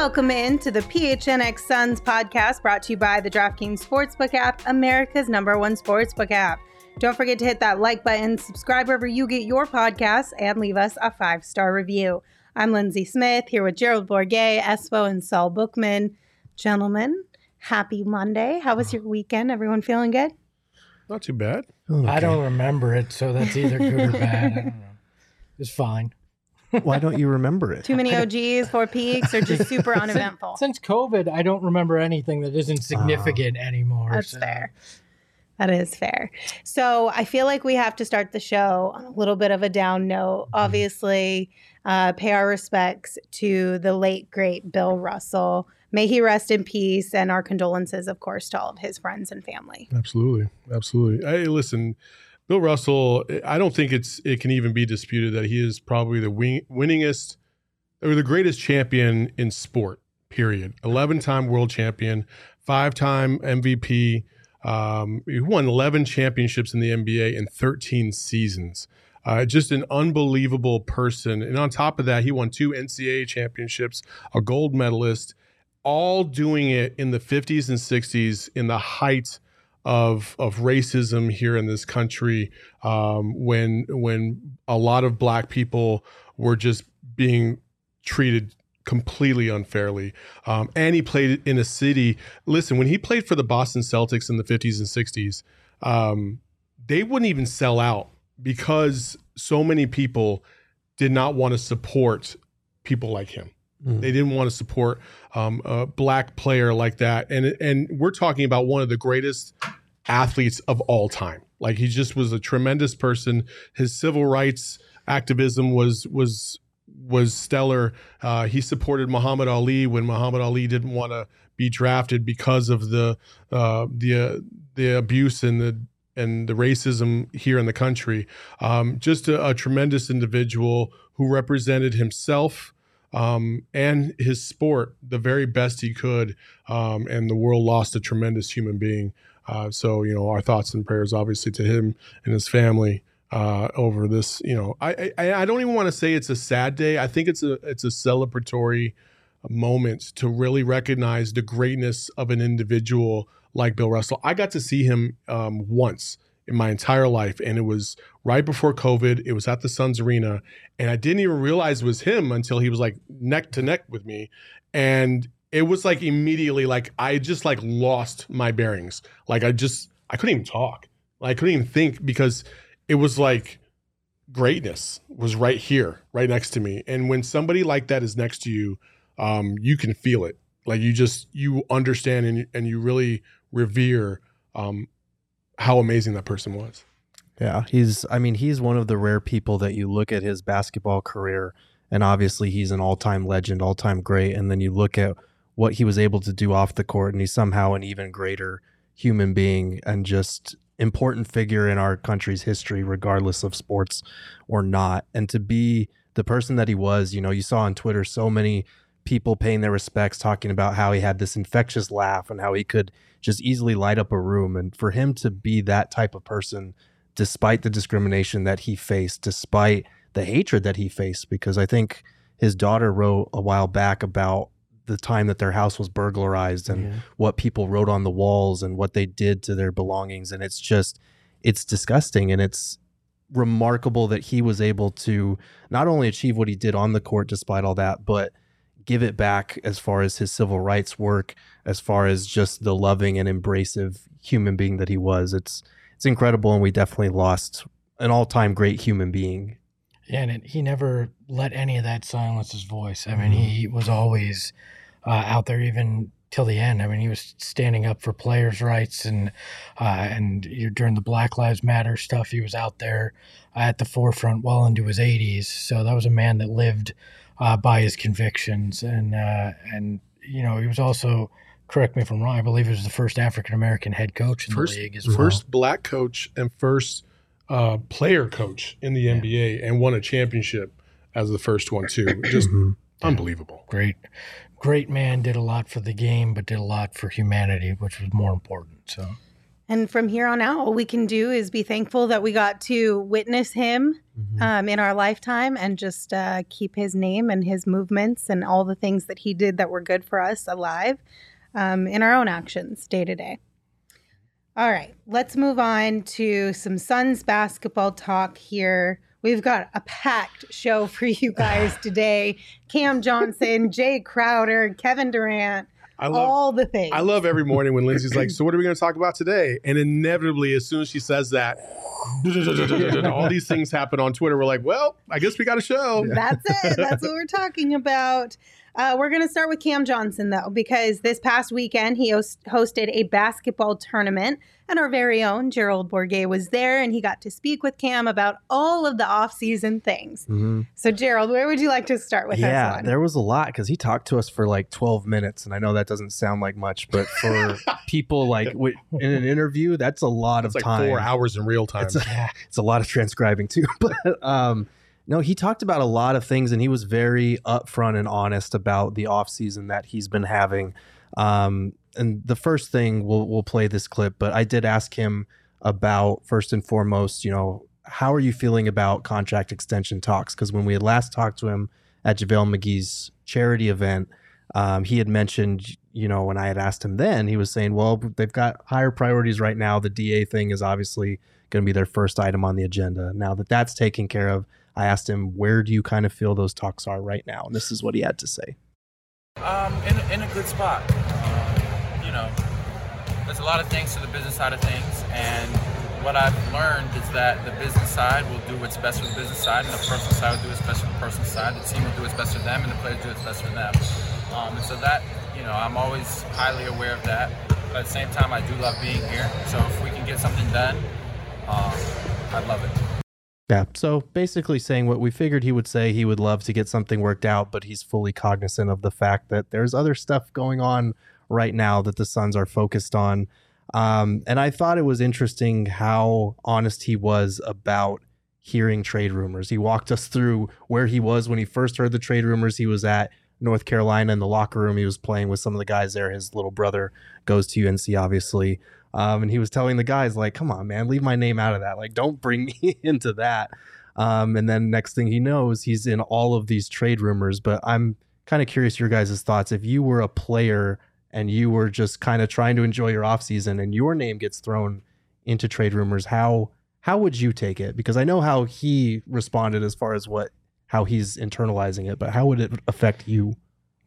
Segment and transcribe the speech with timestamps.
[0.00, 4.62] Welcome in to the PHNX Suns podcast brought to you by the DraftKings Sportsbook app,
[4.66, 6.58] America's number one sportsbook app.
[6.98, 10.78] Don't forget to hit that like button, subscribe wherever you get your podcasts, and leave
[10.78, 12.22] us a five star review.
[12.56, 16.16] I'm Lindsay Smith here with Gerald Bourguet, Espo, and Saul Bookman.
[16.56, 17.22] Gentlemen,
[17.58, 18.58] happy Monday.
[18.58, 19.50] How was your weekend?
[19.50, 20.32] Everyone feeling good?
[21.10, 21.66] Not too bad.
[22.06, 24.52] I don't remember it, so that's either good or bad.
[24.52, 24.86] I don't know.
[25.58, 26.14] It's fine.
[26.82, 27.84] Why don't you remember it?
[27.84, 30.56] Too many OGs, four peaks, or just super uneventful?
[30.56, 34.10] Since COVID, I don't remember anything that isn't significant anymore.
[34.12, 34.72] That's so- fair.
[35.58, 36.30] That is fair.
[36.64, 39.62] So I feel like we have to start the show on a little bit of
[39.62, 40.48] a down note.
[40.54, 41.50] Obviously,
[41.84, 45.68] uh, pay our respects to the late, great Bill Russell.
[45.92, 49.30] May he rest in peace, and our condolences, of course, to all of his friends
[49.30, 49.86] and family.
[49.94, 51.26] Absolutely, absolutely.
[51.28, 51.94] Hey, listen,
[52.50, 53.24] Bill Russell.
[53.44, 56.66] I don't think it's it can even be disputed that he is probably the win-
[56.68, 57.36] winningest
[58.02, 60.00] or the greatest champion in sport.
[60.30, 60.74] Period.
[60.82, 62.26] Eleven-time world champion,
[62.58, 64.24] five-time MVP.
[64.64, 68.88] Um, he won 11 championships in the NBA in 13 seasons.
[69.24, 71.42] Uh, just an unbelievable person.
[71.42, 74.02] And on top of that, he won two NCAA championships,
[74.34, 75.36] a gold medalist,
[75.84, 79.38] all doing it in the 50s and 60s in the height
[79.84, 82.50] of of racism here in this country
[82.82, 86.04] um, when when a lot of black people
[86.36, 86.84] were just
[87.16, 87.58] being
[88.04, 90.12] treated completely unfairly.
[90.46, 92.18] Um, and he played in a city.
[92.46, 95.42] Listen, when he played for the Boston Celtics in the 50s and 60s,
[95.82, 96.40] um,
[96.86, 98.08] they wouldn't even sell out
[98.42, 100.44] because so many people
[100.96, 102.36] did not want to support
[102.84, 103.50] people like him.
[103.86, 104.00] Mm.
[104.00, 105.00] They didn't want to support
[105.34, 109.54] um, a black player like that, and and we're talking about one of the greatest
[110.06, 111.42] athletes of all time.
[111.58, 113.44] Like he just was a tremendous person.
[113.74, 116.58] His civil rights activism was was
[117.06, 117.92] was stellar.
[118.22, 121.26] Uh, he supported Muhammad Ali when Muhammad Ali didn't want to
[121.56, 123.16] be drafted because of the
[123.52, 124.38] uh, the uh,
[124.74, 125.80] the abuse and the
[126.16, 128.26] and the racism here in the country.
[128.60, 132.74] Um, just a, a tremendous individual who represented himself
[133.12, 136.36] um, and his sport the very best he could.
[136.68, 139.12] Um, and the world lost a tremendous human being.
[139.46, 143.68] Uh, so you know, our thoughts and prayers, obviously, to him and his family uh,
[143.74, 144.40] over this.
[144.44, 146.98] You know, I, I I don't even want to say it's a sad day.
[146.98, 148.92] I think it's a it's a celebratory
[149.48, 154.20] moment to really recognize the greatness of an individual like Bill Russell.
[154.22, 156.18] I got to see him um, once
[156.50, 159.22] in my entire life, and it was right before COVID.
[159.24, 160.42] It was at the Suns Arena,
[160.78, 163.84] and I didn't even realize it was him until he was like neck to neck
[163.88, 164.30] with me,
[164.74, 169.00] and it was like immediately like I just like lost my bearings.
[169.28, 170.88] Like I just I couldn't even talk.
[171.20, 172.44] Like, I couldn't even think because
[172.88, 173.58] it was like
[174.32, 176.82] greatness was right here, right next to me.
[176.86, 178.78] And when somebody like that is next to you,
[179.18, 180.38] um, you can feel it.
[180.66, 183.22] Like you just you understand and and you really
[183.52, 184.20] revere
[184.54, 184.88] um,
[185.60, 186.84] how amazing that person was.
[187.40, 188.04] Yeah, he's.
[188.10, 191.54] I mean, he's one of the rare people that you look at his basketball career,
[191.90, 194.34] and obviously he's an all-time legend, all-time great.
[194.34, 195.16] And then you look at
[195.54, 198.60] what he was able to do off the court, and he's somehow an even greater
[198.94, 204.02] human being and just important figure in our country's history, regardless of sports
[204.48, 205.04] or not.
[205.14, 208.28] And to be the person that he was, you know, you saw on Twitter so
[208.28, 208.64] many
[209.04, 212.64] people paying their respects, talking about how he had this infectious laugh and how he
[212.64, 214.56] could just easily light up a room.
[214.56, 216.74] And for him to be that type of person,
[217.14, 222.02] despite the discrimination that he faced, despite the hatred that he faced, because I think
[222.38, 224.50] his daughter wrote a while back about
[224.86, 228.76] the time that their house was burglarized and what people wrote on the walls and
[228.76, 230.32] what they did to their belongings.
[230.32, 230.98] And it's just,
[231.42, 232.32] it's disgusting.
[232.32, 232.78] And it's
[233.32, 235.38] remarkable that he was able to
[235.70, 238.32] not only achieve what he did on the court despite all that, but
[238.90, 242.74] give it back as far as his civil rights work, as far as just the
[242.74, 245.32] loving and embracive human being that he was.
[245.32, 245.62] It's
[245.94, 247.64] it's incredible, and we definitely lost
[248.00, 249.58] an all time great human being.
[250.08, 253.06] Yeah, and it, he never let any of that silence his voice.
[253.06, 254.52] I mean, he was always
[255.06, 256.80] uh, out there, even till the end.
[256.82, 259.32] I mean, he was standing up for players' rights and
[259.80, 263.12] uh, and you during the Black Lives Matter stuff, he was out there
[263.54, 265.46] at the forefront well into his 80s.
[265.46, 266.92] So that was a man that lived
[267.38, 271.30] uh, by his convictions, and uh, and you know he was also.
[271.68, 272.36] Correct me if I'm wrong.
[272.36, 275.06] I believe he was the first African American head coach in First, the league as
[275.06, 275.16] well.
[275.16, 277.04] first black coach and first
[277.48, 280.72] uh, player coach in the NBA, and won a championship
[281.14, 282.06] as the first one too.
[282.24, 282.74] Just Mhm.
[283.02, 283.64] Unbelievable.
[283.68, 283.96] great
[284.58, 288.00] great man did a lot for the game but did a lot for humanity which
[288.00, 289.06] was more important so
[289.68, 292.60] And from here on out, all we can do is be thankful that we got
[292.62, 294.42] to witness him Mhm.
[294.42, 298.64] um, in our lifetime and just uh, keep his name and his movements and all
[298.64, 300.98] the things that he did that were good for us alive
[301.54, 303.38] um, in our own actions day to day.
[304.56, 308.98] All right, let's move on to some Suns basketball talk here.
[309.22, 312.38] We've got a packed show for you guys today.
[312.68, 315.68] Cam Johnson, Jay Crowder, Kevin Durant,
[316.00, 316.28] I love.
[316.28, 316.92] all the things.
[316.94, 319.14] I love every morning when Lindsay's like, "So what are we going to talk about
[319.14, 321.58] today?" And inevitably, as soon as she says that,
[323.04, 324.38] all these things happen on Twitter.
[324.38, 326.76] We're like, "Well, I guess we got a show." That's it.
[326.78, 328.38] That's what we're talking about.
[328.76, 332.38] Uh, we're going to start with Cam Johnson, though, because this past weekend he host-
[332.48, 334.38] hosted a basketball tournament,
[334.68, 338.06] and our very own Gerald Bourguet was there, and he got to speak with Cam
[338.06, 340.26] about all of the off-season things.
[340.30, 340.66] Mhm.
[340.76, 342.84] So, Gerald, where would you like to start with this yeah, one?
[342.84, 345.58] there was a lot because he talked to us for like 12 minutes, and I
[345.58, 347.56] know that doesn't sound like much, but for
[347.88, 350.88] people like w- in an interview, that's a lot It's of like time.
[350.88, 351.86] four hours in real time.
[351.86, 352.02] It's a,
[352.46, 353.64] it's a lot of transcribing too.
[353.80, 354.68] But um,
[355.06, 358.54] no, he talked about a lot of things, and he was very upfront and honest
[358.54, 360.74] about the off season that he's been having.
[361.16, 365.26] Um, and the first thing we'll we'll play this clip, but I did ask him
[365.62, 370.34] about first and foremost, you know, how are you feeling about contract extension talks?
[370.34, 371.68] Because when we had last talked to him
[372.04, 374.08] at JaVale McGee's charity event,
[374.54, 377.74] um, he had mentioned, you know, when I had asked him then, he was saying,
[377.74, 379.78] well, they've got higher priorities right now.
[379.78, 381.18] The DA thing is obviously
[381.50, 383.12] going to be their first item on the agenda.
[383.14, 386.34] Now that that's taken care of, I asked him, where do you kind of feel
[386.34, 387.44] those talks are right now?
[387.46, 388.56] And this is what he had to say.
[389.36, 390.82] Um, in, in a good spot.
[390.90, 392.28] Um, you know,
[393.26, 395.48] there's a lot of things to the business side of things, and
[396.04, 399.38] what I've learned is that the business side will do what's best for the business
[399.38, 401.54] side, and the personal side will do what's best for the personal side.
[401.54, 403.50] The team will do what's best for them, and the players do what's best for
[403.50, 403.74] them.
[404.34, 405.02] Um, and so that,
[405.36, 407.30] you know, I'm always highly aware of that.
[407.68, 409.30] But at the same time, I do love being here.
[409.46, 410.76] So if we can get something done,
[411.46, 411.74] um,
[412.32, 412.89] I'd love it.
[413.50, 413.64] Yeah.
[413.74, 417.00] So basically saying what we figured he would say, he would love to get something
[417.00, 420.94] worked out, but he's fully cognizant of the fact that there's other stuff going on
[421.28, 423.26] right now that the Suns are focused on.
[423.74, 428.02] Um, and I thought it was interesting how honest he was about
[428.38, 429.48] hearing trade rumors.
[429.48, 432.56] He walked us through where he was when he first heard the trade rumors.
[432.56, 433.10] He was at
[433.40, 434.76] North Carolina in the locker room.
[434.76, 436.12] He was playing with some of the guys there.
[436.12, 436.92] His little brother
[437.24, 438.60] goes to UNC, obviously.
[438.92, 441.54] Um, and he was telling the guys, like, come on, man, leave my name out
[441.54, 441.78] of that.
[441.78, 443.50] Like, don't bring me into that.
[443.96, 447.40] Um, and then next thing he knows, he's in all of these trade rumors.
[447.40, 447.96] But I'm
[448.26, 449.52] kind of curious your guys' thoughts.
[449.52, 450.78] If you were a player
[451.10, 454.40] and you were just kind of trying to enjoy your offseason and your name gets
[454.40, 454.82] thrown
[455.24, 456.50] into trade rumors, how
[456.82, 457.76] how would you take it?
[457.76, 460.30] Because I know how he responded as far as what
[460.66, 463.34] how he's internalizing it, but how would it affect you?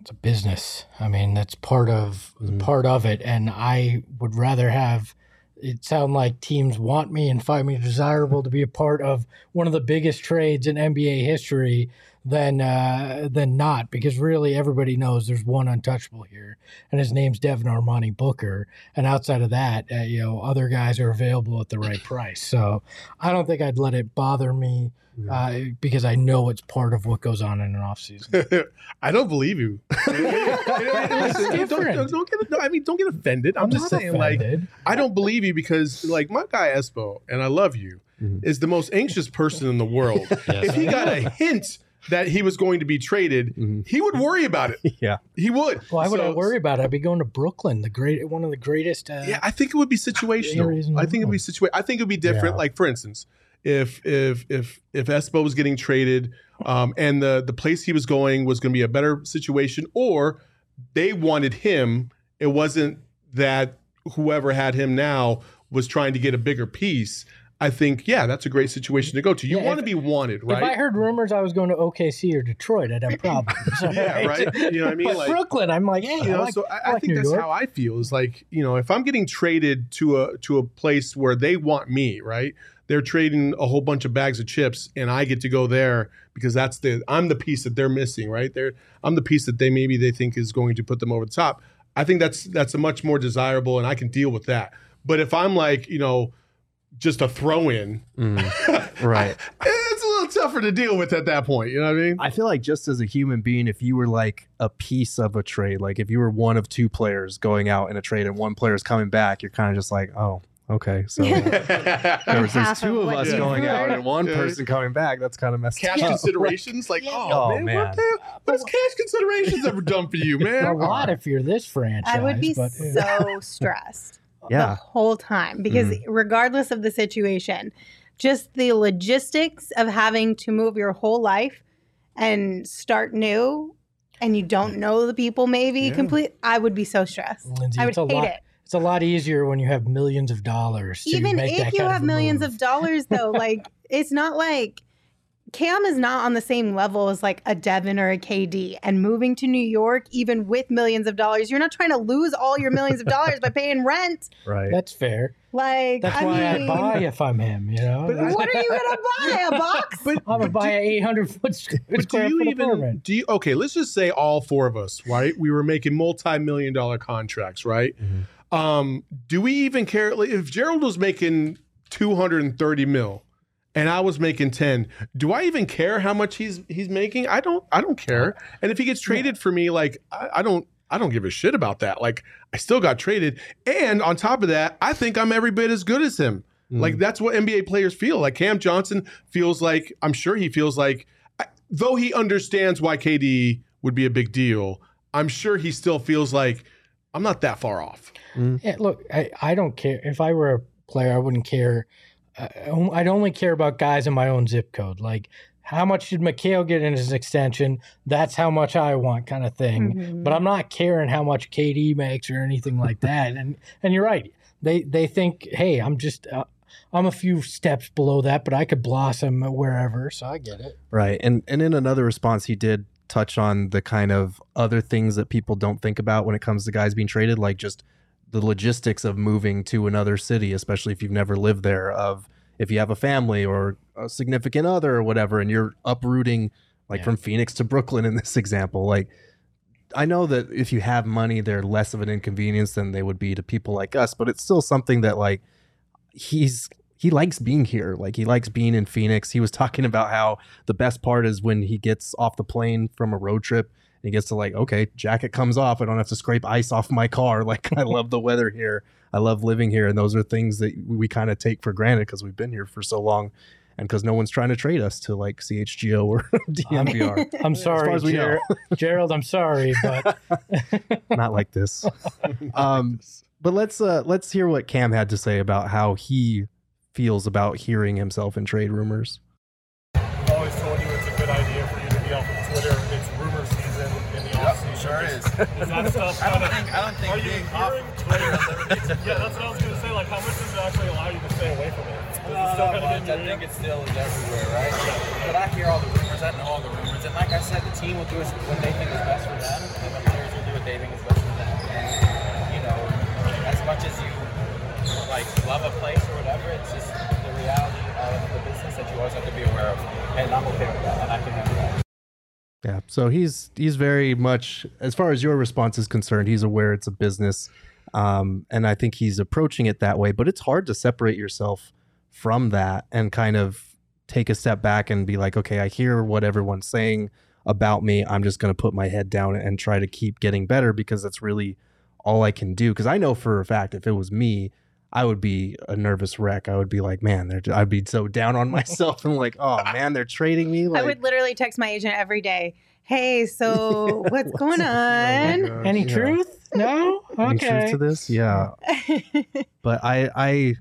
[0.04, 2.60] It's a business i mean that's part of Mhm.
[2.60, 5.16] part of it and i would rather have
[5.62, 9.26] it sound like teams want me and find me desirable to be a part of
[9.54, 11.90] one of the biggest trades in nba history
[12.26, 16.58] than uh, than not because really everybody knows there's one untouchable here
[16.92, 21.00] and his name's Devin Armani Booker and outside of that uh, you know other guys
[21.00, 22.82] are available at the right price so
[23.20, 24.92] I don't think I'd let it bother me
[25.30, 28.46] uh, because I know it's part of what goes on in an off season.
[29.04, 29.80] I don't believe you.
[30.08, 32.50] Listen, don't, don't, don't get.
[32.50, 33.56] No, I mean, don't get offended.
[33.56, 34.42] I'm, just not saying, like.
[34.88, 38.44] I don't believe you because, like, my guy Espo, and I love you, Mhm.
[38.44, 40.26] is the most anxious person in the world.
[40.32, 41.78] if he got a hint
[42.10, 43.88] that he was going to be traded, Mhm.
[43.88, 44.80] he would worry about it.
[45.02, 45.18] Yeah.
[45.36, 45.82] He would.
[45.90, 46.84] Why would I worry about it?
[46.84, 49.10] I'd be going to Brooklyn, the great, one of the greatest.
[49.10, 50.66] Uh, Yeah, I think it would be situational.
[50.66, 51.72] Areas in the I think it would be world.
[51.72, 52.54] situa- I think it would be different.
[52.56, 52.58] Yeah.
[52.64, 53.26] Like for instance,
[53.64, 56.32] if if if if Espo was getting traded,
[56.66, 59.86] um, and the the place he was going was going to be a better situation,
[59.94, 60.42] or
[60.94, 62.98] they wanted him, it wasn't
[63.34, 63.80] that
[64.16, 65.40] whoever had him now
[65.72, 67.26] was trying to get a bigger piece.
[67.64, 69.48] I think, yeah, that's a great situation to go to.
[69.48, 70.58] You Yeah, want to be wanted, right?
[70.62, 73.58] If I heard rumors I was going to OKC or Detroit, I'd have problems.
[73.82, 74.54] Yeah, right.
[74.56, 75.08] You know what I mean?
[75.08, 77.12] But Like- Brooklyn, I'm like, hey, you I like, so I, I I like think
[77.12, 77.42] New that's York.
[77.42, 78.00] how I feel.
[78.00, 81.56] Is like, you know, if I'm getting traded to a to a place where they
[81.58, 82.54] want me, right?
[82.88, 86.10] They're trading a whole bunch of bags of chips, and I get to go there
[86.34, 88.54] because that's the I'm the piece that they're missing, right?
[88.54, 88.74] They're
[89.06, 91.32] I'm the piece that they maybe they think is going to put them over the
[91.32, 91.62] top.
[91.96, 94.74] I think that's that's a much more desirable, and I can deal with that.
[95.06, 96.34] But if I'm like, you know,
[96.98, 98.38] just a throw in, Mm,
[99.04, 99.36] right.
[99.66, 101.72] it's a little tougher to deal with at that point.
[101.72, 102.16] You know what I mean?
[102.20, 105.36] I feel like just as a human being, if you were like a piece of
[105.36, 108.26] a trade, like if you were one of two players going out in a trade
[108.28, 111.04] and one player is coming back, you're kind of just like, oh, okay.
[111.08, 114.36] So there's, there's two of of us you going out and one Yeah.
[114.36, 115.20] person coming back.
[115.20, 116.10] That's kind of messed cash up.
[116.10, 117.76] considerations, like, oh, Oh, man, man.
[117.88, 120.64] what the what has cash considerations ever done for you, man?
[120.66, 122.16] a lot if you're this franchise.
[122.16, 124.20] I would be but, so stressed
[124.50, 126.04] the whole time because Mm.
[126.08, 127.72] regardless of the situation,
[128.18, 131.64] just the logistics of having to move your whole life
[132.16, 133.76] and start new
[134.22, 135.94] and you don't know the people maybe Yeah.
[135.96, 137.48] complete I would be so stressed.
[137.60, 138.28] Lindsay, I would it's a hate lot.
[138.28, 138.40] it.
[138.64, 141.04] It's a lot easier when you have millions of dollars.
[141.06, 142.50] Even if you have of millions move.
[142.52, 144.82] of dollars though, like it's not like
[145.54, 149.02] Cam is not on the same level as like a Devin or a KD and
[149.02, 152.58] moving to New York even with millions of dollars, you're not trying to lose all
[152.60, 154.30] your millions of dollars by paying rent.
[154.46, 154.70] Right.
[154.72, 155.36] That's fair.
[155.54, 157.70] Like That's I why mean, I buy if I'm him.
[157.70, 158.98] You know, But I- what are you gonna
[159.32, 159.48] buy?
[159.48, 160.00] A box?
[160.04, 163.04] But, I'm gonna buy an 800 foot square but do you foot even apartment.
[163.04, 166.74] do you okay let's just say all four of us right we were making multi-million
[166.74, 168.58] dollar contracts right Mhm.
[168.58, 171.58] um do we even care like, if gerald was making
[171.92, 173.24] 230 mil
[173.76, 174.88] and i was making 10
[175.18, 178.72] do i even care how much he's he's making i don't i don't care and
[178.72, 181.56] if he gets traded for me like I, I don't I don't give a shit
[181.56, 182.04] about that.
[182.04, 185.72] Like I still got traded, and on top of that, I think I'm every bit
[185.72, 186.44] as good as him.
[186.72, 186.82] Mm.
[186.82, 188.20] Like that's what NBA players feel.
[188.20, 191.08] Like Cam Johnson feels like I'm sure he feels like
[191.70, 194.82] though he understands why KD would be a big deal,
[195.14, 196.64] I'm sure he still feels like
[197.14, 198.14] I'm not that far off.
[198.36, 200.00] Yeah, look, I, I don't care.
[200.04, 201.88] If I were a player, I wouldn't care.
[202.38, 205.00] Uh, I'd only care about guys in my own zip code.
[205.00, 205.30] Like,
[205.62, 207.80] how much did Mikal get in his extension?
[208.06, 209.96] That's how much I want, kind of thing.
[209.96, 210.24] Mhm.
[210.24, 213.36] But I'm not caring how much KD makes or anything like that.
[213.38, 214.32] And and you're right.
[214.62, 216.44] They they think, hey, I'm just uh,
[216.92, 220.12] I'm a few steps below that, but I could blossom wherever.
[220.12, 220.78] So I get it.
[220.92, 221.20] Right.
[221.24, 225.30] And and in another response he did touch on the kind of other things that
[225.30, 227.84] people don't think about when it comes to guys being traded like just
[228.34, 232.28] the logistics of moving to another city, especially if you've never lived there of
[232.60, 236.52] if you have a family or a significant other or whatever and you're uprooting
[236.90, 237.06] like Yeah.
[237.06, 239.08] from Phoenix to Brooklyn in this example, like
[239.96, 243.20] I know that if you have money, they're less of an inconvenience than they would
[243.20, 245.42] be to people like us, but it's still something that like
[246.10, 247.96] he's he likes being here.
[247.96, 249.32] Like he likes being in Phoenix.
[249.32, 252.90] He was talking about how the best part is when he gets off the plane
[252.96, 253.72] from a road trip
[254.04, 255.82] he gets to like, okay, jacket comes off.
[255.82, 257.44] I don't have to scrape ice off my car.
[257.54, 258.84] Like I love the weather here.
[259.14, 259.88] I love living here.
[259.88, 262.66] And those are things that we kind of take for granted because we've been here
[262.66, 263.32] for so long
[263.78, 267.30] and because no one's trying to trade us to like CHGO or DMVR.
[267.44, 268.12] I'm sorry, as know.
[268.12, 268.40] Ger-
[268.76, 269.12] Gerald.
[269.12, 270.20] I'm sorry, but
[271.10, 271.86] Not like this.
[272.54, 273.00] Um,
[273.42, 276.46] but let's uh let's hear what Cam had to say about how he
[276.94, 279.20] feels about hearing himself in trade rumors.
[285.44, 285.62] Is.
[285.64, 287.88] Is that stuff I don't kinda- think I don't think Are you being off hearing
[287.98, 288.98] Twitter Twitter?
[289.08, 289.92] yeah, that's what I was gonna say.
[289.92, 292.00] Like, how much does it actually allow you to stay away from it?
[292.00, 292.94] Does it still not kinda much.
[292.94, 293.48] I in your think ear?
[293.48, 294.76] it still is everywhere, right?
[295.28, 296.22] But I hear all the rumors.
[296.24, 298.72] I know all the rumors, and like I said, the team will do what they
[298.80, 301.20] think is best for them, and the players will do what they think is best
[301.20, 301.52] for them.
[301.76, 301.88] And
[302.56, 302.80] you know,
[303.52, 304.12] as much as you
[305.12, 308.98] like love a place or whatever, it's just the reality of the business that you
[308.98, 309.80] always have to be aware of.
[310.16, 311.83] And I'm okay with that, and I can handle that.
[312.64, 312.80] Yeah.
[312.88, 316.88] So he's he's very much as far as your response is concerned, he's aware it's
[316.88, 317.50] a business.
[317.94, 321.74] Um, and I think he's approaching it that way, but it's hard to separate yourself
[322.10, 323.76] from that and kind of
[324.08, 327.10] take a step back and be like, okay, I hear what everyone's saying
[327.46, 328.06] about me.
[328.06, 331.04] I'm just going to put my head down and try to keep getting better because
[331.04, 331.58] that's really
[332.04, 332.72] all I can do.
[332.72, 334.52] Because I know for a fact if it was me,
[334.96, 336.48] I would be a nervous wreck.
[336.48, 339.62] I would be like, man, they're, I'd be so down on myself and like, oh
[339.74, 340.68] man, they're trading me.
[340.68, 342.54] Like, I would literally text my agent every day.
[342.84, 345.66] Hey, so what's going Oh on?
[345.66, 345.94] any Yeah.
[345.96, 346.40] truth?
[346.54, 347.02] No.
[347.18, 347.72] Any truth Okay.
[347.72, 348.10] to this?
[348.10, 348.50] Yeah.
[349.62, 350.56] but I I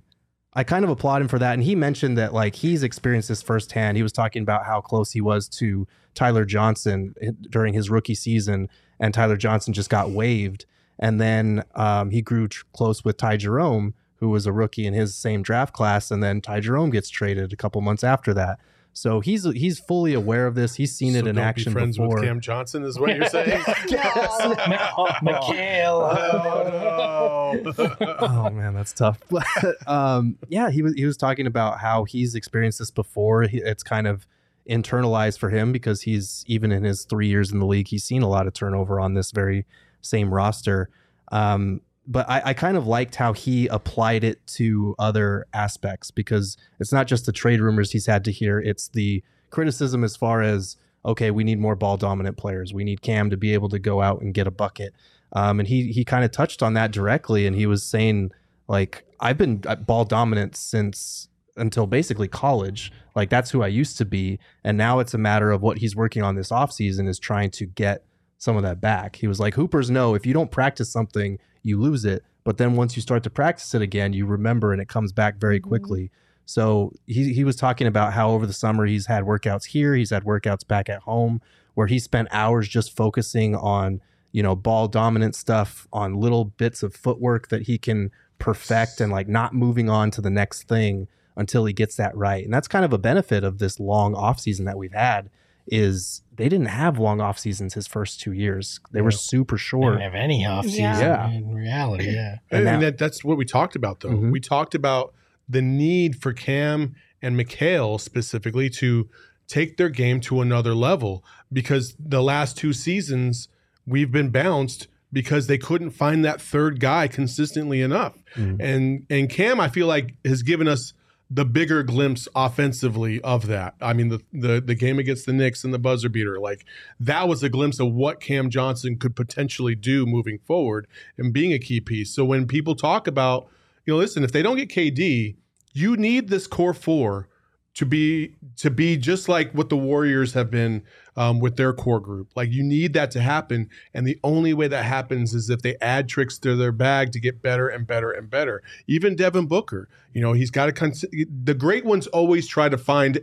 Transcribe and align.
I 0.54 0.64
kind 0.64 0.84
of 0.84 0.90
applaud 0.90 1.22
him 1.22 1.28
for 1.28 1.38
that. 1.38 1.54
And 1.54 1.62
he 1.62 1.74
mentioned 1.74 2.16
that 2.18 2.32
like 2.32 2.54
he's 2.54 2.82
experienced 2.82 3.28
this 3.28 3.42
firsthand. 3.42 3.96
He 3.96 4.02
was 4.02 4.12
talking 4.12 4.42
about 4.42 4.64
how 4.66 4.80
close 4.80 5.12
he 5.12 5.20
was 5.20 5.48
to 5.50 5.86
Tyler 6.14 6.44
Johnson 6.44 7.14
during 7.50 7.72
his 7.74 7.88
rookie 7.90 8.14
season, 8.14 8.68
and 9.00 9.12
Tyler 9.14 9.36
Johnson 9.36 9.72
just 9.72 9.90
got 9.90 10.10
waived. 10.10 10.66
And 10.98 11.20
then 11.20 11.64
um, 11.74 12.10
he 12.10 12.20
grew 12.22 12.48
tr- 12.48 12.64
close 12.74 13.02
with 13.04 13.16
Ty 13.16 13.38
Jerome, 13.38 13.94
who 14.22 14.28
was 14.28 14.46
a 14.46 14.52
rookie 14.52 14.86
in 14.86 14.94
his 14.94 15.16
same 15.16 15.42
draft 15.42 15.74
class, 15.74 16.12
and 16.12 16.22
then 16.22 16.40
Ty 16.40 16.60
Jerome 16.60 16.90
gets 16.90 17.10
traded 17.10 17.52
a 17.52 17.56
couple 17.56 17.80
months 17.80 18.04
after 18.04 18.32
that. 18.34 18.60
So 18.92 19.18
he's 19.18 19.42
he's 19.42 19.80
fully 19.80 20.14
aware 20.14 20.46
of 20.46 20.54
this. 20.54 20.76
He's 20.76 20.94
seen 20.94 21.14
So 21.14 21.18
it 21.18 21.20
in 21.20 21.24
don't 21.24 21.34
be 21.34 21.40
action 21.40 21.72
friends 21.72 21.96
before. 21.96 22.20
with 22.20 22.24
Cam 22.24 22.40
Johnson 22.40 22.84
is 22.84 23.00
what 23.00 23.16
you're 23.16 23.26
saying. 23.26 23.60
Mikal. 25.22 26.08
oh, 26.12 27.60
no. 28.00 28.16
oh 28.20 28.50
man, 28.50 28.74
that's 28.74 28.92
tough. 28.92 29.18
But 29.28 29.44
um, 29.88 30.38
yeah, 30.48 30.70
he 30.70 30.82
was 30.82 30.94
he 30.94 31.04
was 31.04 31.16
talking 31.16 31.48
about 31.48 31.80
how 31.80 32.04
he's 32.04 32.36
experienced 32.36 32.78
this 32.78 32.92
before. 32.92 33.42
He, 33.42 33.58
it's 33.58 33.82
kind 33.82 34.06
of 34.06 34.24
internalized 34.70 35.40
for 35.40 35.50
him 35.50 35.72
because 35.72 36.02
he's 36.02 36.44
even 36.46 36.70
in 36.70 36.84
his 36.84 37.06
three 37.06 37.26
years 37.26 37.50
in 37.50 37.58
the 37.58 37.66
league, 37.66 37.88
he's 37.88 38.04
seen 38.04 38.22
a 38.22 38.28
lot 38.28 38.46
of 38.46 38.52
turnover 38.52 39.00
on 39.00 39.14
this 39.14 39.32
very 39.32 39.66
same 40.00 40.32
roster. 40.32 40.90
Um, 41.32 41.80
but 42.06 42.28
I, 42.28 42.42
I 42.46 42.54
kind 42.54 42.76
of 42.76 42.86
liked 42.86 43.14
how 43.16 43.32
he 43.32 43.66
applied 43.68 44.24
it 44.24 44.44
to 44.48 44.94
other 44.98 45.46
aspects 45.54 46.10
because 46.10 46.56
it's 46.80 46.92
not 46.92 47.06
just 47.06 47.26
the 47.26 47.32
trade 47.32 47.60
rumors 47.60 47.92
he's 47.92 48.06
had 48.06 48.24
to 48.24 48.32
hear; 48.32 48.58
it's 48.58 48.88
the 48.88 49.22
criticism 49.50 50.02
as 50.02 50.16
far 50.16 50.42
as 50.42 50.76
okay, 51.04 51.30
we 51.30 51.44
need 51.44 51.58
more 51.58 51.74
ball 51.74 51.96
dominant 51.96 52.36
players. 52.36 52.72
We 52.72 52.84
need 52.84 53.02
Cam 53.02 53.30
to 53.30 53.36
be 53.36 53.54
able 53.54 53.68
to 53.70 53.78
go 53.78 54.00
out 54.02 54.20
and 54.20 54.32
get 54.32 54.46
a 54.46 54.52
bucket. 54.52 54.94
Um, 55.32 55.60
and 55.60 55.68
he 55.68 55.92
he 55.92 56.04
kind 56.04 56.24
of 56.24 56.30
touched 56.30 56.62
on 56.62 56.74
that 56.74 56.90
directly, 56.90 57.46
and 57.46 57.56
he 57.56 57.66
was 57.66 57.84
saying 57.84 58.32
like 58.68 59.04
I've 59.20 59.38
been 59.38 59.58
ball 59.86 60.04
dominant 60.04 60.56
since 60.56 61.28
until 61.56 61.86
basically 61.86 62.28
college. 62.28 62.92
Like 63.14 63.30
that's 63.30 63.50
who 63.50 63.62
I 63.62 63.68
used 63.68 63.98
to 63.98 64.04
be, 64.04 64.38
and 64.64 64.76
now 64.76 64.98
it's 64.98 65.14
a 65.14 65.18
matter 65.18 65.50
of 65.50 65.62
what 65.62 65.78
he's 65.78 65.96
working 65.96 66.22
on 66.22 66.34
this 66.34 66.50
offseason 66.50 67.08
is 67.08 67.18
trying 67.18 67.50
to 67.52 67.66
get 67.66 68.04
some 68.38 68.56
of 68.56 68.62
that 68.64 68.80
back. 68.80 69.16
He 69.16 69.28
was 69.28 69.38
like, 69.38 69.54
Hoopers 69.54 69.90
know 69.90 70.14
if 70.14 70.26
you 70.26 70.32
don't 70.32 70.50
practice 70.50 70.90
something, 70.90 71.38
you 71.62 71.80
lose 71.80 72.04
it. 72.04 72.24
But 72.44 72.58
then 72.58 72.74
once 72.74 72.96
you 72.96 73.02
start 73.02 73.22
to 73.24 73.30
practice 73.30 73.74
it 73.74 73.82
again, 73.82 74.12
you 74.12 74.26
remember 74.26 74.72
and 74.72 74.82
it 74.82 74.88
comes 74.88 75.12
back 75.12 75.36
very 75.36 75.60
Mm-hmm. 75.60 75.68
quickly. 75.68 76.10
So 76.44 76.92
he 77.06 77.32
he 77.32 77.44
was 77.44 77.56
talking 77.56 77.86
about 77.86 78.12
how 78.12 78.30
over 78.30 78.46
the 78.46 78.52
summer 78.52 78.84
he's 78.84 79.06
had 79.06 79.24
workouts 79.24 79.66
here, 79.66 79.94
he's 79.94 80.10
had 80.10 80.24
workouts 80.24 80.66
back 80.66 80.88
at 80.88 81.02
home, 81.02 81.40
where 81.74 81.86
he 81.86 81.98
spent 81.98 82.28
hours 82.32 82.68
just 82.68 82.94
focusing 82.96 83.54
on 83.54 84.00
you 84.32 84.42
know 84.42 84.56
ball 84.56 84.88
dominant 84.88 85.36
stuff, 85.36 85.86
on 85.92 86.14
little 86.14 86.44
bits 86.46 86.82
of 86.82 86.94
footwork 86.94 87.48
that 87.48 87.62
he 87.62 87.78
can 87.78 88.10
perfect, 88.40 89.00
and 89.00 89.12
like 89.12 89.28
not 89.28 89.54
moving 89.54 89.88
on 89.88 90.10
to 90.10 90.20
the 90.20 90.30
next 90.30 90.68
thing 90.68 91.06
until 91.36 91.64
he 91.64 91.72
gets 91.72 91.96
that 91.96 92.14
right. 92.16 92.44
And 92.44 92.52
that's 92.52 92.68
kind 92.68 92.84
of 92.84 92.92
a 92.92 92.98
benefit 92.98 93.44
of 93.44 93.58
this 93.58 93.78
long 93.78 94.14
off 94.14 94.40
season 94.40 94.64
that 94.66 94.76
we've 94.76 94.92
had 94.92 95.30
is 95.66 96.22
they 96.36 96.48
didn't 96.48 96.66
have 96.66 96.98
long 96.98 97.20
off 97.20 97.38
seasons 97.38 97.74
his 97.74 97.86
first 97.86 98.20
two 98.20 98.32
years. 98.32 98.80
They 98.90 99.00
were 99.00 99.10
Yeah. 99.10 99.18
super 99.20 99.56
They 99.56 99.60
short. 99.60 99.92
don't 99.94 100.02
have 100.02 100.14
any 100.14 100.44
off 100.46 100.64
season 100.64 100.82
Yeah. 100.82 101.30
in 101.30 101.54
reality. 101.54 102.10
Yeah. 102.10 102.36
And, 102.50 102.60
And 102.60 102.68
and 102.68 102.82
that, 102.82 102.98
that's 102.98 103.22
what 103.24 103.36
we 103.36 103.44
talked 103.44 103.76
about, 103.76 104.00
though. 104.00 104.10
Mhm. 104.10 104.32
We 104.32 104.40
talked 104.40 104.74
about 104.74 105.14
the 105.48 105.62
need 105.62 106.16
for 106.20 106.32
Cam 106.32 106.94
and 107.20 107.36
Mikal 107.38 108.00
specifically 108.00 108.68
to 108.70 109.08
take 109.46 109.76
their 109.76 109.88
game 109.90 110.20
to 110.22 110.40
another 110.40 110.74
level 110.74 111.24
because 111.52 111.94
the 111.98 112.22
last 112.22 112.56
two 112.56 112.72
seasons 112.72 113.48
we've 113.86 114.10
been 114.12 114.30
bounced 114.30 114.88
because 115.12 115.46
they 115.46 115.58
couldn't 115.58 115.90
find 115.90 116.24
that 116.24 116.40
third 116.40 116.80
guy 116.80 117.06
consistently 117.06 117.82
enough. 117.82 118.14
Mhm. 118.34 118.56
And 118.60 119.06
and 119.10 119.28
Cam, 119.28 119.60
I 119.60 119.68
feel 119.68 119.86
like 119.86 120.14
has 120.24 120.42
given 120.42 120.66
us 120.66 120.94
the 121.34 121.44
bigger 121.46 121.82
glimpse 121.82 122.28
offensively 122.34 123.20
of 123.22 123.46
that. 123.46 123.74
I 123.80 123.94
mean, 123.94 124.08
the 124.08 124.22
the 124.32 124.60
the 124.60 124.74
game 124.74 124.98
against 124.98 125.24
the 125.24 125.32
Knicks 125.32 125.64
and 125.64 125.72
the 125.72 125.78
buzzer 125.78 126.10
beater, 126.10 126.38
like 126.38 126.66
that 127.00 127.26
was 127.26 127.42
a 127.42 127.48
glimpse 127.48 127.80
of 127.80 127.92
what 127.92 128.20
Cam 128.20 128.50
Johnson 128.50 128.98
could 128.98 129.16
potentially 129.16 129.74
do 129.74 130.04
moving 130.04 130.38
forward 130.38 130.86
and 131.16 131.32
being 131.32 131.52
a 131.52 131.58
key 131.58 131.80
piece. 131.80 132.14
So 132.14 132.24
when 132.24 132.46
people 132.46 132.74
talk 132.74 133.06
about, 133.06 133.48
you 133.86 133.94
know, 133.94 133.98
listen, 133.98 134.24
if 134.24 134.32
they 134.32 134.42
don't 134.42 134.56
get 134.56 134.68
KD, 134.68 135.36
you 135.72 135.96
need 135.96 136.28
this 136.28 136.46
core 136.46 136.74
four 136.74 137.28
to 137.74 137.86
be 137.86 138.34
to 138.56 138.70
be 138.70 138.96
just 138.96 139.28
like 139.28 139.52
what 139.52 139.68
the 139.70 139.76
Warriors 139.76 140.34
have 140.34 140.50
been 140.50 140.82
um, 141.16 141.40
with 141.40 141.56
their 141.56 141.72
core 141.72 142.00
group. 142.00 142.30
Like 142.36 142.50
you 142.50 142.62
need 142.62 142.92
that 142.94 143.10
to 143.12 143.20
happen, 143.20 143.70
and 143.94 144.06
the 144.06 144.18
only 144.22 144.52
way 144.52 144.68
that 144.68 144.84
happens 144.84 145.34
is 145.34 145.48
if 145.48 145.62
they 145.62 145.76
add 145.80 146.08
tricks 146.08 146.38
to 146.40 146.54
their 146.54 146.72
bag 146.72 147.12
to 147.12 147.20
get 147.20 147.42
better 147.42 147.68
and 147.68 147.86
better 147.86 148.10
and 148.10 148.28
better. 148.28 148.62
Even 148.86 149.16
Devin 149.16 149.46
Booker, 149.46 149.88
you 150.12 150.20
know, 150.20 150.32
he's 150.32 150.50
got 150.50 150.66
to. 150.66 150.72
Cons- 150.72 151.04
the 151.10 151.54
great 151.54 151.84
ones 151.84 152.06
always 152.08 152.46
try 152.46 152.68
to 152.68 152.78
find 152.78 153.20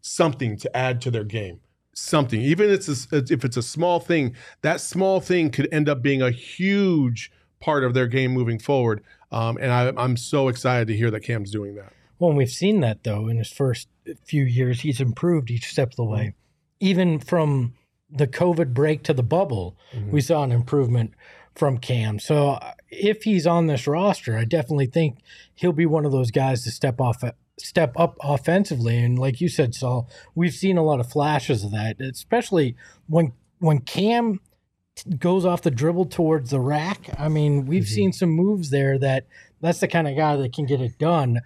something 0.00 0.56
to 0.58 0.76
add 0.76 1.00
to 1.02 1.10
their 1.10 1.24
game. 1.24 1.60
Something, 1.92 2.40
even 2.40 2.70
if 2.70 2.88
it's 2.88 3.12
a, 3.12 3.24
if 3.28 3.44
it's 3.44 3.56
a 3.56 3.62
small 3.62 3.98
thing, 3.98 4.36
that 4.62 4.80
small 4.80 5.20
thing 5.20 5.50
could 5.50 5.68
end 5.72 5.88
up 5.88 6.00
being 6.00 6.22
a 6.22 6.30
huge 6.30 7.32
part 7.60 7.82
of 7.82 7.92
their 7.92 8.06
game 8.06 8.30
moving 8.30 8.60
forward. 8.60 9.02
Um, 9.32 9.58
and 9.60 9.72
I, 9.72 9.92
I'm 10.00 10.16
so 10.16 10.46
excited 10.46 10.86
to 10.88 10.96
hear 10.96 11.10
that 11.10 11.20
Cam's 11.20 11.50
doing 11.50 11.74
that. 11.74 11.92
Well, 12.18 12.30
and 12.30 12.38
we've 12.38 12.50
seen 12.50 12.80
that 12.80 13.04
though 13.04 13.28
in 13.28 13.38
his 13.38 13.52
first 13.52 13.88
few 14.24 14.44
years, 14.44 14.80
he's 14.80 15.00
improved 15.00 15.50
each 15.50 15.66
step 15.66 15.90
of 15.90 15.96
the 15.96 16.04
way. 16.04 16.34
Even 16.80 17.18
from 17.18 17.74
the 18.10 18.26
COVID 18.26 18.72
break 18.72 19.02
to 19.04 19.14
the 19.14 19.22
bubble, 19.22 19.76
we 20.10 20.20
saw 20.20 20.42
an 20.42 20.52
improvement 20.52 21.12
from 21.54 21.78
Cam. 21.78 22.18
So 22.18 22.50
uh, 22.50 22.72
if 22.88 23.24
he's 23.24 23.46
on 23.46 23.66
this 23.66 23.86
roster, 23.86 24.38
I 24.38 24.44
definitely 24.44 24.86
think 24.86 25.18
he'll 25.54 25.72
be 25.72 25.86
one 25.86 26.06
of 26.06 26.12
those 26.12 26.30
guys 26.30 26.62
to 26.64 26.70
step 26.70 27.00
off, 27.00 27.22
step 27.58 27.92
up 27.98 28.16
offensively. 28.22 28.98
And 28.98 29.18
like 29.18 29.40
you 29.40 29.48
said, 29.48 29.74
Saul, 29.74 30.08
we've 30.34 30.54
seen 30.54 30.78
a 30.78 30.84
lot 30.84 31.00
of 31.00 31.10
flashes 31.10 31.64
of 31.64 31.72
that, 31.72 32.00
especially 32.00 32.76
when 33.08 33.32
when 33.58 33.80
Cam 33.80 34.40
goes 35.18 35.44
off 35.44 35.62
the 35.62 35.70
dribble 35.70 36.06
towards 36.06 36.50
the 36.50 36.60
rack. 36.60 37.10
I 37.18 37.28
mean, 37.28 37.66
we've 37.66 37.86
seen 37.86 38.12
some 38.12 38.30
moves 38.30 38.70
there 38.70 38.98
that 38.98 39.26
that's 39.60 39.80
the 39.80 39.88
kind 39.88 40.08
of 40.08 40.16
guy 40.16 40.36
that 40.36 40.52
can 40.52 40.66
get 40.66 40.80
it 40.80 40.98
done. 40.98 41.40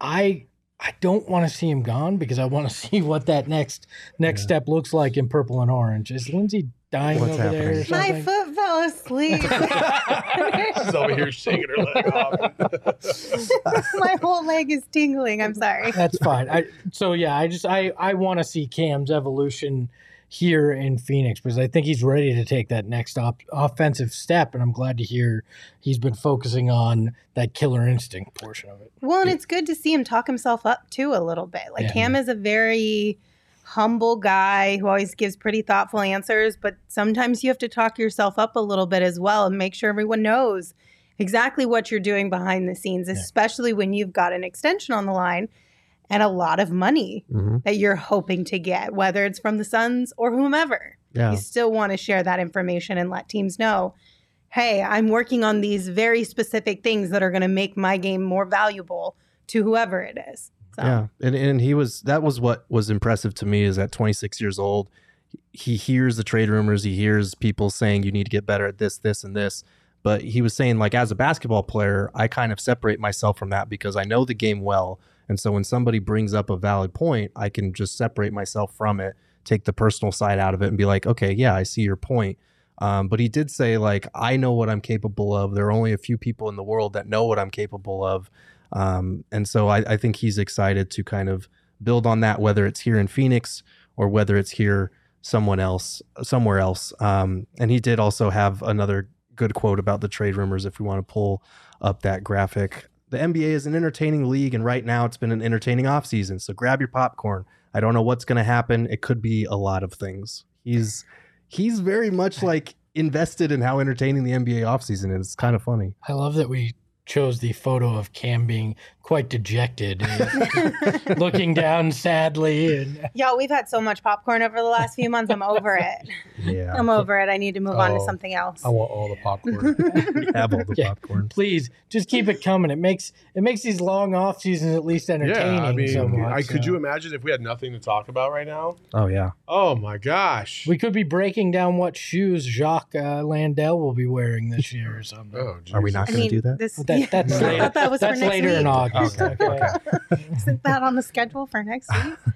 I 0.00 0.46
I 0.80 0.94
don't 1.00 1.28
want 1.28 1.48
to 1.48 1.54
see 1.54 1.68
him 1.68 1.82
gone 1.82 2.18
because 2.18 2.38
I 2.38 2.44
want 2.44 2.68
to 2.68 2.74
see 2.88 3.02
what 3.02 3.26
that 3.26 3.48
next 3.48 3.86
next 4.18 4.42
step 4.42 4.68
looks 4.68 4.92
like 4.92 5.16
in 5.16 5.28
purple 5.28 5.60
and 5.60 5.70
orange. 5.70 6.10
Is 6.10 6.32
Lindsay 6.32 6.68
dying 6.90 7.20
What's 7.20 7.38
over 7.38 7.50
there 7.50 7.72
or 7.72 7.82
happening? 7.82 8.14
My 8.14 8.22
foot 8.22 8.54
fell 8.54 8.80
asleep. 8.80 9.42
She's 10.84 10.94
over 10.94 11.14
here 11.14 11.32
shaking 11.32 11.66
her 11.68 11.82
leg 11.82 12.06
off. 12.12 13.50
My 13.94 14.16
whole 14.22 14.46
leg 14.46 14.70
is 14.70 14.84
tingling. 14.92 15.42
I'm 15.42 15.54
sorry. 15.54 15.90
That's 15.90 16.18
fine. 16.18 16.48
I, 16.48 16.64
so 16.92 17.12
yeah, 17.12 17.36
I 17.36 17.48
just 17.48 17.66
I 17.66 17.92
I 17.98 18.14
want 18.14 18.38
to 18.38 18.44
see 18.44 18.66
Cam's 18.66 19.10
evolution 19.10 19.90
here 20.28 20.70
in 20.70 20.98
Phoenix 20.98 21.40
because 21.40 21.58
I 21.58 21.66
think 21.66 21.86
he's 21.86 22.04
ready 22.04 22.34
to 22.34 22.44
take 22.44 22.68
that 22.68 22.86
next 22.86 23.16
op- 23.16 23.42
offensive 23.50 24.12
step, 24.12 24.52
and 24.52 24.62
I'm 24.62 24.72
glad 24.72 24.98
to 24.98 25.04
hear 25.04 25.42
he's 25.80 25.98
been 25.98 26.14
focusing 26.14 26.70
on 26.70 27.14
that 27.34 27.54
killer 27.54 27.88
instinct 27.88 28.34
portion 28.34 28.68
of 28.68 28.80
it. 28.82 28.92
Well, 29.00 29.22
and 29.22 29.30
it's 29.30 29.46
good 29.46 29.66
to 29.66 29.74
see 29.74 29.92
him 29.92 30.04
talk 30.04 30.26
himself 30.26 30.66
up 30.66 30.90
too 30.90 31.14
a 31.14 31.22
little 31.24 31.46
bit. 31.46 31.72
Like 31.72 31.84
Yeah. 31.84 31.92
Cam 31.92 32.14
is 32.14 32.28
a 32.28 32.34
very 32.34 33.18
humble 33.64 34.16
guy 34.16 34.76
who 34.78 34.86
always 34.86 35.14
gives 35.14 35.34
pretty 35.36 35.62
thoughtful 35.62 36.00
answers, 36.00 36.56
but 36.56 36.76
sometimes 36.88 37.42
you 37.42 37.48
have 37.48 37.58
to 37.58 37.68
talk 37.68 37.98
yourself 37.98 38.38
up 38.38 38.54
a 38.54 38.60
little 38.60 38.86
bit 38.86 39.02
as 39.02 39.18
well 39.18 39.46
and 39.46 39.56
make 39.56 39.74
sure 39.74 39.88
everyone 39.88 40.22
knows 40.22 40.74
exactly 41.18 41.66
what 41.66 41.90
you're 41.90 42.00
doing 42.00 42.30
behind 42.30 42.68
the 42.68 42.74
scenes, 42.74 43.08
especially 43.08 43.72
when 43.72 43.92
you've 43.92 44.12
got 44.12 44.32
an 44.32 44.44
extension 44.44 44.94
on 44.94 45.04
the 45.06 45.12
line 45.12 45.48
and 46.10 46.22
a 46.22 46.28
lot 46.28 46.58
of 46.60 46.70
money 46.70 47.24
Mhm. 47.32 47.62
that 47.64 47.76
you're 47.76 47.96
hoping 47.96 48.44
to 48.46 48.58
get, 48.58 48.94
whether 48.94 49.24
it's 49.24 49.38
from 49.38 49.58
the 49.58 49.64
Suns 49.64 50.12
or 50.16 50.32
whomever. 50.32 50.96
Yeah. 51.12 51.32
You 51.32 51.36
still 51.36 51.70
want 51.72 51.92
to 51.92 51.96
share 51.98 52.22
that 52.22 52.40
information 52.40 52.96
and 52.98 53.10
let 53.10 53.28
teams 53.28 53.58
know, 53.58 53.94
hey, 54.50 54.82
I'm 54.82 55.08
working 55.08 55.44
on 55.44 55.60
these 55.60 55.88
very 55.88 56.24
specific 56.24 56.82
things 56.82 57.10
that 57.10 57.22
are 57.22 57.30
going 57.30 57.42
to 57.42 57.48
make 57.48 57.76
my 57.76 57.96
game 57.98 58.22
more 58.22 58.46
valuable 58.46 59.16
to 59.48 59.62
whoever 59.62 60.00
it 60.00 60.18
is. 60.32 60.50
So, 60.76 60.82
Yeah, 60.84 61.06
and 61.20 61.34
and 61.34 61.60
he 61.60 61.74
was 61.74 62.02
that 62.02 62.22
was 62.22 62.40
what 62.40 62.64
was 62.70 62.88
impressive 62.88 63.34
to 63.34 63.46
me 63.46 63.64
is 63.64 63.78
at 63.78 63.90
26 63.92 64.40
years 64.40 64.58
old, 64.58 64.88
he 65.52 65.76
hears 65.76 66.16
the 66.16 66.24
trade 66.24 66.48
rumors, 66.48 66.84
he 66.84 66.94
hears 66.94 67.34
people 67.34 67.68
saying 67.68 68.04
you 68.04 68.12
need 68.12 68.24
to 68.24 68.30
get 68.30 68.46
better 68.46 68.66
at 68.66 68.78
this, 68.78 68.96
this, 68.98 69.24
and 69.24 69.34
this. 69.36 69.64
But 70.02 70.22
he 70.22 70.40
was 70.40 70.54
saying 70.54 70.78
like 70.78 70.94
as 70.94 71.10
a 71.10 71.14
basketball 71.16 71.64
player, 71.64 72.10
I 72.14 72.28
kind 72.28 72.52
of 72.52 72.60
separate 72.60 73.00
myself 73.00 73.36
from 73.38 73.50
that 73.50 73.68
because 73.68 73.96
I 73.96 74.04
know 74.04 74.24
the 74.24 74.34
game 74.34 74.60
well, 74.60 75.00
and 75.28 75.38
so 75.38 75.52
when 75.52 75.64
somebody 75.64 75.98
brings 75.98 76.34
up 76.34 76.50
a 76.50 76.56
valid 76.56 76.94
point, 76.94 77.32
I 77.36 77.48
can 77.48 77.72
just 77.72 77.96
separate 77.96 78.32
myself 78.32 78.74
from 78.76 79.00
it, 79.00 79.14
take 79.44 79.64
the 79.64 79.72
personal 79.72 80.12
side 80.12 80.38
out 80.38 80.54
of 80.54 80.62
it, 80.62 80.68
and 80.68 80.78
be 80.78 80.84
like, 80.84 81.06
okay, 81.06 81.32
yeah, 81.32 81.54
I 81.54 81.62
see 81.62 81.82
your 81.82 81.96
point. 81.96 82.38
Um, 82.80 83.08
but 83.08 83.18
he 83.20 83.28
did 83.28 83.50
say 83.50 83.76
like 83.76 84.06
I 84.14 84.36
know 84.36 84.52
what 84.52 84.70
I'm 84.70 84.80
capable 84.80 85.34
of. 85.34 85.54
There 85.54 85.66
are 85.66 85.72
only 85.72 85.92
a 85.92 85.98
few 85.98 86.16
people 86.16 86.48
in 86.48 86.56
the 86.56 86.62
world 86.62 86.92
that 86.92 87.08
know 87.08 87.24
what 87.24 87.38
I'm 87.38 87.50
capable 87.50 88.04
of. 88.04 88.30
Um, 88.72 89.24
and 89.32 89.48
so 89.48 89.68
I, 89.68 89.78
I 89.78 89.96
think 89.96 90.16
he's 90.16 90.38
excited 90.38 90.90
to 90.92 91.02
kind 91.02 91.28
of 91.28 91.48
build 91.82 92.06
on 92.06 92.20
that, 92.20 92.40
whether 92.40 92.66
it's 92.66 92.80
here 92.80 92.98
in 92.98 93.08
Phoenix 93.08 93.62
or 93.96 94.08
whether 94.08 94.36
it's 94.36 94.52
here 94.52 94.92
someone 95.22 95.60
else, 95.60 96.00
somewhere 96.22 96.58
else. 96.58 96.92
Um, 97.00 97.46
and 97.58 97.70
he 97.70 97.80
did 97.80 97.98
also 97.98 98.30
have 98.30 98.62
another 98.62 99.08
good 99.34 99.54
quote 99.54 99.78
about 99.78 100.00
the 100.00 100.08
trade 100.08 100.36
rumors. 100.36 100.64
If 100.64 100.78
we 100.78 100.86
want 100.86 101.06
to 101.06 101.12
pull 101.12 101.42
up 101.80 102.02
that 102.02 102.22
graphic, 102.22 102.88
the 103.10 103.18
NBA 103.18 103.42
is 103.42 103.66
an 103.66 103.74
entertaining 103.74 104.28
league, 104.28 104.54
and 104.54 104.64
right 104.64 104.84
now 104.84 105.04
it's 105.04 105.16
been 105.16 105.32
an 105.32 105.42
entertaining 105.42 105.86
offseason. 105.86 106.40
So 106.40 106.52
grab 106.52 106.80
your 106.80 106.88
popcorn. 106.88 107.44
I 107.74 107.80
don't 107.80 107.94
know 107.94 108.02
what's 108.02 108.24
going 108.24 108.36
to 108.36 108.44
happen. 108.44 108.86
It 108.90 109.00
could 109.00 109.22
be 109.22 109.44
a 109.44 109.54
lot 109.54 109.82
of 109.82 109.92
things. 109.92 110.44
He's 110.64 111.04
he's 111.48 111.80
very 111.80 112.10
much 112.10 112.42
like 112.42 112.74
invested 112.94 113.52
in 113.52 113.60
how 113.60 113.80
entertaining 113.80 114.24
the 114.24 114.32
NBA 114.32 114.62
offseason 114.62 115.18
is. 115.18 115.28
It's 115.28 115.34
kind 115.34 115.54
of 115.54 115.62
funny. 115.62 115.94
I 116.08 116.12
love 116.12 116.34
that 116.34 116.48
we 116.48 116.74
chose 117.08 117.40
the 117.40 117.52
photo 117.54 117.96
of 117.96 118.12
Cam 118.12 118.46
being 118.46 118.76
quite 119.02 119.30
dejected, 119.30 120.06
looking 121.16 121.54
down 121.54 121.90
sadly. 121.90 122.76
And 122.76 123.08
Yo, 123.14 123.34
we've 123.36 123.48
had 123.50 123.66
so 123.66 123.80
much 123.80 124.02
popcorn 124.02 124.42
over 124.42 124.56
the 124.56 124.62
last 124.64 124.94
few 124.94 125.08
months. 125.08 125.32
I'm 125.32 125.42
over 125.42 125.76
it. 125.76 126.08
Yeah. 126.44 126.74
I'm 126.76 126.90
over 126.90 127.18
it. 127.18 127.30
I 127.30 127.38
need 127.38 127.54
to 127.54 127.60
move 127.60 127.76
on 127.76 127.92
to 127.92 127.96
Oh, 127.96 128.04
something 128.06 128.34
else. 128.34 128.62
I 128.64 128.68
want 128.68 128.90
all 128.90 129.08
the 129.08 129.16
popcorn. 129.16 130.30
have 130.34 130.52
all 130.52 130.62
the 130.64 130.74
Yeah. 130.76 130.88
popcorn. 130.90 131.28
please 131.30 131.70
just 131.88 132.08
keep 132.10 132.28
it 132.28 132.42
coming. 132.44 132.70
It 132.70 132.76
makes 132.78 133.12
it 133.34 133.42
makes 133.42 133.62
these 133.62 133.80
long 133.80 134.14
off 134.14 134.42
seasons 134.42 134.76
at 134.76 134.84
least 134.84 135.08
entertaining. 135.08 135.54
yeah, 135.54 135.64
I 135.64 135.72
mean, 135.72 135.88
so 135.88 136.06
much, 136.06 136.30
I, 136.30 136.42
could 136.42 136.62
so. 136.64 136.70
you 136.72 136.76
imagine 136.76 137.14
if 137.14 137.22
we 137.24 137.30
had 137.30 137.40
nothing 137.40 137.72
to 137.72 137.78
talk 137.78 138.08
about 138.08 138.30
right 138.30 138.46
now? 138.46 138.76
Oh 138.92 139.06
yeah. 139.06 139.30
Oh 139.48 139.74
my 139.74 139.96
gosh. 139.96 140.66
We 140.66 140.76
could 140.76 140.92
be 140.92 141.02
breaking 141.02 141.50
down 141.50 141.78
what 141.78 141.96
shoes 141.96 142.44
Jock 142.44 142.90
uh, 142.94 143.22
Landale 143.22 143.78
will 143.80 143.94
be 143.94 144.06
wearing 144.06 144.50
this 144.50 144.70
year 144.74 144.98
or 144.98 145.02
something. 145.02 145.40
oh, 145.40 145.56
Are 145.72 145.80
we 145.80 145.90
not 145.90 146.10
I 146.10 146.12
going 146.12 146.24
to 146.24 146.28
do 146.28 146.40
that? 146.42 146.58
This, 146.58 146.76
That- 146.76 146.97
yeah, 147.00 147.06
that's 147.10 147.32
I 147.34 147.40
later. 147.42 147.58
thought 147.64 147.74
that 147.74 147.90
was 147.90 148.00
That's 148.00 148.18
for 148.18 148.24
next 148.26 148.30
later 148.34 148.48
week. 148.48 148.58
in 148.58 148.66
August. 148.66 149.20
Okay, 149.20 149.44
okay. 149.46 150.24
Isn't 150.36 150.62
that 150.64 150.82
on 150.82 150.94
the 150.94 151.02
schedule 151.02 151.46
for 151.46 151.62
next 151.62 151.90
week? 152.04 152.14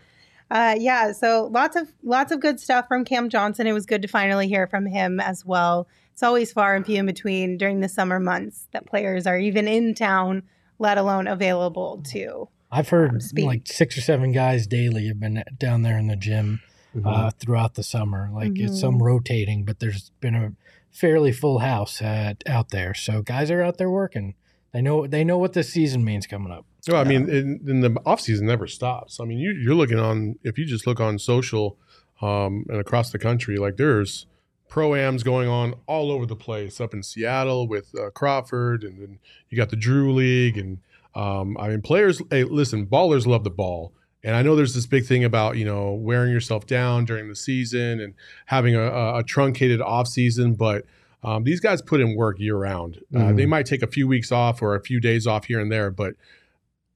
Uh, 0.50 0.74
yeah, 0.78 1.12
so 1.12 1.48
lots 1.50 1.76
of 1.76 1.90
lots 2.02 2.30
of 2.30 2.38
good 2.38 2.60
stuff 2.60 2.86
from 2.86 3.06
Cam 3.06 3.30
Johnson. 3.30 3.66
It 3.66 3.72
was 3.72 3.86
good 3.86 4.02
to 4.02 4.08
finally 4.08 4.48
hear 4.48 4.66
from 4.66 4.84
him 4.84 5.18
as 5.18 5.46
well. 5.46 5.88
It's 6.12 6.22
always 6.22 6.52
far 6.52 6.76
and 6.76 6.84
few 6.84 6.98
in 7.00 7.06
between 7.06 7.56
during 7.56 7.80
the 7.80 7.88
summer 7.88 8.20
months 8.20 8.68
that 8.72 8.84
players 8.84 9.26
are 9.26 9.38
even 9.38 9.66
in 9.66 9.94
town, 9.94 10.42
let 10.78 10.98
alone 10.98 11.26
available 11.26 12.02
to. 12.10 12.50
I've 12.70 12.90
heard 12.90 13.12
Um, 13.12 13.20
speak. 13.20 13.46
like 13.46 13.62
six 13.66 13.96
or 13.96 14.02
seven 14.02 14.30
guys 14.30 14.66
daily 14.66 15.08
have 15.08 15.18
been 15.18 15.42
down 15.58 15.80
there 15.80 15.96
in 15.96 16.08
the 16.08 16.16
gym 16.16 16.60
Mhm. 16.94 17.06
uh, 17.06 17.30
throughout 17.38 17.72
the 17.76 17.82
summer. 17.82 18.28
Like 18.30 18.58
it's 18.58 18.72
Mhm. 18.76 18.80
some 18.80 19.02
rotating, 19.02 19.64
but 19.64 19.80
there's 19.80 20.10
been 20.20 20.34
a 20.34 20.52
fairly 20.90 21.32
full 21.32 21.60
house 21.60 22.02
uh, 22.02 22.34
out 22.46 22.68
there. 22.72 22.92
So 22.92 23.22
guys 23.22 23.50
are 23.50 23.62
out 23.62 23.78
there 23.78 23.88
working. 23.90 24.34
They 24.72 24.80
know 24.80 25.06
they 25.06 25.22
know 25.22 25.36
what 25.38 25.52
this 25.52 25.70
season 25.70 26.04
means 26.04 26.26
coming 26.26 26.50
up. 26.50 26.64
No, 26.88 26.96
I 26.96 27.04
mean, 27.04 27.28
in, 27.28 27.60
in 27.66 27.80
the 27.80 28.00
off 28.06 28.20
season 28.20 28.46
never 28.46 28.66
stops. 28.66 29.20
I 29.20 29.24
mean, 29.24 29.38
you, 29.38 29.52
you're 29.52 29.74
looking 29.74 29.98
on 29.98 30.38
if 30.42 30.58
you 30.58 30.64
just 30.64 30.86
look 30.86 30.98
on 30.98 31.18
social 31.18 31.76
um, 32.22 32.64
and 32.68 32.80
across 32.80 33.10
the 33.10 33.18
country, 33.18 33.58
like 33.58 33.76
there's 33.76 34.26
proams 34.70 35.22
going 35.22 35.48
on 35.48 35.74
all 35.86 36.10
over 36.10 36.24
the 36.24 36.36
place. 36.36 36.80
Up 36.80 36.94
in 36.94 37.02
Seattle 37.02 37.68
with 37.68 37.94
uh, 37.98 38.10
Crawford, 38.10 38.82
and 38.82 39.00
then 39.00 39.18
you 39.50 39.56
got 39.56 39.68
the 39.68 39.76
Drew 39.76 40.12
League, 40.12 40.56
and 40.56 40.78
um, 41.14 41.56
I 41.58 41.68
mean, 41.68 41.82
players. 41.82 42.22
Hey, 42.30 42.44
listen, 42.44 42.86
ballers 42.86 43.26
love 43.26 43.44
the 43.44 43.50
ball. 43.50 43.92
And 44.24 44.36
I 44.36 44.42
know 44.42 44.54
there's 44.54 44.74
this 44.74 44.86
big 44.86 45.04
thing 45.04 45.24
about 45.24 45.56
you 45.56 45.64
know 45.64 45.92
wearing 45.92 46.32
yourself 46.32 46.66
down 46.66 47.04
during 47.04 47.28
the 47.28 47.36
season 47.36 48.00
and 48.00 48.14
having 48.46 48.74
a, 48.74 48.82
a, 48.82 49.18
a 49.18 49.22
truncated 49.22 49.82
off 49.82 50.08
season, 50.08 50.54
but 50.54 50.86
um, 51.22 51.44
these 51.44 51.60
guys 51.60 51.80
put 51.82 52.00
in 52.00 52.16
work 52.16 52.38
year 52.40 52.56
round. 52.56 52.98
Uh, 53.14 53.18
Mhm. 53.18 53.36
they 53.36 53.46
might 53.46 53.66
take 53.66 53.82
a 53.82 53.86
few 53.86 54.06
weeks 54.08 54.32
off 54.32 54.60
or 54.62 54.74
a 54.74 54.80
few 54.80 55.00
days 55.00 55.26
off 55.26 55.44
here 55.46 55.60
and 55.60 55.70
there, 55.70 55.90
but 55.90 56.14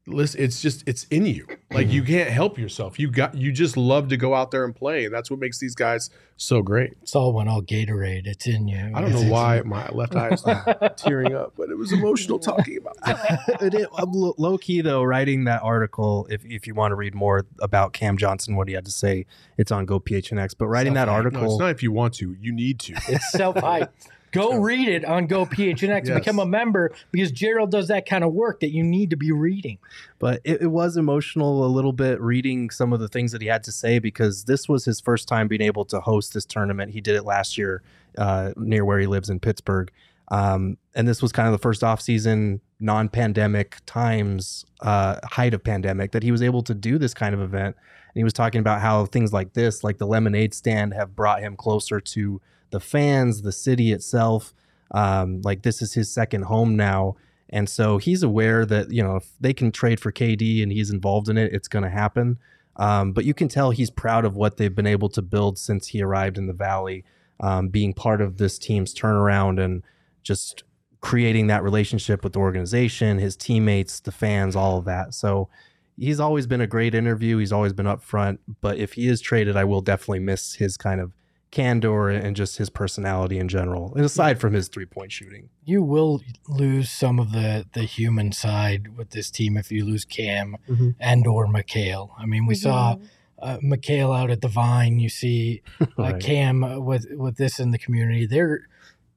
listen, 0.08 0.40
it's 0.40 0.62
just 0.62 0.84
it's 0.88 1.04
in 1.04 1.26
you. 1.26 1.46
Like 1.72 1.90
you 1.92 2.02
can't 2.04 2.30
help 2.30 2.58
yourself. 2.58 2.98
You 2.98 3.10
got 3.10 3.34
you 3.34 3.50
just 3.52 3.76
love 3.76 4.08
to 4.08 4.16
go 4.16 4.34
out 4.34 4.50
there 4.52 4.64
and 4.64 4.74
play, 4.74 5.04
and 5.04 5.12
that's 5.14 5.30
what 5.30 5.40
makes 5.40 5.58
these 5.58 5.74
guys 5.74 6.10
so 6.36 6.62
great. 6.62 6.92
It's 7.02 7.14
all 7.16 7.32
when 7.32 7.48
all 7.48 7.60
Gatorade. 7.60 8.26
It's 8.26 8.46
in 8.46 8.68
you. 8.68 8.92
I 8.94 9.00
don't 9.00 9.10
know 9.12 9.30
why 9.32 9.62
my 9.64 9.88
left 9.88 10.14
eye 10.14 10.28
is 10.30 10.42
tearing 10.96 11.34
up, 11.34 11.54
but 11.56 11.70
it 11.70 11.76
was 11.76 11.92
emotional 11.92 12.38
talking 12.38 12.78
about. 12.78 12.96
That. 13.04 13.58
it 13.62 13.74
is, 13.74 13.86
I'm 13.96 14.12
lo- 14.12 14.34
low 14.38 14.58
key 14.58 14.80
though, 14.80 15.02
writing 15.02 15.44
that 15.44 15.62
article. 15.62 16.26
If 16.30 16.44
if 16.44 16.66
you 16.68 16.74
want 16.74 16.92
to 16.92 16.96
read 16.96 17.14
more 17.14 17.44
about 17.60 17.92
Cam 17.92 18.16
Johnson, 18.16 18.54
what 18.54 18.68
he 18.68 18.74
had 18.74 18.84
to 18.84 18.92
say, 18.92 19.26
it's 19.58 19.72
on 19.72 19.86
Go 19.86 19.98
PHNX. 19.98 20.54
But 20.56 20.68
writing 20.68 20.94
that 20.94 21.06
Self-hype. 21.08 21.16
article, 21.24 21.40
No, 21.42 21.50
it's 21.50 21.58
not 21.58 21.70
if 21.70 21.82
you 21.82 21.90
want 21.92 22.14
to. 22.14 22.36
You 22.40 22.52
need 22.52 22.78
to. 22.80 22.94
It's 23.08 23.32
self 23.32 23.56
hype. 23.56 23.92
Go 24.32 24.58
read 24.58 24.88
it 24.88 25.04
on 25.04 25.26
Go 25.26 25.46
PHNX 25.46 26.06
Yes. 26.08 26.18
become 26.18 26.38
a 26.38 26.46
member 26.46 26.92
because 27.10 27.32
Gerald 27.32 27.70
does 27.70 27.88
that 27.88 28.06
kind 28.06 28.22
of 28.24 28.32
work 28.32 28.60
that 28.60 28.70
you 28.70 28.82
need 28.82 29.10
to 29.10 29.16
be 29.16 29.32
reading. 29.32 29.78
but 30.18 30.40
it, 30.44 30.62
it 30.62 30.66
was 30.68 30.96
emotional 30.96 31.64
a 31.64 31.68
little 31.68 31.92
bit 31.92 32.20
reading 32.20 32.70
some 32.70 32.92
of 32.92 33.00
the 33.00 33.08
things 33.08 33.32
that 33.32 33.40
he 33.40 33.48
had 33.48 33.62
to 33.64 33.72
say 33.72 33.98
because 33.98 34.44
this 34.44 34.68
was 34.68 34.84
his 34.84 35.00
first 35.00 35.28
time 35.28 35.48
being 35.48 35.62
able 35.62 35.84
to 35.86 36.00
host 36.00 36.34
this 36.34 36.44
tournament. 36.44 36.92
He 36.92 37.00
did 37.00 37.16
it 37.16 37.24
last 37.24 37.56
year 37.56 37.82
uh, 38.18 38.52
near 38.56 38.84
where 38.84 38.98
he 38.98 39.06
lives 39.06 39.30
in 39.30 39.40
Pittsburgh. 39.40 39.90
Um, 40.28 40.76
and 40.94 41.06
this 41.06 41.22
was 41.22 41.32
kind 41.32 41.46
of 41.46 41.52
the 41.52 41.58
first 41.58 41.84
off-season 41.84 42.60
non-pandemic 42.80 43.78
times 43.86 44.64
uh, 44.80 45.18
height 45.24 45.54
of 45.54 45.62
pandemic 45.62 46.12
that 46.12 46.22
he 46.22 46.30
was 46.32 46.42
able 46.42 46.62
to 46.62 46.74
do 46.74 46.98
this 46.98 47.14
kind 47.14 47.34
of 47.34 47.40
event 47.40 47.76
and 47.76 48.20
he 48.20 48.24
was 48.24 48.32
talking 48.32 48.60
about 48.60 48.80
how 48.80 49.06
things 49.06 49.32
like 49.32 49.52
this 49.54 49.82
like 49.84 49.98
the 49.98 50.06
lemonade 50.06 50.52
stand 50.52 50.92
have 50.92 51.14
brought 51.16 51.40
him 51.40 51.56
closer 51.56 52.00
to 52.00 52.40
the 52.70 52.80
fans 52.80 53.42
the 53.42 53.52
city 53.52 53.92
itself 53.92 54.52
um, 54.92 55.40
like 55.42 55.62
this 55.62 55.82
is 55.82 55.94
his 55.94 56.12
second 56.12 56.42
home 56.42 56.76
now 56.76 57.16
and 57.48 57.68
so 57.68 57.98
he's 57.98 58.22
aware 58.22 58.66
that, 58.66 58.90
you 58.90 59.02
know, 59.02 59.16
if 59.16 59.28
they 59.40 59.52
can 59.52 59.70
trade 59.70 60.00
for 60.00 60.10
KD 60.10 60.62
and 60.62 60.72
he's 60.72 60.90
involved 60.90 61.28
in 61.28 61.38
it, 61.38 61.52
it's 61.52 61.68
going 61.68 61.84
to 61.84 61.90
happen. 61.90 62.38
Um, 62.76 63.12
but 63.12 63.24
you 63.24 63.34
can 63.34 63.48
tell 63.48 63.70
he's 63.70 63.90
proud 63.90 64.24
of 64.24 64.36
what 64.36 64.56
they've 64.56 64.74
been 64.74 64.86
able 64.86 65.08
to 65.10 65.22
build 65.22 65.58
since 65.58 65.88
he 65.88 66.02
arrived 66.02 66.36
in 66.36 66.46
the 66.46 66.52
Valley, 66.52 67.04
um, 67.40 67.68
being 67.68 67.94
part 67.94 68.20
of 68.20 68.38
this 68.38 68.58
team's 68.58 68.94
turnaround 68.94 69.62
and 69.62 69.82
just 70.22 70.64
creating 71.00 71.46
that 71.46 71.62
relationship 71.62 72.24
with 72.24 72.32
the 72.32 72.38
organization, 72.38 73.18
his 73.18 73.36
teammates, 73.36 74.00
the 74.00 74.12
fans, 74.12 74.56
all 74.56 74.78
of 74.78 74.84
that. 74.84 75.14
So 75.14 75.48
he's 75.96 76.20
always 76.20 76.46
been 76.46 76.60
a 76.60 76.66
great 76.66 76.94
interview. 76.94 77.38
He's 77.38 77.52
always 77.52 77.72
been 77.72 77.86
upfront. 77.86 78.38
But 78.60 78.76
if 78.76 78.94
he 78.94 79.06
is 79.06 79.20
traded, 79.20 79.56
I 79.56 79.64
will 79.64 79.80
definitely 79.80 80.18
miss 80.18 80.54
his 80.54 80.76
kind 80.76 81.00
of 81.00 81.12
candor 81.56 82.10
and 82.10 82.36
just 82.36 82.58
his 82.58 82.68
personality 82.68 83.38
in 83.38 83.48
general, 83.48 83.94
and 83.94 84.04
aside 84.04 84.38
from 84.38 84.52
his 84.52 84.68
three 84.68 84.84
point 84.86 85.10
shooting. 85.10 85.48
You 85.64 85.82
will 85.82 86.20
lose 86.48 86.90
some 86.90 87.18
of 87.18 87.32
the 87.32 87.64
the 87.72 87.82
human 87.84 88.32
side 88.32 88.96
with 88.96 89.10
this 89.10 89.30
team 89.30 89.56
if 89.56 89.72
you 89.72 89.84
lose 89.84 90.04
Cam 90.04 90.56
Mhm. 90.68 90.94
and 91.00 91.26
or 91.26 91.46
Mikal. 91.46 92.10
I 92.18 92.26
mean, 92.26 92.44
we 92.46 92.54
saw 92.54 92.96
uh, 93.38 93.58
Mikal 93.62 94.18
out 94.18 94.30
at 94.30 94.40
the 94.42 94.48
Vine. 94.48 94.98
You 94.98 95.08
see 95.08 95.62
uh, 95.80 95.86
Right. 95.98 96.20
Cam 96.22 96.84
with 96.84 97.06
with 97.12 97.36
this 97.36 97.58
in 97.58 97.70
the 97.70 97.78
community. 97.78 98.26
They're 98.26 98.68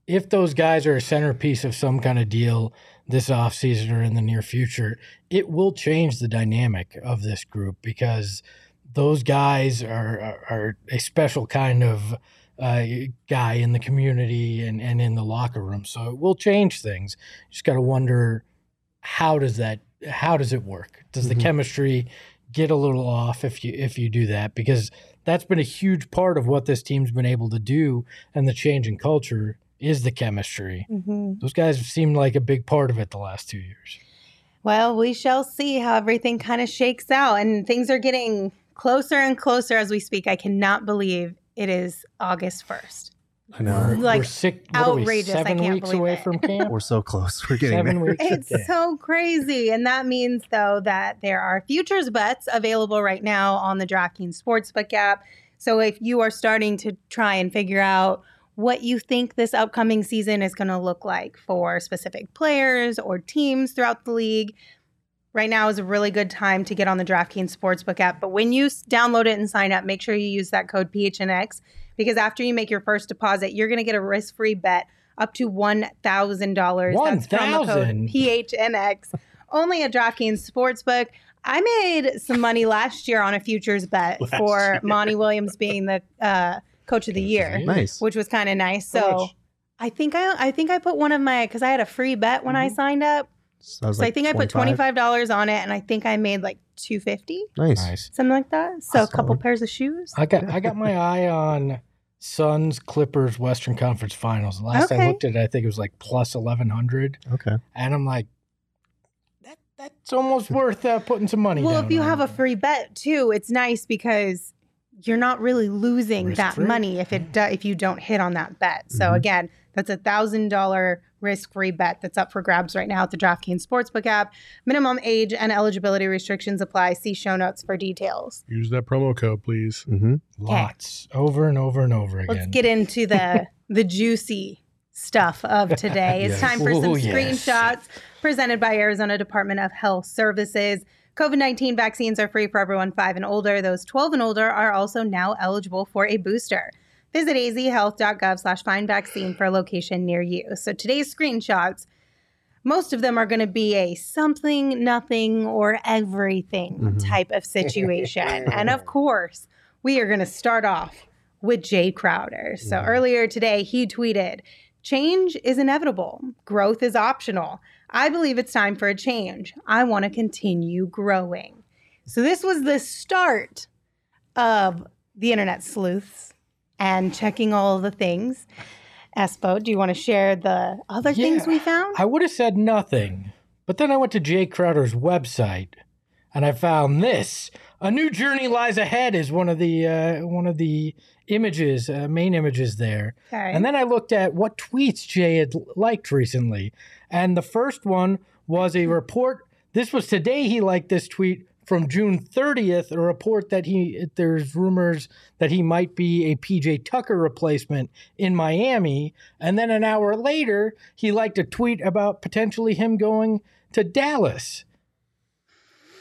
if 0.07 0.29
those 0.29 0.53
guys 0.53 0.87
are 0.87 0.95
a 0.95 1.01
centerpiece 1.01 1.63
of 1.65 1.75
some 1.75 1.99
kind 1.99 2.17
of 2.17 2.29
deal 2.29 2.73
this 3.07 3.29
offseason 3.29 3.91
or 3.91 4.01
in 4.01 4.13
the 4.15 4.21
near 4.21 4.41
future, 4.41 4.97
it 5.29 5.49
will 5.49 5.71
change 5.71 6.19
the 6.19 6.27
dynamic 6.27 6.97
of 7.03 7.21
this 7.21 7.43
group 7.43 7.77
because 7.81 8.41
those 8.93 9.23
guys 9.23 9.83
are 9.83 10.19
are, 10.19 10.45
are 10.49 10.77
a 10.91 10.99
special 10.99 11.47
kind 11.47 11.83
of 11.83 12.15
uh, 12.57 12.85
guy 13.29 13.53
in 13.53 13.71
the 13.71 13.79
community 13.79 14.61
and, 14.67 14.81
and 14.81 14.99
in 14.99 15.15
the 15.15 15.23
locker 15.23 15.63
room. 15.63 15.85
So 15.85 16.09
it 16.09 16.17
will 16.19 16.35
change 16.35 16.81
things. 16.81 17.15
You 17.47 17.51
just 17.53 17.63
got 17.63 17.75
to 17.75 17.81
wonder 17.81 18.43
how 19.01 19.39
does 19.39 19.57
that 19.57 19.79
how 20.07 20.37
does 20.37 20.51
it 20.53 20.63
work? 20.63 21.05
Does 21.11 21.27
the 21.29 21.35
Mhm. 21.35 21.41
chemistry 21.41 22.07
get 22.51 22.71
a 22.71 22.75
little 22.75 23.07
off 23.07 23.43
if 23.45 23.63
you 23.63 23.73
if 23.73 23.97
you 23.97 24.09
do 24.09 24.25
that? 24.27 24.55
Because 24.55 24.91
that's 25.25 25.45
been 25.45 25.59
a 25.59 25.63
huge 25.63 26.09
part 26.11 26.37
of 26.37 26.47
what 26.47 26.65
this 26.65 26.81
team's 26.83 27.11
been 27.11 27.25
able 27.25 27.49
to 27.49 27.59
do 27.59 28.05
and 28.33 28.47
the 28.47 28.53
change 28.53 28.87
in 28.87 28.97
culture 28.97 29.57
is 29.79 30.03
the 30.03 30.11
chemistry. 30.11 30.85
Mhm. 30.91 31.39
Those 31.39 31.53
guys 31.53 31.77
have 31.77 31.85
seemed 31.85 32.17
like 32.17 32.35
a 32.35 32.41
big 32.41 32.65
part 32.65 32.91
of 32.91 32.97
it 32.99 33.11
the 33.11 33.17
last 33.17 33.49
two 33.49 33.59
years. 33.59 33.99
Well, 34.63 34.97
we 34.97 35.13
shall 35.13 35.45
see 35.45 35.79
how 35.79 35.95
everything 35.95 36.37
kind 36.39 36.59
of 36.61 36.67
shakes 36.67 37.09
out. 37.09 37.35
And 37.35 37.65
things 37.65 37.89
are 37.89 37.99
getting 37.99 38.51
closer 38.79 39.15
and 39.15 39.37
closer 39.37 39.75
as 39.75 39.91
we 39.91 39.99
speak. 39.99 40.25
I 40.25 40.37
cannot 40.37 40.85
believe 40.85 41.35
it 41.57 41.67
is 41.67 42.05
August 42.21 42.65
1st. 42.65 43.11
I 43.51 43.63
know. 43.63 43.95
Like, 43.99 44.19
we're 44.19 44.23
six, 44.23 44.65
what 44.69 44.87
are 44.87 44.95
we, 44.95 45.01
outrageous. 45.01 45.35
I 45.35 45.43
seven 45.43 45.59
can't 45.59 45.73
weeks 45.73 45.89
believe 45.89 45.99
away 45.99 46.13
it. 46.13 46.23
from 46.23 46.39
camp. 46.39 46.71
We're 46.71 46.79
so 46.79 47.01
close. 47.01 47.49
We're 47.49 47.57
getting 47.57 47.77
seven 47.77 47.97
there. 47.97 48.15
weeks. 48.17 48.49
It's 48.51 48.67
so 48.67 48.95
crazy. 48.95 49.69
And 49.69 49.85
that 49.85 50.05
means, 50.05 50.43
though, 50.49 50.79
that 50.85 51.17
there 51.21 51.41
are 51.41 51.65
futures 51.67 52.09
bets 52.09 52.47
available 52.53 53.03
right 53.03 53.21
now 53.21 53.55
on 53.55 53.79
the 53.79 53.85
DraftKings 53.85 54.41
Sportsbook 54.41 54.93
app. 54.93 55.25
So 55.57 55.81
if 55.81 55.97
you 55.99 56.21
are 56.21 56.31
starting 56.31 56.77
to 56.77 56.95
try 57.09 57.35
and 57.35 57.51
figure 57.51 57.81
out 57.81 58.21
what 58.55 58.81
you 58.81 58.99
think 58.99 59.35
this 59.35 59.53
upcoming 59.53 60.03
season 60.03 60.41
is 60.41 60.55
going 60.55 60.69
to 60.69 60.77
look 60.77 61.03
like 61.03 61.37
for 61.37 61.81
specific 61.81 62.33
players 62.33 62.97
or 62.97 63.19
teams 63.19 63.73
throughout 63.73 64.05
the 64.05 64.11
league, 64.11 64.53
right 65.33 65.49
now 65.49 65.69
is 65.69 65.77
a 65.77 65.83
really 65.83 66.11
good 66.11 66.29
time 66.29 66.63
to 66.65 66.75
get 66.75 66.87
on 66.87 66.97
the 66.97 67.05
DraftKings 67.05 67.55
Sportsbook 67.55 67.99
app. 67.99 68.19
But 68.19 68.29
when 68.29 68.51
you 68.53 68.67
download 68.67 69.25
it 69.27 69.37
and 69.39 69.49
sign 69.49 69.71
up, 69.71 69.83
make 69.85 70.01
sure 70.01 70.15
you 70.15 70.27
use 70.27 70.49
that 70.51 70.67
code 70.67 70.91
PHNX 70.91 71.61
because 71.97 72.17
after 72.17 72.43
you 72.43 72.53
make 72.53 72.69
your 72.69 72.81
first 72.81 73.07
deposit, 73.09 73.53
you're 73.53 73.67
going 73.67 73.77
to 73.77 73.83
get 73.83 73.95
a 73.95 74.01
risk 74.01 74.35
free 74.35 74.55
bet 74.55 74.85
up 75.17 75.33
to 75.35 75.49
$1,000. 75.49 75.93
That's 76.95 77.27
from 77.27 77.51
the 77.51 77.57
code 77.57 77.67
1,000? 77.67 78.09
PHNX. 78.09 79.13
Only 79.51 79.83
at 79.83 79.91
DraftKings 79.93 80.49
Sportsbook. 80.49 81.07
I 81.43 81.61
made 81.61 82.19
some 82.21 82.39
money 82.39 82.65
last 82.65 83.07
year 83.07 83.21
on 83.21 83.33
a 83.33 83.39
futures 83.39 83.85
bet 83.87 84.19
Last 84.21 84.35
for 84.37 84.59
year. 84.59 84.79
Monty 84.83 85.15
Williams 85.15 85.55
being 85.55 85.85
the 85.85 86.01
uh, 86.21 86.59
coach 86.85 87.07
of 87.07 87.13
the 87.13 87.21
year, 87.21 87.59
Nice. 87.63 87.99
which 88.01 88.15
was 88.15 88.27
kind 88.27 88.49
of 88.49 88.57
nice. 88.57 88.87
So? 88.87 89.27
I 89.81 89.89
think 89.89 90.13
I 90.15 90.47
I 90.47 90.51
think 90.51 90.69
I 90.69 90.77
put 90.79 90.97
one 90.97 91.13
of 91.13 91.21
my 91.21 91.45
because 91.47 91.61
I 91.61 91.69
had 91.69 91.79
a 91.79 91.85
free 91.85 92.15
bet 92.15 92.43
when 92.43 92.57
I 92.57 92.65
Mm-hmm. 92.67 92.75
signed 92.75 93.03
up. 93.03 93.29
So, 93.61 93.85
I 93.85 93.89
was 93.89 93.97
So 93.97 94.03
I 94.03 94.07
like 94.07 94.13
think 94.13 94.27
I 94.27 94.33
put 94.33 94.49
twenty 94.49 94.75
five 94.75 94.95
dollars 94.95 95.29
on 95.29 95.49
it, 95.49 95.61
and 95.61 95.71
I 95.73 95.79
think 95.79 96.05
I 96.05 96.17
made 96.17 96.41
like 96.41 96.57
two 96.75 96.99
fifty, 96.99 97.43
Nice. 97.57 97.77
Nice. 97.85 98.09
something 98.13 98.29
like 98.31 98.49
that. 98.51 98.83
So 98.83 99.03
a 99.03 99.07
couple 99.07 99.35
pairs 99.35 99.61
of 99.61 99.69
shoes. 99.69 100.13
I 100.17 100.25
got 100.25 100.45
I 100.49 100.59
got 100.59 100.75
my 100.77 100.95
eye 100.95 101.27
on 101.29 101.79
Suns 102.19 102.79
Clippers 102.79 103.37
Western 103.37 103.75
Conference 103.75 104.13
Finals. 104.13 104.61
Last 104.61 104.91
I 104.91 105.07
looked 105.07 105.23
at 105.23 105.35
it, 105.35 105.37
I 105.37 105.47
think 105.47 105.63
it 105.63 105.67
was 105.67 105.77
like 105.79 105.97
plus 105.99 106.35
eleven 106.35 106.69
hundred, 106.69 107.17
Okay. 107.33 107.57
and 107.75 107.93
I'm 107.93 108.05
like, 108.05 108.27
that 109.43 109.57
that's 109.77 110.13
almost 110.13 110.49
worth 110.51 110.85
uh, 110.85 110.99
putting 110.99 111.27
some 111.27 111.39
money. 111.41 111.61
Well, 111.61 111.73
down 111.75 111.85
if 111.85 111.91
you 111.91 112.01
on. 112.01 112.07
have 112.07 112.19
a 112.21 112.27
free 112.27 112.55
bet 112.55 112.95
too, 112.95 113.31
it's 113.33 113.49
nice 113.49 113.85
because 113.85 114.53
you're 115.03 115.17
not 115.17 115.39
really 115.39 115.69
losing 115.69 116.33
that 116.33 116.47
Risk-free. 116.57 116.65
money 116.65 116.99
if 116.99 117.13
it 117.13 117.31
do, 117.31 117.41
if 117.41 117.63
you 117.65 117.75
don't 117.75 117.99
hit 117.99 118.19
on 118.19 118.33
that 118.33 118.59
bet. 118.59 118.91
So 118.91 119.13
again, 119.13 119.49
that's 119.73 119.89
a 119.89 119.97
thousand 119.97 120.49
dollar 120.49 121.01
risk 121.21 121.51
free 121.53 121.71
bet 121.71 121.99
that's 122.01 122.17
up 122.17 122.31
for 122.31 122.41
grabs 122.41 122.75
right 122.75 122.87
now 122.87 123.03
at 123.03 123.11
the 123.11 123.17
DraftKings 123.17 123.65
Sportsbook 123.67 124.05
app. 124.05 124.33
Minimum 124.65 124.99
age 125.03 125.33
and 125.33 125.51
eligibility 125.51 126.07
restrictions 126.07 126.61
apply. 126.61 126.93
See 126.93 127.13
show 127.13 127.35
notes 127.35 127.61
for 127.61 127.75
details. 127.77 128.43
Use 128.47 128.69
that 128.71 128.85
promo 128.85 129.15
code, 129.15 129.43
please. 129.43 129.83
hmm 129.83 130.15
lots 130.37 131.07
over 131.13 131.47
and 131.47 131.57
over 131.57 131.81
and 131.81 131.93
over 131.93 132.19
again. 132.19 132.35
Let's 132.35 132.47
get 132.47 132.65
into 132.65 133.05
the 133.05 133.47
the 133.69 133.83
juicy 133.83 134.63
stuff 134.91 135.43
of 135.45 135.69
today. 135.75 136.23
It's 136.23 136.31
Yes. 136.31 136.41
time 136.41 136.59
for 136.59 136.73
some 136.73 136.85
Ooh, 136.91 136.97
yes. 136.97 137.13
screenshots 137.47 137.87
presented 138.21 138.59
by 138.59 138.75
Arizona 138.75 139.17
Department 139.17 139.59
of 139.61 139.71
Health 139.71 140.05
Services. 140.05 140.83
COVID 141.19 141.37
19 141.37 141.75
vaccines 141.75 142.17
are 142.17 142.29
free 142.29 142.47
for 142.47 142.61
everyone 142.61 142.93
5 142.93 143.17
and 143.17 143.25
older. 143.25 143.61
Those 143.61 143.83
12 143.83 144.13
and 144.13 144.21
older 144.21 144.49
are 144.49 144.71
also 144.71 145.03
now 145.03 145.33
eligible 145.33 145.85
for 145.85 146.07
a 146.07 146.15
booster. 146.15 146.71
Visit 147.11 147.35
azhealth.gov 147.35 148.39
slash 148.39 148.63
find 148.63 148.87
vaccine 148.87 149.35
for 149.35 149.43
a 149.45 149.51
location 149.51 150.05
near 150.05 150.21
you. 150.21 150.55
So 150.55 150.71
today's 150.71 151.13
screenshots, 151.13 151.87
most 152.63 152.93
of 152.93 153.01
them 153.01 153.17
are 153.17 153.25
going 153.25 153.41
to 153.41 153.47
be 153.47 153.75
a 153.75 153.95
something, 153.95 154.81
nothing, 154.81 155.45
or 155.45 155.79
everything 155.83 156.77
Mhm. 156.79 157.09
type 157.09 157.31
of 157.31 157.43
situation. 157.43 158.45
and 158.53 158.69
of 158.69 158.85
course, 158.85 159.49
we 159.83 159.99
are 159.99 160.07
going 160.07 160.19
to 160.19 160.25
start 160.25 160.63
off 160.63 161.05
with 161.41 161.61
Jay 161.61 161.91
Crowder. 161.91 162.55
So 162.57 162.77
earlier 162.79 163.27
today, 163.27 163.63
he 163.63 163.85
tweeted, 163.85 164.39
Change 164.83 165.35
is 165.43 165.57
inevitable, 165.57 166.21
growth 166.45 166.81
is 166.81 166.95
optional. 166.95 167.59
I 167.89 168.09
believe 168.09 168.37
it's 168.37 168.53
time 168.53 168.75
for 168.75 168.87
a 168.87 168.95
change. 168.95 169.53
I 169.67 169.83
want 169.83 170.03
to 170.03 170.09
continue 170.09 170.87
growing. 170.87 171.63
So 172.05 172.21
this 172.21 172.43
was 172.43 172.63
the 172.63 172.79
start 172.79 173.67
of 174.35 174.85
the 175.15 175.31
internet 175.31 175.63
sleuths 175.63 176.33
and 176.77 177.13
checking 177.13 177.53
all 177.53 177.79
the 177.79 177.91
things. 177.91 178.47
Espo, 179.17 179.61
do 179.61 179.71
you 179.71 179.77
want 179.77 179.89
to 179.89 179.95
share 179.95 180.35
the 180.35 180.79
other 180.87 181.13
things 181.13 181.45
we 181.45 181.59
found? 181.59 181.95
I 181.97 182.05
would 182.05 182.21
have 182.21 182.31
said 182.31 182.57
nothing, 182.57 183.31
but 183.65 183.77
then 183.77 183.91
I 183.91 183.97
went 183.97 184.11
to 184.13 184.19
Jay 184.19 184.45
Crowder's 184.45 184.93
website 184.93 185.73
and 186.33 186.45
I 186.45 186.51
found 186.51 187.03
this. 187.03 187.51
A 187.81 187.91
new 187.91 188.09
journey 188.09 188.47
lies 188.47 188.77
ahead 188.77 189.15
is 189.15 189.31
one 189.31 189.49
of 189.49 189.57
the 189.57 189.87
uh, 189.87 190.25
one 190.25 190.47
of 190.47 190.57
the 190.57 190.95
images, 191.27 191.89
uh, 191.89 192.07
main 192.07 192.33
images 192.33 192.75
there. 192.77 193.15
Okay. 193.27 193.51
And 193.53 193.63
then 193.63 193.75
I 193.75 193.83
looked 193.83 194.11
at 194.11 194.33
what 194.33 194.57
tweets 194.57 195.07
Jay 195.07 195.37
had 195.37 195.53
liked 195.75 196.11
recently. 196.11 196.73
And 197.09 197.35
the 197.35 197.41
first 197.41 197.85
one 197.85 198.19
was 198.47 198.75
a 198.75 198.87
report. 198.87 199.45
This 199.73 199.93
was 199.93 200.07
today 200.07 200.47
he 200.47 200.61
liked 200.61 200.89
this 200.89 201.07
tweet 201.07 201.47
from 201.69 201.87
June 201.87 202.19
30th, 202.19 202.91
a 202.91 202.99
report 202.99 203.49
that 203.51 203.67
he 203.67 204.05
there's 204.15 204.55
rumors 204.55 205.07
that 205.37 205.51
he 205.51 205.61
might 205.61 205.95
be 205.95 206.25
a 206.25 206.35
PJ 206.35 206.83
Tucker 206.83 207.15
replacement 207.15 207.91
in 208.17 208.35
Miami. 208.35 209.13
And 209.39 209.57
then 209.57 209.69
an 209.69 209.83
hour 209.83 210.15
later, 210.15 210.73
he 210.95 211.11
liked 211.11 211.37
a 211.37 211.43
tweet 211.43 211.79
about 211.81 212.23
potentially 212.23 212.73
him 212.73 212.97
going 212.97 213.41
to 213.73 213.83
Dallas. 213.83 214.65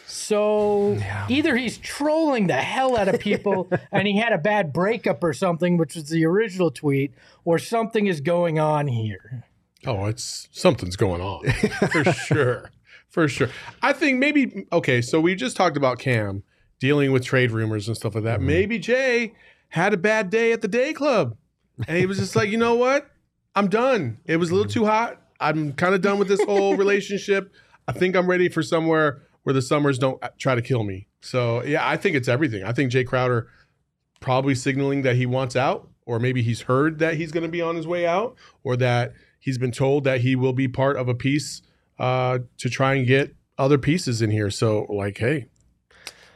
So 0.07 0.99
either 1.29 1.55
he's 1.55 1.77
trolling 1.77 2.47
the 2.47 2.55
hell 2.55 2.97
out 2.97 3.09
of 3.09 3.21
people 3.21 3.71
and 3.93 4.09
he 4.09 4.19
had 4.19 4.33
a 4.33 4.39
bad 4.39 4.73
breakup 4.73 5.23
or 5.23 5.35
something, 5.35 5.77
which 5.77 5.95
was 5.95 6.09
the 6.09 6.25
original 6.25 6.71
tweet, 6.71 7.13
or 7.45 7.59
something 7.59 8.07
is 8.07 8.23
going 8.23 8.59
on 8.59 8.89
here. 8.89 9.45
Oh, 9.87 10.07
it's 10.07 10.49
something's 10.53 10.97
going 10.97 11.21
on 11.21 11.49
for 11.93 12.13
sure. 12.13 12.71
For 13.09 13.29
sure. 13.29 13.49
I 13.83 13.93
think 13.93 14.19
maybe, 14.19 14.67
okay, 14.73 15.01
so 15.01 15.21
we 15.21 15.35
just 15.35 15.57
talked 15.57 15.77
about 15.77 15.99
Cam 15.99 16.43
dealing 16.79 17.13
with 17.13 17.25
trade 17.25 17.51
rumors 17.51 17.89
and 17.89 17.97
stuff 17.97 18.15
like 18.15 18.25
that. 18.25 18.39
Mm-hmm. 18.39 18.47
Maybe 18.47 18.79
Jay 18.79 19.35
had 19.69 19.95
a 19.95 19.97
bad 19.97 20.31
day 20.31 20.53
at 20.53 20.63
the 20.63 20.69
day 20.69 20.93
club 20.93 21.37
and 21.87 21.97
he 21.97 22.07
was 22.07 22.19
just 22.19 22.35
like, 22.35 22.51
you 22.51 22.59
know 22.59 22.75
what? 22.75 23.11
I'm 23.55 23.69
done. 23.69 24.19
It 24.27 24.37
was 24.37 24.51
a 24.51 24.55
little 24.55 24.71
mm-hmm. 24.71 24.81
too 24.81 24.87
hot. 24.87 25.23
I'm 25.41 25.73
kind 25.73 25.95
of 25.95 26.01
done 26.01 26.19
with 26.19 26.29
this 26.29 26.43
whole 26.45 26.77
relationship. 26.77 27.53
I 27.87 27.93
think 27.93 28.17
I'm 28.17 28.29
ready 28.29 28.49
for 28.49 28.63
somewhere 28.63 29.23
where 29.45 29.53
the 29.53 29.63
summers 29.63 29.99
don't 29.99 30.23
uh, 30.23 30.31
try 30.39 30.55
to 30.55 30.63
kill 30.63 30.85
me. 30.85 31.07
So, 31.21 31.63
yeah, 31.65 31.89
I 31.89 31.97
think 31.97 32.17
it's 32.17 32.29
everything. 32.29 32.65
I 32.65 32.73
think 32.73 32.93
Jay 32.93 33.05
Crowder 33.05 33.49
probably 34.21 34.55
signaling 34.55 35.03
that 35.03 35.17
he 35.17 35.27
wants 35.27 35.57
out, 35.57 35.89
or 36.07 36.19
maybe 36.19 36.43
he's 36.43 36.63
heard 36.63 36.99
that 36.99 37.15
he's 37.15 37.33
going 37.33 37.45
to 37.45 37.49
be 37.49 37.63
on 37.63 37.77
his 37.77 37.87
way 37.87 38.07
out, 38.07 38.37
or 38.63 38.77
that 38.77 39.15
he's 39.39 39.59
been 39.59 39.73
told 39.73 40.05
that 40.05 40.21
he 40.23 40.37
will 40.37 40.53
be 40.53 40.69
part 40.69 40.97
of 40.97 41.09
a 41.09 41.15
piece 41.15 41.63
uh, 41.99 42.39
to 42.59 42.69
try 42.71 42.95
and 42.95 43.07
get 43.07 43.35
other 43.59 43.79
pieces 43.79 44.23
in 44.23 44.31
here. 44.31 44.51
So, 44.51 44.87
like, 44.89 45.19
hey, 45.19 45.47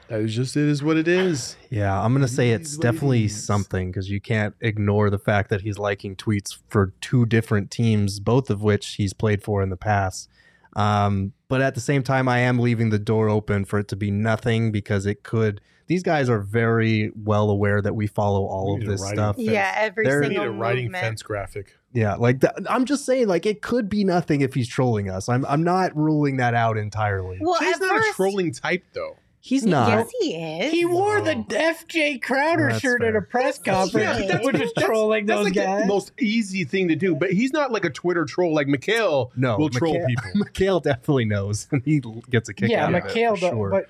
that 0.09 0.21
is 0.21 0.35
just 0.35 0.57
it 0.57 0.65
is 0.69 0.83
what 0.83 0.97
it 0.97 1.07
is. 1.09 1.57
Yeah, 1.71 1.99
I'm 2.03 2.13
gonna 2.13 2.29
say 2.29 2.51
it's 2.51 2.73
is 2.73 2.79
what 2.79 2.85
it 2.85 2.93
definitely 2.93 3.29
something 3.29 3.91
because 3.91 4.11
you 4.11 4.21
can't 4.21 4.55
ignore 4.61 5.09
the 5.09 5.19
fact 5.19 5.49
that 5.51 5.61
he's 5.63 5.79
liking 5.79 6.17
tweets 6.17 6.59
for 6.69 6.93
two 7.01 7.25
different 7.27 7.71
teams, 7.71 8.21
both 8.21 8.51
of 8.51 8.63
which 8.63 8.95
he's 8.95 9.13
played 9.13 9.43
for 9.43 9.63
in 9.63 9.71
the 9.71 9.77
past. 9.77 10.29
Um, 10.75 11.33
but 11.49 11.61
at 11.61 11.75
the 11.75 11.81
same 11.81 12.03
time, 12.03 12.29
I 12.29 12.39
am 12.39 12.59
leaving 12.59 12.91
the 12.91 12.99
door 12.99 13.29
open 13.29 13.65
for 13.65 13.79
it 13.79 13.89
to 13.89 13.97
be 13.97 14.11
nothing 14.11 14.73
because 14.73 15.05
it 15.07 15.23
could. 15.23 15.61
These 15.87 16.03
guys 16.03 16.31
are 16.31 16.41
very 16.41 17.11
well 17.15 17.51
aware 17.51 17.83
that 17.83 17.95
we 17.95 18.07
follow 18.07 18.47
all 18.47 18.77
We 18.77 18.83
of 18.83 18.89
this 18.89 19.07
stuff. 19.07 19.37
fence. 19.37 19.49
yeah, 19.49 19.75
every 19.77 20.05
There- 20.07 20.21
We 20.23 20.29
need 20.29 20.37
single 20.37 20.55
a 20.55 20.59
writing 20.59 20.85
movement. 20.87 21.05
fence 21.05 21.23
graphic. 21.23 21.77
Yeah, 21.95 22.15
like 22.15 22.41
that, 22.41 22.57
I'm 22.71 22.85
just 22.87 23.05
saying, 23.05 23.29
like 23.29 23.45
it 23.47 23.61
could 23.63 23.89
be 23.89 24.03
nothing 24.05 24.41
if 24.41 24.55
he's 24.55 24.69
trolling 24.69 25.11
us. 25.11 25.29
I'm 25.29 25.45
I'm 25.47 25.63
not 25.63 25.95
ruling 25.97 26.39
that 26.39 26.55
out 26.55 26.79
entirely. 26.79 27.39
Well, 27.41 27.61
Jay's 27.61 27.75
at 27.75 27.81
not 27.81 27.97
first, 27.97 28.11
a 28.11 28.15
trolling 28.15 28.53
type, 28.53 28.85
though. 28.95 29.17
he's 29.41 29.67
not. 29.67 29.89
Yes, 29.89 30.11
he 30.21 30.35
is. 30.37 30.71
He 30.73 30.85
wore 30.87 31.21
the 31.21 31.35
No. 31.35 31.45
FJ 31.45 32.23
Crowder 32.23 32.69
That's 32.69 32.81
shirt 32.81 33.03
at 33.03 33.15
a 33.15 33.21
press 33.21 33.59
conference, 33.59 33.95
Yeah, 34.05 34.19
but 34.21 34.27
that's- 34.29 34.47
which 34.47 34.61
is 34.63 34.73
trolling 34.79 35.27
That's 35.27 35.39
those 35.41 35.45
like 35.47 35.55
guys. 35.55 35.83
the 35.83 35.87
most 35.87 36.13
easy 36.19 36.65
thing 36.65 36.89
to 36.89 36.97
do, 36.97 37.15
but 37.15 37.31
he's 37.33 37.53
not 37.53 37.71
like 37.73 37.85
a 37.85 37.91
Twitter 37.91 38.25
troll. 38.25 38.55
Like 38.55 38.69
Mikal 38.69 39.31
No, 39.37 39.59
will 39.59 39.69
troll 39.69 40.03
people. 40.07 40.31
Mikal 40.37 40.83
definitely 40.83 41.27
knows, 41.27 41.67
and 41.73 41.83
he 41.85 42.01
gets 42.31 42.49
a 42.49 42.55
kick 42.55 42.71
yeah, 42.71 42.87
out 42.87 42.95
of 42.95 43.03
Mikal, 43.03 43.35
it 43.37 43.41
for 43.41 43.49
sure. 43.51 43.71
but 43.71 43.87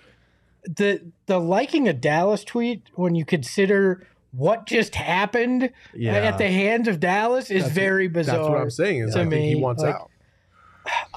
the 0.65 1.03
the 1.27 1.39
liking 1.39 1.87
a 1.89 1.93
Dallas 1.93 2.43
tweet 2.45 2.83
when 2.95 3.15
you 3.15 3.25
consider 3.25 4.07
what 4.33 4.67
just 4.67 4.95
happened 4.95 5.71
yeah, 5.95 6.15
at 6.15 6.39
the 6.39 6.49
hands 6.49 6.89
of 6.89 7.01
Dallas 7.01 7.51
is 7.51 7.63
That's- 7.63 7.75
very 7.75 8.09
bizarre. 8.09 8.39
That's 8.39 8.49
what 8.49 8.61
I'm 8.61 8.71
saying. 8.71 9.01
Is 9.05 9.15
to 9.15 9.21
I 9.21 9.29
think 9.29 9.45
he 9.45 9.55
me, 9.55 9.61
wants 9.61 9.83
like, 9.83 9.95
out. 9.95 10.11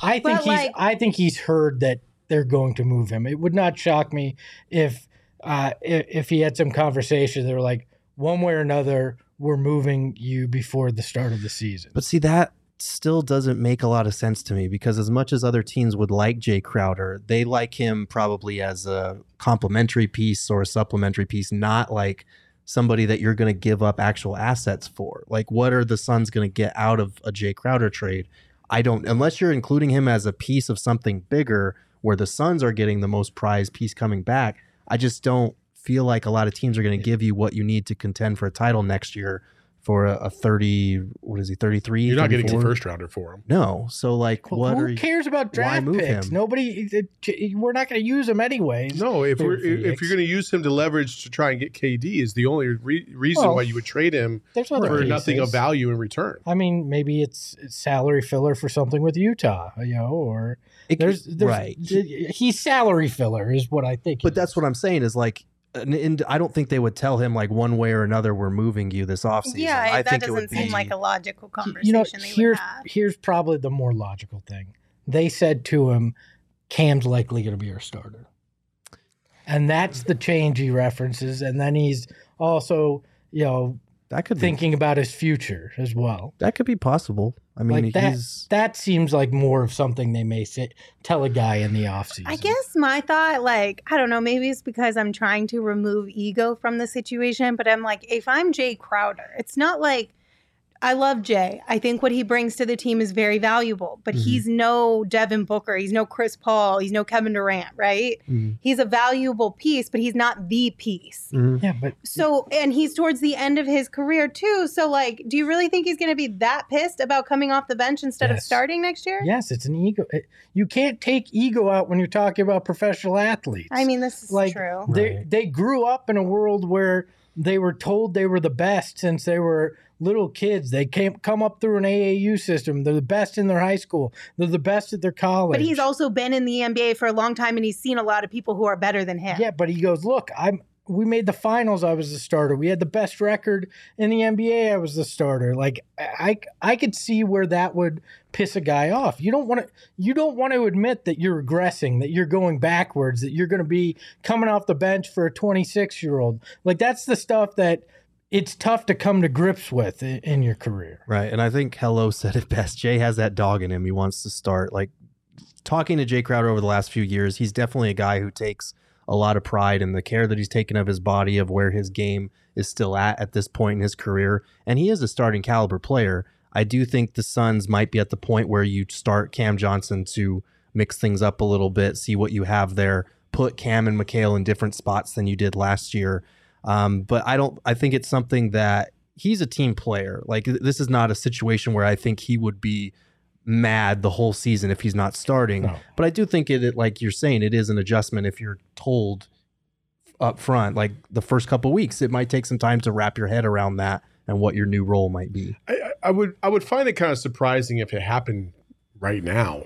I 0.01 0.13
think 0.13 0.23
But, 0.23 0.38
he's 0.39 0.47
like- 0.47 0.71
I 0.75 0.95
think 0.95 1.15
he's 1.15 1.39
heard 1.39 1.80
that 1.80 1.99
they're 2.28 2.43
going 2.43 2.75
to 2.75 2.84
move 2.84 3.10
him. 3.10 3.25
It 3.25 3.39
would 3.39 3.54
not 3.54 3.78
shock 3.78 4.13
me 4.13 4.36
if 4.69 5.08
uh, 5.43 5.71
if, 5.82 6.06
if 6.10 6.30
he 6.30 6.39
had 6.41 6.58
some 6.58 6.71
conversation. 6.71 7.45
They 7.45 7.54
were 7.54 7.62
like, 7.62 7.88
one 8.15 8.41
way 8.41 8.54
or 8.54 8.62
another, 8.62 9.17
we're 9.38 9.58
moving 9.58 10.15
you 10.17 10.47
before 10.47 10.91
the 10.91 11.04
start 11.04 11.34
of 11.34 11.41
the 11.41 11.49
season. 11.49 11.91
But 11.93 12.04
see, 12.04 12.17
that 12.19 12.54
still 12.78 13.21
doesn't 13.21 13.62
make 13.62 13.84
a 13.84 13.88
lot 13.88 14.08
of 14.08 14.15
sense 14.15 14.43
to 14.43 14.54
me 14.54 14.67
because 14.67 14.97
as 14.97 15.10
much 15.10 15.32
as 15.32 15.43
other 15.43 15.63
teams 15.63 15.95
would 15.95 16.12
like 16.12 16.39
Jay 16.39 16.60
Crowder, 16.62 17.21
they 17.28 17.43
like 17.43 17.75
him 17.75 18.08
probably 18.08 18.62
as 18.62 18.86
a 18.86 19.19
complementary 19.38 20.08
piece 20.08 20.49
or 20.49 20.62
a 20.62 20.65
supplementary 20.65 21.25
piece, 21.25 21.51
not 21.51 21.91
like 21.91 22.25
somebody 22.65 23.06
that 23.06 23.19
you're 23.19 23.36
going 23.36 23.54
to 23.54 23.60
give 23.60 23.82
up 23.82 23.99
actual 23.99 24.36
assets 24.36 24.88
for. 24.88 25.23
Like, 25.28 25.51
what 25.51 25.71
are 25.71 25.86
the 25.86 25.97
Suns 25.97 26.30
going 26.30 26.49
to 26.49 26.54
get 26.54 26.73
out 26.75 26.99
of 26.99 27.19
a 27.23 27.32
Jay 27.32 27.54
Crowder 27.54 27.89
trade? 27.89 28.28
I 28.69 28.82
don't, 28.82 29.08
unless 29.08 29.39
you're 29.39 29.51
including 29.51 29.91
him 29.91 30.08
as 30.08 30.25
a 30.25 30.34
piece 30.34 30.69
of 30.69 30.80
something 30.80 31.21
bigger 31.21 31.75
where 32.01 32.15
the 32.15 32.28
Suns 32.28 32.63
are 32.63 32.71
getting 32.71 32.99
the 32.99 33.08
most 33.08 33.36
prized 33.36 33.73
piece 33.73 33.93
coming 33.93 34.23
back. 34.23 34.58
I 34.88 34.97
just 34.97 35.23
don't 35.23 35.56
feel 35.73 36.04
like 36.04 36.25
a 36.25 36.32
lot 36.32 36.47
of 36.47 36.54
teams 36.54 36.78
are 36.78 36.84
going 36.84 36.99
to 36.99 37.04
give 37.04 37.21
you 37.21 37.36
what 37.36 37.54
you 37.54 37.63
need 37.63 37.86
to 37.86 37.95
contend 37.95 38.39
for 38.39 38.47
a 38.47 38.51
title 38.51 38.84
next 38.84 39.15
year 39.15 39.43
for 39.85 40.05
a, 40.07 40.15
a 40.15 40.29
30 40.31 40.97
what 41.21 41.39
is 41.39 41.47
he 41.47 41.53
33 41.53 42.01
You're 42.01 42.15
not 42.15 42.31
getting 42.31 42.53
a 42.53 42.59
first 42.59 42.83
rounder 42.85 43.07
for 43.07 43.35
him. 43.35 43.43
no 43.47 43.85
so 43.91 44.15
like 44.15 44.49
Well, 44.49 44.61
what 44.61 44.77
who 44.77 44.83
are 44.85 44.89
you 44.89 44.97
cares 44.97 45.27
about 45.27 45.47
why 45.47 45.51
draft 45.53 45.83
move 45.85 45.99
picks? 45.99 46.27
him? 46.27 46.33
Nobody. 46.33 46.89
it- 46.91 47.09
it- 47.27 47.55
we're 47.55 47.71
not 47.71 47.87
going 47.87 48.01
to 48.01 48.05
use 48.07 48.27
him 48.27 48.41
anyways. 48.41 48.99
No, 48.99 49.23
if 49.23 49.37
for 49.37 49.43
we're, 49.45 49.53
if 49.57 49.61
Phoenix. 49.61 50.01
you're 50.01 50.09
going 50.09 50.25
to 50.25 50.31
use 50.31 50.51
him 50.51 50.63
to 50.63 50.69
leverage 50.71 51.23
to 51.23 51.29
try 51.29 51.51
and 51.51 51.59
get 51.59 51.73
KD, 51.73 52.21
is 52.23 52.33
the 52.33 52.47
only 52.47 52.67
re- 52.67 53.07
reason 53.13 53.43
Well, 53.43 53.55
why 53.55 53.61
you 53.61 53.75
would 53.75 53.85
trade 53.85 54.13
him 54.15 54.41
There's 54.55 54.71
other 54.71 54.87
for 54.87 55.03
nothing 55.03 55.37
of 55.39 55.51
value 55.51 55.89
in 55.91 55.97
return. 55.99 56.39
I 56.47 56.55
mean, 56.55 56.89
maybe 56.89 57.21
it's, 57.21 57.55
it's 57.61 57.75
salary 57.75 58.21
filler 58.23 58.55
for 58.55 58.67
something 58.69 59.01
with 59.03 59.15
Utah, 59.15 59.69
you 59.79 59.93
know, 59.95 60.07
or 60.09 60.57
it- 60.89 60.97
there's, 60.99 61.25
there's 61.25 61.49
right 61.49 61.77
He's 61.79 62.59
salary 62.59 63.07
filler, 63.07 63.51
is 63.53 63.69
what 63.69 63.85
I 63.85 63.95
think. 63.97 64.21
but 64.23 64.33
that's 64.33 64.55
what 64.55 64.65
i'm 64.65 64.73
saying 64.75 65.03
is 65.03 65.15
like 65.15 65.45
and, 65.75 65.93
and 65.93 66.23
i 66.27 66.38
don't 66.38 66.53
think 66.53 66.69
they 66.69 66.79
would 66.79 66.95
tell 66.95 67.17
him 67.17 67.35
like 67.35 67.49
one 67.49 67.77
way 67.77 67.91
or 67.91 68.03
another 68.03 68.33
we're 68.33 68.49
moving 68.49 68.91
you 68.91 69.05
this 69.05 69.23
offseason 69.23 69.57
Yeah, 69.57 69.81
i 69.91 70.01
that 70.01 70.09
think 70.09 70.23
it 70.23 70.27
doesn't 70.27 70.35
would 70.35 70.49
seem 70.49 70.67
be 70.67 70.71
like 70.71 70.91
a 70.91 70.95
logical 70.95 71.49
conversation 71.49 71.85
you 71.88 71.93
know, 71.93 72.05
here's 72.23 72.59
here's 72.85 73.17
probably 73.17 73.57
the 73.57 73.69
more 73.69 73.93
logical 73.93 74.41
thing. 74.47 74.73
They 75.07 75.29
said 75.29 75.65
to 75.65 75.91
him, 75.91 76.15
"Cam's 76.69 77.05
likely 77.05 77.43
going 77.43 77.57
to 77.57 77.63
be 77.63 77.71
our 77.71 77.79
starter," 77.79 78.25
and 79.45 79.69
that's 79.69 80.03
the 80.03 80.15
change 80.15 80.57
he 80.57 80.71
references. 80.71 81.41
And 81.43 81.59
then 81.61 81.75
he's 81.75 82.07
also, 82.39 83.03
you 83.31 83.43
know, 83.43 83.79
that 84.09 84.25
could 84.25 84.38
be 84.38 84.41
thinking 84.41 84.73
about 84.73 84.97
his 84.97 85.13
future 85.13 85.73
as 85.77 85.93
well. 85.93 86.33
that 86.39 86.55
could 86.55 86.65
be 86.65 86.75
possible 86.75 87.35
I 87.57 87.63
mean, 87.63 87.85
like 87.85 87.93
that, 87.93 88.13
he's 88.13 88.47
that 88.49 88.75
seems 88.75 89.13
like 89.13 89.31
more 89.31 89.63
of 89.63 89.71
something 89.71 90.11
they 90.11 90.25
may 90.25 90.43
sit, 90.43 90.73
tell 91.03 91.23
a 91.23 91.29
guy 91.29 91.57
in 91.57 91.73
the 91.73 91.85
offseason. 91.85 92.23
I 92.25 92.35
guess 92.35 92.75
my 92.75 92.99
thought, 92.99 93.43
like, 93.43 93.81
I 93.87 93.95
don't 93.95 94.09
know, 94.09 94.19
maybe 94.19 94.49
it's 94.49 94.61
because 94.61 94.97
I'm 94.97 95.13
trying 95.13 95.47
to 95.47 95.61
remove 95.61 96.09
ego 96.09 96.55
from 96.55 96.79
the 96.79 96.87
situation, 96.87 97.55
but 97.55 97.67
I'm 97.67 97.81
like, 97.81 98.05
if 98.11 98.27
I'm 98.27 98.51
Jay 98.51 98.75
Crowder, 98.75 99.33
it's 99.37 99.55
not 99.55 99.79
like 99.79 100.09
I 100.85 100.93
love 100.93 101.23
Jay. 101.23 101.61
I 101.67 101.79
think 101.79 102.03
what 102.03 102.11
he 102.11 102.21
brings 102.21 102.55
to 102.57 102.65
the 102.65 102.75
team 102.75 103.01
is 103.01 103.11
very 103.11 103.39
valuable, 103.39 103.99
but 104.03 104.13
Mhm. 104.13 104.19
he's 104.23 104.45
no 104.47 105.03
Devin 105.03 105.43
Booker. 105.45 105.75
He's 105.77 105.91
no 105.91 106.05
Chris 106.05 106.35
Paul. 106.35 106.77
He's 106.77 106.91
no 106.91 107.03
Kevin 107.03 107.33
Durant, 107.33 107.69
right? 107.75 108.17
Mhm. 108.29 108.57
He's 108.61 108.77
a 108.77 108.85
valuable 108.85 109.51
piece, 109.51 109.89
but 109.89 109.99
he's 109.99 110.13
not 110.13 110.47
the 110.47 110.69
piece. 110.77 111.29
Mhm. 111.33 111.63
Yeah, 111.63 111.73
but 111.81 111.93
So, 112.03 112.47
and 112.51 112.71
he's 112.71 112.93
towards 112.93 113.19
the 113.19 113.35
end 113.35 113.57
of 113.57 113.65
his 113.65 113.89
career 113.89 114.27
too. 114.27 114.67
So, 114.67 114.87
like, 114.87 115.23
do 115.27 115.37
you 115.37 115.47
really 115.47 115.69
think 115.69 115.87
he's 115.87 115.97
going 115.97 116.11
to 116.11 116.15
be 116.15 116.27
that 116.27 116.65
pissed 116.69 116.99
about 116.99 117.25
coming 117.25 117.51
off 117.51 117.67
the 117.67 117.75
bench 117.75 118.03
instead 118.03 118.29
of 118.29 118.39
starting 118.39 118.83
next 118.83 119.07
year? 119.07 119.21
yes, 119.25 119.49
it's 119.49 119.65
an 119.65 119.75
ego. 119.75 120.05
it- 120.11 120.25
You 120.53 120.67
can't 120.67 121.01
take 121.01 121.27
ego 121.33 121.69
out 121.69 121.89
when 121.89 121.97
you're 121.97 122.07
talking 122.07 122.43
about 122.43 122.63
professional 122.63 123.17
athletes. 123.17 123.69
I 123.71 123.85
mean, 123.85 124.01
this 124.01 124.21
is 124.23 124.31
like 124.31 124.53
true. 124.53 124.85
they 124.93 125.15
Right. 125.15 125.29
they 125.29 125.45
grew 125.47 125.83
up 125.85 126.09
in 126.11 126.15
a 126.15 126.23
world 126.23 126.69
where 126.69 127.07
they 127.35 127.57
were 127.57 127.73
told 127.73 128.13
they 128.13 128.25
were 128.25 128.39
the 128.39 128.49
best 128.49 128.99
since 128.99 129.25
they 129.25 129.39
were 129.39 129.75
little 129.99 130.29
kids. 130.29 130.71
They 130.71 130.86
came 130.86 131.15
come 131.15 131.41
up 131.41 131.62
through 131.62 131.77
an 131.77 131.84
AAU 131.84 132.39
system. 132.39 132.84
They're 132.84 132.93
the 132.93 133.01
best 133.01 133.38
in 133.38 133.47
their 133.47 133.60
high 133.60 133.75
school. 133.77 134.13
They're 134.38 134.47
the 134.47 134.60
best 134.60 134.93
at 134.93 135.01
their 135.01 135.12
college. 135.12 135.58
But 135.58 135.65
he's 135.65 135.79
also 135.79 136.10
been 136.10 136.34
in 136.34 136.45
the 136.45 136.60
NBA 136.60 136.97
for 136.97 137.08
a 137.08 137.13
long 137.13 137.36
time 137.36 137.58
and 137.58 137.65
he's 137.65 137.79
seen 137.79 137.97
a 137.97 138.03
lot 138.03 138.23
of 138.23 138.31
people 138.31 138.55
who 138.55 138.65
are 138.65 138.75
better 138.75 139.05
than 139.05 139.17
him. 139.17 139.38
yeah. 139.39 139.51
But 139.51 139.69
he 139.69 139.81
goes, 139.81 140.05
look, 140.05 140.29
I'm. 140.38 140.62
We 140.88 141.03
made 141.03 141.25
the 141.25 141.34
finals. 141.34 141.84
I 141.84 141.93
was 141.93 142.12
the 142.12 142.19
starter. 142.19 142.55
We 142.55 142.67
had 142.67 142.79
the 142.79 142.86
best 142.86 143.19
record 143.19 143.71
in 143.97 144.12
the 144.12 144.17
NBA. 144.17 144.71
I 144.71 144.77
was 144.77 144.93
the 144.93 145.03
starter. 145.03 145.55
Like 145.55 145.84
I, 145.97 146.38
I 146.62 146.75
could 146.75 146.93
see 146.93 147.23
where 147.23 147.47
that 147.47 147.73
would 147.73 148.03
piss 148.34 148.55
a 148.55 148.62
guy 148.62 148.91
off. 148.91 149.19
You 149.19 149.31
don't 149.31 149.47
want 149.47 149.62
to. 149.62 149.73
You 149.97 150.13
don't 150.13 150.36
want 150.36 150.53
to 150.53 150.65
admit 150.65 151.05
that 151.05 151.19
you're 151.19 151.41
regressing, 151.41 152.01
that 152.01 152.12
you're 152.12 152.27
going 152.27 152.60
backwards, 152.60 153.21
that 153.21 153.31
you're 153.31 153.47
going 153.47 153.63
to 153.63 153.63
be 153.63 153.97
coming 154.21 154.47
off 154.47 154.67
the 154.67 154.75
bench 154.75 155.10
for 155.10 155.25
a 155.25 155.31
26 155.31 156.03
year 156.03 156.19
old. 156.19 156.39
Like 156.63 156.77
that's 156.77 157.05
the 157.05 157.15
stuff 157.15 157.55
that 157.55 157.81
it's 158.35 158.53
tough 158.53 158.85
to 158.85 158.93
come 158.93 159.21
to 159.21 159.29
grips 159.29 159.71
with 159.71 160.03
in, 160.03 160.43
your 160.43 160.55
career. 160.55 160.99
Right. 161.07 161.31
And 161.31 161.41
I 161.41 161.49
think 161.49 161.75
Hello 161.75 162.11
said 162.11 162.35
it 162.35 162.49
best. 162.49 162.77
Jae 162.77 162.99
has 162.99 163.15
that 163.15 163.33
dog 163.33 163.63
in 163.63 163.71
him. 163.71 163.85
He 163.85 163.91
wants 163.91 164.21
to 164.23 164.29
start. 164.29 164.73
Like 164.73 164.89
talking 165.63 165.97
to 165.97 166.05
Jae 166.05 166.23
Crowder 166.23 166.49
over 166.49 166.59
the 166.59 166.67
last 166.67 166.91
few 166.91 167.03
years, 167.03 167.37
he's 167.37 167.53
definitely 167.53 167.91
a 167.91 167.95
guy 167.95 168.19
who 168.19 168.29
takes 168.29 168.73
a 169.07 169.15
lot 169.15 169.37
of 169.37 169.43
pride 169.45 169.81
in 169.81 169.93
the 169.93 170.01
care 170.01 170.27
that 170.27 170.37
he's 170.37 170.49
taken 170.49 170.75
of 170.75 170.87
his 170.87 170.99
body, 170.99 171.37
of 171.37 171.49
where 171.49 171.71
his 171.71 171.89
game 171.89 172.29
is 172.55 172.67
still 172.67 172.97
at 172.97 173.17
at 173.21 173.31
this 173.31 173.47
point 173.47 173.77
in 173.77 173.83
his 173.83 173.95
career. 173.95 174.43
And 174.65 174.79
he 174.79 174.89
is 174.89 175.01
a 175.01 175.07
starting 175.07 175.41
caliber 175.41 175.79
player. 175.79 176.25
I 176.51 176.65
do 176.65 176.83
think 176.83 177.13
the 177.13 177.23
Suns 177.23 177.69
might 177.69 177.89
be 177.89 177.99
at 177.99 178.09
the 178.09 178.17
point 178.17 178.49
where 178.49 178.63
you 178.63 178.85
start 178.89 179.31
Cam 179.31 179.55
Johnson 179.55 180.03
to 180.13 180.43
mix 180.73 180.97
things 180.97 181.21
up 181.21 181.39
a 181.39 181.45
little 181.45 181.69
bit, 181.69 181.95
see 181.95 182.17
what 182.17 182.33
you 182.33 182.43
have 182.43 182.75
there, 182.75 183.05
put 183.31 183.55
Cam 183.55 183.87
and 183.87 183.97
Mikal 183.97 184.35
in 184.35 184.43
different 184.43 184.75
spots 184.75 185.13
than 185.13 185.25
you 185.25 185.37
did 185.37 185.55
last 185.55 185.93
year. 185.93 186.21
Um, 186.65 187.01
but 187.04 187.25
I 187.25 187.38
don't. 187.38 187.60
I 187.65 187.73
think 187.73 187.93
it's 187.93 188.08
something 188.08 188.51
that 188.51 188.91
he's 189.15 189.39
a 189.41 189.45
team 189.45 189.75
player. 189.75 190.21
Like 190.25 190.45
this 190.45 190.80
is 190.80 190.89
not 190.89 191.12
a 191.12 191.15
situation 191.15 191.73
where 191.73 191.86
I 191.86 191.95
think 191.95 192.19
he 192.21 192.38
would 192.38 192.60
be 192.60 192.91
mad 193.45 194.01
the 194.01 194.10
whole 194.10 194.34
season 194.34 194.71
if 194.71 194.82
he's 194.82 194.95
not 194.95 195.15
starting. 195.15 195.63
No. 195.63 195.75
But 195.95 196.06
I 196.06 196.10
do 196.10 196.25
think 196.25 196.49
it, 196.49 196.63
it, 196.63 196.75
like 196.75 196.99
you're 197.01 197.12
saying, 197.12 197.43
it 197.43 197.54
is 197.54 197.69
an 197.69 197.78
adjustment 197.78 198.25
if 198.25 198.41
you're 198.41 198.58
told 198.75 199.28
up 200.19 200.39
front, 200.39 200.75
like 200.75 200.91
the 201.12 201.21
first 201.21 201.47
couple 201.47 201.71
weeks, 201.73 202.01
it 202.01 202.10
might 202.10 202.30
take 202.30 202.45
some 202.45 202.58
time 202.58 202.80
to 202.82 202.91
wrap 202.91 203.17
your 203.17 203.28
head 203.28 203.45
around 203.45 203.75
that 203.78 204.01
and 204.28 204.39
what 204.39 204.56
your 204.56 204.65
new 204.65 204.84
role 204.84 205.10
might 205.10 205.32
be. 205.32 205.56
I, 205.67 205.91
I- 206.04 206.12
would 206.12 206.36
I 206.41 206.49
would 206.49 206.63
find 206.63 206.88
it 206.89 206.93
kind 206.93 207.12
of 207.12 207.17
surprising 207.19 207.78
if 207.80 207.93
it 207.93 208.01
happened 208.01 208.54
right 208.99 209.23
now. 209.23 209.65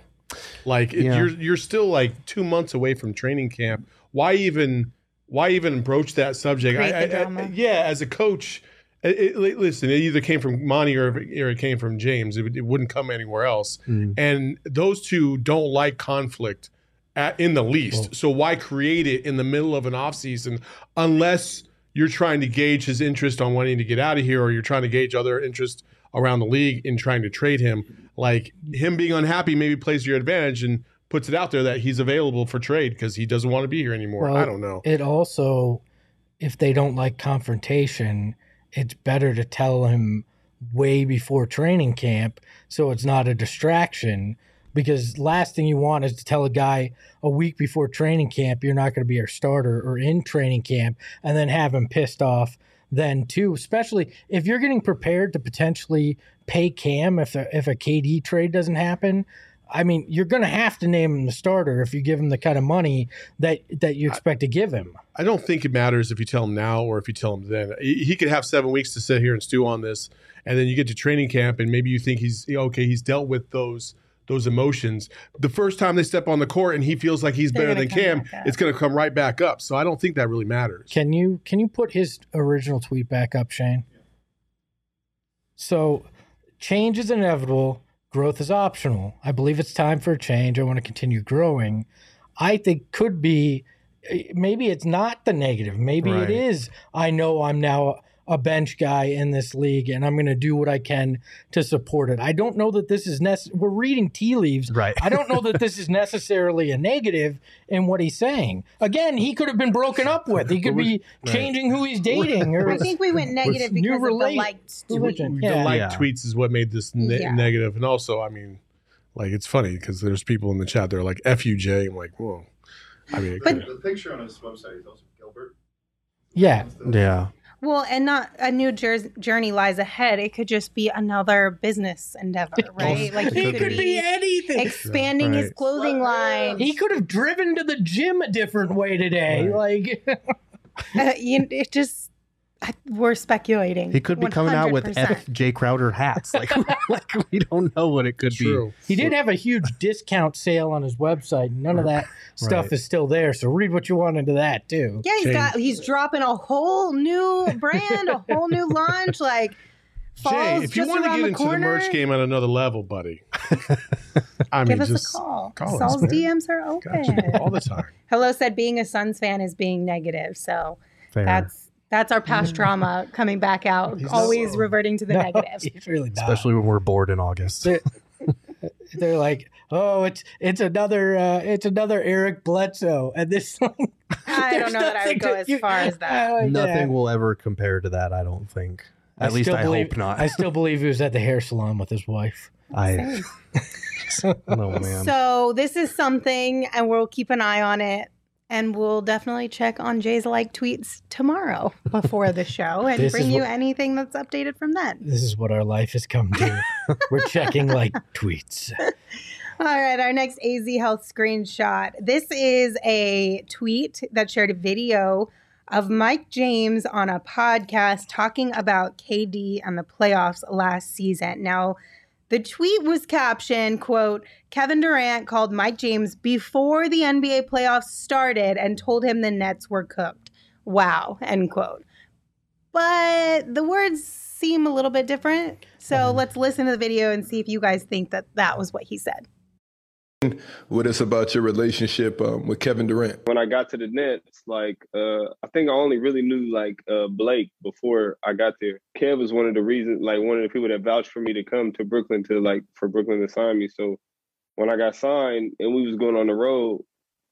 Like 0.65 0.93
if 0.93 1.03
Yeah. 1.05 1.17
you're 1.17 1.29
you're 1.29 1.57
still 1.57 1.87
like 1.87 2.25
two 2.25 2.43
months 2.43 2.73
away 2.73 2.93
from 2.95 3.13
training 3.13 3.49
camp. 3.49 3.87
Why 4.11 4.33
even 4.33 4.91
why 5.29 5.49
even 5.49 5.81
broach 5.81 6.15
that 6.15 6.35
subject? 6.35 6.79
I- 6.79 6.89
I- 7.03 7.23
I- 7.43 7.49
yeah, 7.53 7.83
as 7.85 8.01
a 8.01 8.05
coach, 8.05 8.61
it, 9.03 9.17
it- 9.17 9.59
listen, 9.59 9.89
it 9.89 9.97
either 9.97 10.21
came 10.21 10.39
from 10.41 10.65
Monty 10.65 10.97
or, 10.97 11.17
it- 11.17 11.39
or 11.41 11.49
it 11.49 11.57
came 11.59 11.77
from 11.77 11.97
James. 11.99 12.35
It, 12.37 12.41
would- 12.43 12.57
it 12.57 12.65
wouldn't 12.65 12.89
come 12.89 13.09
anywhere 13.09 13.45
else. 13.45 13.77
Mm. 13.87 14.13
And 14.17 14.57
those 14.65 15.01
two 15.01 15.37
don't 15.37 15.71
like 15.71 15.97
conflict 15.97 16.69
at, 17.15 17.39
in 17.39 17.53
the 17.53 17.63
least. 17.63 18.01
Well- 18.01 18.09
so 18.13 18.29
why 18.29 18.55
create 18.55 19.07
it 19.07 19.25
in 19.25 19.37
the 19.37 19.43
middle 19.43 19.75
of 19.75 19.85
an 19.85 19.93
offseason 19.93 20.61
unless 20.97 21.63
you're 21.93 22.07
trying 22.07 22.39
to 22.41 22.47
gauge 22.47 22.85
his 22.85 23.01
interest 23.01 23.41
on 23.41 23.53
wanting 23.53 23.77
to 23.77 23.83
get 23.83 23.99
out 23.99 24.17
of 24.17 24.23
here 24.25 24.41
or 24.43 24.51
you're 24.51 24.61
trying 24.61 24.83
to 24.83 24.87
gauge 24.89 25.15
other 25.15 25.39
interest 25.39 25.83
around 26.13 26.39
the 26.39 26.45
league 26.45 26.85
in 26.85 26.97
trying 26.97 27.21
to 27.21 27.29
trade 27.29 27.59
him. 27.59 28.09
Like 28.17 28.53
him 28.73 28.95
being 28.97 29.11
unhappy 29.13 29.55
maybe 29.55 29.75
plays 29.75 30.03
to 30.03 30.09
your 30.09 30.17
advantage 30.17 30.63
and 30.63 30.83
puts 31.09 31.27
it 31.27 31.35
out 31.35 31.51
there 31.51 31.63
that 31.63 31.79
he's 31.79 31.99
available 31.99 32.45
for 32.45 32.59
trade 32.59 32.89
because 32.89 33.15
he 33.15 33.25
doesn't 33.25 33.49
want 33.49 33.63
to 33.63 33.67
be 33.67 33.81
here 33.81 33.93
anymore. 33.93 34.23
Well, 34.23 34.37
I 34.37 34.45
don't 34.45 34.61
know. 34.61 34.81
It 34.85 35.01
also, 35.01 35.81
if 36.39 36.57
they 36.57 36.71
don't 36.71 36.95
like 36.95 37.17
confrontation, 37.17 38.35
it's 38.71 38.93
better 38.93 39.33
to 39.33 39.43
tell 39.43 39.85
him 39.85 40.23
way 40.73 41.05
before 41.05 41.45
training 41.45 41.93
camp 41.93 42.39
so 42.67 42.91
it's 42.91 43.05
not 43.05 43.27
a 43.27 43.33
distraction. 43.33 44.37
Because 44.73 45.17
last 45.17 45.55
thing 45.55 45.65
you 45.65 45.77
want 45.77 46.05
is 46.05 46.15
to 46.17 46.23
tell 46.23 46.45
a 46.45 46.49
guy 46.49 46.91
a 47.23 47.29
week 47.29 47.57
before 47.57 47.87
training 47.87 48.29
camp 48.29 48.63
you're 48.63 48.75
not 48.75 48.93
going 48.93 49.03
to 49.03 49.09
be 49.09 49.19
our 49.19 49.27
starter 49.27 49.81
or 49.81 49.97
in 49.97 50.23
training 50.23 50.61
camp 50.61 50.97
and 51.23 51.35
then 51.35 51.49
have 51.49 51.73
him 51.73 51.87
pissed 51.87 52.21
off 52.21 52.57
then 52.91 53.25
too. 53.25 53.53
Especially 53.55 54.13
if 54.29 54.45
you're 54.45 54.59
getting 54.59 54.81
prepared 54.81 55.33
to 55.33 55.39
potentially 55.39 56.17
pay 56.45 56.69
Cam 56.69 57.19
if 57.19 57.35
a, 57.35 57.55
if 57.55 57.67
a 57.67 57.75
KD 57.75 58.23
trade 58.23 58.51
doesn't 58.51 58.75
happen. 58.75 59.25
I 59.71 59.83
mean, 59.83 60.05
you're 60.07 60.25
going 60.25 60.41
to 60.41 60.47
have 60.47 60.79
to 60.79 60.87
name 60.87 61.15
him 61.15 61.25
the 61.25 61.31
starter 61.31 61.81
if 61.81 61.93
you 61.93 62.01
give 62.01 62.19
him 62.19 62.29
the 62.29 62.37
kind 62.37 62.57
of 62.57 62.63
money 62.63 63.07
that 63.39 63.59
that 63.81 63.95
you 63.95 64.09
expect 64.09 64.39
to 64.41 64.47
give 64.47 64.71
him. 64.71 64.97
I 65.15 65.23
don't 65.23 65.43
think 65.43 65.65
it 65.65 65.71
matters 65.71 66.11
if 66.11 66.19
you 66.19 66.25
tell 66.25 66.45
him 66.45 66.55
now 66.55 66.83
or 66.83 66.97
if 66.97 67.07
you 67.07 67.13
tell 67.13 67.35
him 67.35 67.49
then. 67.49 67.73
He, 67.79 68.03
he 68.03 68.15
could 68.15 68.29
have 68.29 68.45
seven 68.45 68.71
weeks 68.71 68.93
to 68.93 69.01
sit 69.01 69.21
here 69.21 69.33
and 69.33 69.43
stew 69.43 69.65
on 69.65 69.81
this, 69.81 70.09
and 70.45 70.57
then 70.57 70.67
you 70.67 70.75
get 70.75 70.87
to 70.87 70.95
training 70.95 71.29
camp, 71.29 71.59
and 71.59 71.71
maybe 71.71 71.89
you 71.89 71.99
think 71.99 72.19
he's 72.19 72.45
okay. 72.49 72.85
He's 72.85 73.01
dealt 73.01 73.27
with 73.27 73.51
those 73.51 73.95
those 74.29 74.47
emotions. 74.47 75.09
The 75.39 75.49
first 75.49 75.79
time 75.79 75.95
they 75.95 76.03
step 76.03 76.27
on 76.27 76.39
the 76.39 76.45
court 76.47 76.75
and 76.75 76.83
he 76.83 76.95
feels 76.95 77.23
like 77.23 77.33
he's 77.33 77.51
They're 77.51 77.67
better 77.67 77.79
than 77.79 77.89
Cam, 77.89 78.23
it's 78.45 78.55
going 78.55 78.71
to 78.71 78.77
come 78.77 78.93
right 78.93 79.13
back 79.13 79.41
up. 79.41 79.59
So 79.59 79.75
I 79.75 79.83
don't 79.83 79.99
think 79.99 80.15
that 80.15 80.29
really 80.29 80.45
matters. 80.45 80.87
Can 80.89 81.11
you 81.11 81.41
can 81.45 81.59
you 81.59 81.67
put 81.67 81.91
his 81.91 82.19
original 82.33 82.79
tweet 82.79 83.09
back 83.09 83.35
up, 83.35 83.51
Shane? 83.51 83.85
So, 85.55 86.05
change 86.57 86.97
is 86.97 87.11
inevitable. 87.11 87.81
Growth 88.11 88.41
is 88.41 88.49
optional. 88.49 89.15
I 89.23 89.31
believe 89.31 89.59
it's 89.59 89.73
time 89.73 89.99
for 89.99 90.13
a 90.13 90.17
change. 90.17 90.59
I 90.59 90.63
want 90.63 90.77
to 90.77 90.81
continue 90.81 91.21
growing. 91.21 91.85
I 92.37 92.57
think 92.57 92.91
could 92.91 93.21
be 93.21 93.65
eh, 94.09 94.23
maybe 94.33 94.67
it's 94.69 94.85
not 94.85 95.25
the 95.25 95.33
negative. 95.33 95.77
Maybe 95.77 96.11
Right. 96.11 96.23
it 96.23 96.29
is. 96.31 96.71
I 96.93 97.11
know 97.11 97.43
I'm 97.43 97.61
now 97.61 97.99
a 98.29 98.37
bench 98.37 98.77
guy 98.77 99.05
in 99.05 99.31
this 99.31 99.53
league, 99.55 99.89
and 99.89 100.05
I'm 100.05 100.13
going 100.15 100.27
to 100.27 100.35
do 100.35 100.55
what 100.55 100.69
I 100.69 100.79
can 100.79 101.17
to 101.51 101.63
support 101.63 102.09
it. 102.09 102.19
I 102.19 102.31
don't 102.31 102.55
know 102.55 102.69
that 102.71 102.87
this 102.87 103.07
is 103.07 103.19
necessary. 103.19 103.57
We're 103.59 103.69
reading 103.69 104.09
tea 104.09 104.35
leaves. 104.35 104.71
Right. 104.71 104.93
I 105.01 105.09
don't 105.09 105.27
know 105.27 105.41
that 105.41 105.59
this 105.59 105.77
is 105.79 105.89
necessarily 105.89 106.69
a 106.71 106.77
negative 106.77 107.39
in 107.67 107.87
what 107.87 107.99
he's 107.99 108.17
saying. 108.17 108.63
Again, 108.79 109.17
he 109.17 109.33
could 109.33 109.47
have 109.47 109.57
been 109.57 109.71
broken 109.71 110.07
up 110.07 110.27
with. 110.27 110.49
He 110.49 110.61
could 110.61 110.77
be 110.77 111.01
changing 111.25 111.71
who 111.71 111.83
he's 111.83 111.99
dating. 111.99 112.55
Or 112.55 112.69
I 112.69 112.77
think 112.77 112.99
we 112.99 113.11
went 113.11 113.31
negative 113.31 113.73
because 113.73 113.95
of 113.95 114.01
the 114.03 114.11
liked 114.13 114.87
tweet. 114.87 114.99
religion. 115.01 115.39
The 115.41 115.47
Yeah. 115.47 115.63
like 115.65 115.79
Yeah. 115.79 115.89
tweets 115.89 116.23
is 116.25 116.35
what 116.35 116.51
made 116.51 116.71
this 116.71 116.93
ne- 116.93 117.19
Yeah. 117.19 117.33
negative, 117.33 117.75
and 117.75 117.83
also, 117.83 118.21
I 118.21 118.29
mean, 118.29 118.59
like 119.15 119.31
it's 119.31 119.47
funny 119.47 119.73
because 119.77 120.01
there's 120.01 120.23
people 120.23 120.51
in 120.51 120.59
the 120.59 120.65
chat 120.65 120.91
they're 120.91 121.03
like 121.03 121.19
"f 121.25 121.45
you, 121.45 121.55
Jae." 121.57 121.87
I'm 121.87 121.95
like, 121.95 122.19
whoa. 122.19 122.45
I 123.11 123.19
mean, 123.21 123.33
it 123.33 123.41
But- 123.43 123.65
The 123.65 123.79
picture 123.83 124.13
on 124.13 124.19
his 124.19 124.37
website 124.37 124.79
is 124.79 124.85
also 124.85 125.01
Gilbert. 125.17 125.55
yeah, 126.33 126.65
Yeah. 126.93 127.27
Well, 127.61 127.85
and 127.89 128.05
not 128.05 128.29
a 128.39 128.51
new 128.51 128.71
jer- 128.71 129.09
journey 129.19 129.51
lies 129.51 129.79
ahead. 129.79 130.19
It 130.19 130.33
could 130.33 130.47
just 130.47 130.73
be 130.73 130.89
another 130.89 131.51
business 131.61 132.15
endeavor, 132.21 132.53
right? 132.73 133.13
Like 133.13 133.33
he 133.33 133.45
he 133.45 133.51
could, 133.53 133.77
be, 133.77 133.99
anything. 134.01 134.59
expanding 134.59 135.33
his 135.33 135.45
Right. 135.47 135.55
clothing 135.55 135.99
line. 135.99 136.57
He 136.59 136.73
could 136.73 136.91
have 136.91 137.07
driven 137.07 137.55
to 137.55 137.63
the 137.63 137.77
gym 137.81 138.21
a 138.21 138.31
different 138.31 138.73
way 138.75 138.97
today. 138.97 139.49
Like, 139.53 140.07
Uh, 140.97 141.11
you, 141.17 141.45
it 141.51 141.71
just 141.71 142.08
I, 142.08 142.08
we're 142.89 143.15
speculating. 143.15 143.91
He 143.91 144.01
could 144.01 144.19
be 144.19 144.27
coming 144.27 144.53
out 144.53 144.71
with 144.71 144.97
F 144.97 145.25
J 145.31 145.51
Crowder 145.51 145.91
hats. 145.91 146.33
Like, 146.33 146.51
like 146.89 147.11
we 147.31 147.39
don't 147.39 147.73
know 147.75 147.87
what 147.87 148.05
it 148.05 148.17
could 148.17 148.33
true. 148.33 148.73
he 148.87 148.95
did 148.95 149.13
have 149.13 149.29
a 149.29 149.33
huge 149.33 149.63
discount 149.79 150.35
sale 150.35 150.71
on 150.71 150.83
his 150.83 150.95
website. 150.97 151.51
None 151.51 151.79
of 151.79 151.85
that 151.85 152.05
stuff 152.35 152.65
Right. 152.65 152.73
is 152.73 152.83
still 152.83 153.07
there. 153.07 153.33
So 153.33 153.49
read 153.49 153.71
what 153.71 153.87
you 153.87 153.95
want 153.95 154.17
into 154.17 154.33
that 154.33 154.67
too. 154.67 155.01
Yeah, 155.05 155.13
he's 155.15 155.23
Change. 155.25 155.35
got 155.35 155.55
he's 155.55 155.79
dropping 155.79 156.21
a 156.21 156.35
whole 156.35 156.91
new 156.93 157.47
brand, 157.59 158.09
a 158.09 158.25
whole 158.29 158.49
new 158.49 158.67
launch. 158.73 159.19
Like 159.21 159.51
Jae, 160.17 160.21
falls 160.23 160.63
if 160.65 160.75
you 160.75 160.85
want 160.85 161.05
to 161.05 161.09
get 161.11 161.17
the 161.17 161.25
into 161.27 161.37
the 161.37 161.43
corner. 161.45 161.59
merch 161.77 161.91
game 161.93 162.11
at 162.11 162.19
another 162.19 162.47
level, 162.47 162.83
buddy, 162.83 163.21
I 164.51 164.65
Give 164.65 164.67
mean, 164.79 164.81
us 164.81 164.89
just 164.89 165.15
a 165.15 165.17
call. 165.17 165.51
call 165.55 165.77
Saul's 165.77 166.01
man. 166.01 166.11
DMs 166.11 166.49
are 166.49 166.61
open. 166.67 167.03
Gotcha. 167.03 167.39
all 167.39 167.49
the 167.49 167.61
time. 167.61 167.85
Hello 168.09 168.31
said 168.33 168.53
being 168.55 168.79
a 168.81 168.85
Suns 168.85 169.17
fan 169.19 169.39
is 169.39 169.55
being 169.55 169.85
negative, 169.85 170.35
so 170.35 170.77
Fair. 171.11 171.23
that's 171.23 171.68
That's 171.89 172.11
our 172.11 172.21
past 172.21 172.53
trauma 172.55 173.07
coming 173.13 173.39
back 173.39 173.65
out, 173.65 173.99
He's 173.99 174.07
always 174.09 174.51
so- 174.51 174.57
reverting 174.57 174.97
to 174.99 175.05
the 175.05 175.13
No, 175.13 175.21
negative. 175.21 175.73
he's 175.73 175.87
really 175.87 176.09
not. 176.11 176.23
especially 176.23 176.53
when 176.53 176.65
we're 176.65 176.79
bored 176.79 177.09
in 177.09 177.19
August. 177.19 177.63
They're, 177.63 177.79
they're 178.93 179.17
like, 179.17 179.49
oh, 179.71 180.03
it's 180.03 180.23
it's 180.39 180.61
another 180.61 181.17
uh, 181.17 181.39
it's 181.39 181.65
another 181.65 182.01
Eric 182.01 182.43
Bledsoe, 182.43 183.11
and 183.15 183.29
this. 183.29 183.59
Like, 184.27 184.37
I 184.45 184.57
don't 184.59 184.73
know 184.73 184.79
that 184.79 184.95
I 184.95 185.07
would 185.07 185.19
go 185.19 185.33
to- 185.33 185.39
as 185.39 185.49
you- 185.49 185.59
far 185.59 185.71
as 185.71 185.97
that. 185.99 186.11
I 186.11 186.33
like 186.33 186.51
Nothing 186.51 186.75
that. 186.75 186.89
will 186.89 187.09
ever 187.09 187.35
compare 187.35 187.79
to 187.81 187.89
that. 187.89 188.11
I 188.13 188.23
don't 188.23 188.49
think. 188.49 188.83
I 189.19 189.25
At 189.25 189.33
least 189.33 189.47
still 189.47 189.57
I 189.57 189.63
believe- 189.63 189.87
hope 189.89 189.97
not. 189.97 190.19
I 190.19 190.27
still 190.27 190.49
believe 190.51 190.79
he 190.81 190.87
was 190.87 190.99
at 191.01 191.13
the 191.13 191.19
hair 191.19 191.41
salon 191.41 191.77
with 191.77 191.89
his 191.89 192.07
wife. 192.07 192.49
I. 192.75 193.21
no 194.47 194.71
man. 194.79 195.03
So 195.05 195.53
this 195.55 195.75
is 195.75 195.93
something, 195.93 196.65
and 196.73 196.89
we'll 196.89 197.07
keep 197.07 197.29
an 197.29 197.41
eye 197.41 197.61
on 197.61 197.81
it. 197.81 198.09
And 198.51 198.75
we'll 198.75 199.01
definitely 199.01 199.47
check 199.47 199.79
on 199.79 200.01
Jae's 200.01 200.25
like 200.25 200.53
tweets 200.53 201.03
tomorrow 201.09 201.71
before 201.91 202.31
the 202.31 202.43
show 202.43 202.87
and 202.87 202.99
This 202.99 203.11
bring 203.11 203.27
is 203.27 203.29
you 203.33 203.41
what- 203.41 203.49
anything 203.49 203.93
that's 203.95 204.15
updated 204.15 204.57
from 204.57 204.73
then. 204.73 204.97
This 205.01 205.21
is 205.21 205.37
what 205.37 205.51
our 205.51 205.63
life 205.63 205.91
has 205.93 206.07
come 206.07 206.31
to. 206.33 206.63
We're 207.11 207.19
checking 207.27 207.67
like 207.67 207.93
tweets. 208.15 208.71
All 209.59 209.65
right, 209.65 209.99
our 209.99 210.13
next 210.13 210.39
AZ 210.43 210.67
Health 210.77 211.11
screenshot. 211.13 211.91
This 211.99 212.25
is 212.31 212.75
a 212.83 213.43
tweet 213.49 214.01
that 214.13 214.31
shared 214.31 214.49
a 214.49 214.53
video 214.55 215.29
of 215.67 215.89
Mike 215.89 216.29
James 216.29 216.87
on 216.87 217.09
a 217.09 217.19
podcast 217.19 218.05
talking 218.09 218.51
about 218.55 218.97
KD 218.97 219.59
and 219.63 219.77
the 219.77 219.83
playoffs 219.83 220.43
last 220.49 220.95
season. 220.95 221.43
Now, 221.43 221.75
the 222.29 222.39
tweet 222.39 222.83
was 222.83 223.05
captioned, 223.05 223.81
quote, 223.81 224.25
Kevin 224.51 224.81
Durant 224.81 225.27
called 225.27 225.51
Mike 225.51 225.77
James 225.77 226.15
before 226.15 226.87
the 226.87 227.01
NBA 227.01 227.49
playoffs 227.49 227.85
started 227.85 228.57
and 228.57 228.77
told 228.77 229.03
him 229.03 229.21
the 229.21 229.31
Nets 229.31 229.69
were 229.69 229.83
cooked. 229.83 230.31
Wow, 230.65 231.17
end 231.21 231.51
quote. 231.51 231.83
But 232.71 233.53
the 233.53 233.63
words 233.63 234.03
seem 234.03 234.67
a 234.67 234.73
little 234.73 234.91
bit 234.91 235.07
different. 235.07 235.65
So 235.79 235.95
mm-hmm. 235.95 236.17
let's 236.17 236.37
listen 236.37 236.65
to 236.65 236.71
the 236.71 236.77
video 236.77 237.11
and 237.11 237.25
see 237.25 237.39
if 237.39 237.47
you 237.47 237.59
guys 237.59 237.83
think 237.83 238.11
that 238.11 238.25
that 238.35 238.57
was 238.57 238.71
what 238.71 238.83
he 238.83 238.97
said. 238.97 239.27
With 240.67 240.85
us 240.85 240.99
about 240.99 241.33
your 241.33 241.43
relationship 241.43 242.19
um, 242.19 242.45
with 242.45 242.59
Kevin 242.59 242.87
Durant. 242.87 243.21
when 243.25 243.37
I 243.37 243.45
got 243.45 243.69
to 243.69 243.77
the 243.77 243.87
Nets, 243.87 244.43
like 244.45 244.85
uh, 244.93 245.23
I 245.41 245.47
think 245.53 245.69
I 245.69 245.71
only 245.71 245.97
really 245.97 246.21
knew 246.21 246.53
like 246.53 246.75
uh, 246.91 247.07
Blake 247.07 247.51
before 247.63 248.17
I 248.21 248.33
got 248.33 248.55
there. 248.59 248.81
Kev 248.99 249.17
was 249.17 249.31
one 249.31 249.45
of 249.45 249.53
the 249.53 249.61
reasons, 249.61 250.01
like 250.01 250.19
one 250.19 250.35
of 250.35 250.43
the 250.43 250.49
people 250.49 250.67
that 250.67 250.81
vouched 250.81 251.11
for 251.11 251.21
me 251.21 251.31
to 251.31 251.43
come 251.45 251.71
to 251.73 251.85
Brooklyn 251.85 252.23
to 252.25 252.41
like 252.41 252.63
for 252.73 252.89
Brooklyn 252.89 253.21
to 253.21 253.29
sign 253.29 253.59
me. 253.59 253.69
So 253.69 253.97
when 254.55 254.69
I 254.69 254.75
got 254.75 254.97
signed 254.97 255.53
and 255.57 255.73
we 255.73 255.87
was 255.87 255.95
going 255.95 256.17
on 256.17 256.27
the 256.27 256.33
road, 256.33 256.83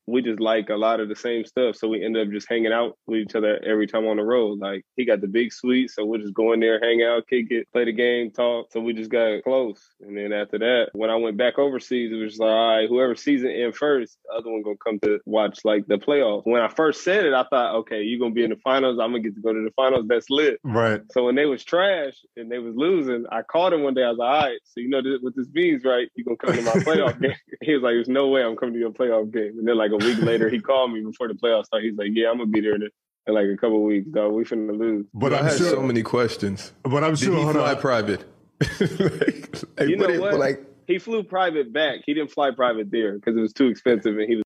we 0.08 0.22
just 0.22 0.39
like 0.39 0.70
a 0.70 0.76
lot 0.76 0.99
of 0.99 1.10
the 1.10 1.16
same 1.16 1.45
stuff. 1.45 1.76
So 1.76 1.89
we 1.89 2.03
end 2.03 2.18
up 2.18 2.30
just 2.30 2.47
hanging 2.49 2.72
out 2.72 2.97
with 3.05 3.20
each 3.20 3.36
other 3.36 3.60
every 3.64 3.88
time 3.88 4.08
on 4.08 4.18
the 4.18 4.24
road. 4.24 4.60
Like 4.60 4.84
he 4.95 5.05
got 5.05 5.22
the 5.22 5.28
big 5.28 5.51
suite, 5.51 5.91
so 5.91 6.05
we'll 6.05 6.22
just 6.22 6.34
go 6.34 6.53
in 6.53 6.62
there, 6.62 6.80
hang 6.82 7.03
out, 7.03 7.28
kick 7.28 7.47
it, 7.49 7.68
play 7.74 7.86
the 7.86 7.91
game, 7.91 8.32
talk. 8.32 8.72
So 8.72 8.80
we 8.80 8.93
just 8.93 9.12
got 9.12 9.43
close. 9.43 9.82
And 10.01 10.18
then 10.18 10.32
after 10.32 10.58
that, 10.60 10.89
when 10.93 11.10
I 11.10 11.16
went 11.16 11.38
back 11.38 11.60
overseas, 11.60 12.12
it 12.12 12.16
was 12.16 12.39
like, 12.39 12.49
all 12.49 12.78
right, 12.78 12.89
whoever 12.89 13.16
season 13.16 13.51
in 13.51 13.74
first, 13.74 14.18
the 14.26 14.38
other 14.38 14.49
one 14.49 14.62
gonna 14.62 14.78
come 14.84 14.99
to 14.99 15.20
watch 15.26 15.60
like 15.66 15.86
the 15.88 15.95
playoffs. 15.95 16.43
When 16.45 16.62
I 16.62 16.70
first 16.70 17.03
said 17.03 17.26
it, 17.26 17.34
I 17.34 17.43
thought, 17.49 17.76
okay, 17.76 18.01
you're 18.01 18.20
gonna 18.20 18.34
be 18.34 18.45
in 18.45 18.51
the 18.51 18.58
finals. 18.64 18.99
I'm 18.99 19.12
gonna 19.12 19.24
get 19.24 19.36
to 19.36 19.41
go 19.41 19.53
to 19.53 19.64
the 19.64 19.72
finals. 19.76 20.05
That's 20.08 20.30
lit. 20.30 20.60
Right. 20.64 21.01
So 21.12 21.26
when 21.26 21.36
they 21.36 21.45
was 21.45 21.66
trash 21.66 22.14
and 22.38 22.49
they 22.49 22.60
was 22.60 22.76
losing, 22.76 23.26
I 23.30 23.41
called 23.41 23.74
him 23.74 23.84
one 23.84 23.93
day. 23.93 24.03
I 24.03 24.10
was 24.10 24.18
like, 24.18 24.30
all 24.30 24.49
right, 24.49 24.60
so 24.64 24.80
you 24.80 24.89
know 24.89 25.01
what 25.22 25.36
this 25.36 25.49
means, 25.53 25.84
right? 25.84 26.08
You 26.16 26.24
gonna 26.24 26.38
come 26.38 26.55
to 26.55 26.62
my 26.62 26.72
playoff 26.84 27.20
game? 27.20 27.36
He 27.62 27.74
was 27.74 27.82
like, 27.82 27.93
there's 27.93 28.08
no 28.08 28.28
way 28.28 28.43
I'm 28.43 28.55
coming 28.55 28.76
to 28.76 28.80
your 28.80 28.91
playoff 28.91 29.34
game. 29.34 29.58
And 29.58 29.68
then 29.68 29.78
like 29.78 29.91
a 30.01 30.05
week 30.05 30.19
later, 30.19 30.49
he 30.49 30.59
called 30.59 30.91
me 30.93 31.01
before 31.01 31.27
the 31.27 31.33
playoffs 31.33 31.65
started. 31.65 31.89
He's 31.89 31.97
like, 31.97 32.09
yeah, 32.13 32.29
I'm 32.29 32.37
gonna 32.37 32.47
be 32.49 32.61
there 32.61 32.75
in, 32.75 32.83
in 33.27 33.33
like 33.33 33.45
a 33.47 33.57
couple 33.57 33.83
weeks, 33.83 34.07
dog. 34.09 34.33
We 34.33 34.43
finna 34.43 34.77
lose. 34.77 35.05
But 35.13 35.33
I 35.33 35.39
I'm 35.39 35.45
had 35.45 35.57
sure- 35.57 35.69
so 35.71 35.81
many 35.81 36.03
questions. 36.03 36.73
But 36.83 37.03
I'm 37.03 37.11
Did 37.15 37.19
sure. 37.25 37.35
he 37.47 37.51
fly 37.53 37.73
on. 37.73 37.79
private? 37.81 38.25
like, 38.79 39.63
like, 39.77 39.89
You 39.89 39.97
know 39.97 40.09
it- 40.09 40.19
what? 40.21 40.37
Like, 40.39 40.63
He 40.87 40.99
flew 40.99 41.23
private 41.23 41.73
back. 41.73 41.99
He 42.05 42.13
didn't 42.13 42.31
fly 42.31 42.51
private 42.51 42.89
there 42.91 43.13
because 43.15 43.35
it 43.37 43.41
was 43.41 43.53
too 43.53 43.67
expensive, 43.67 44.17
and 44.17 44.27
he 44.29 44.35
was. 44.37 44.43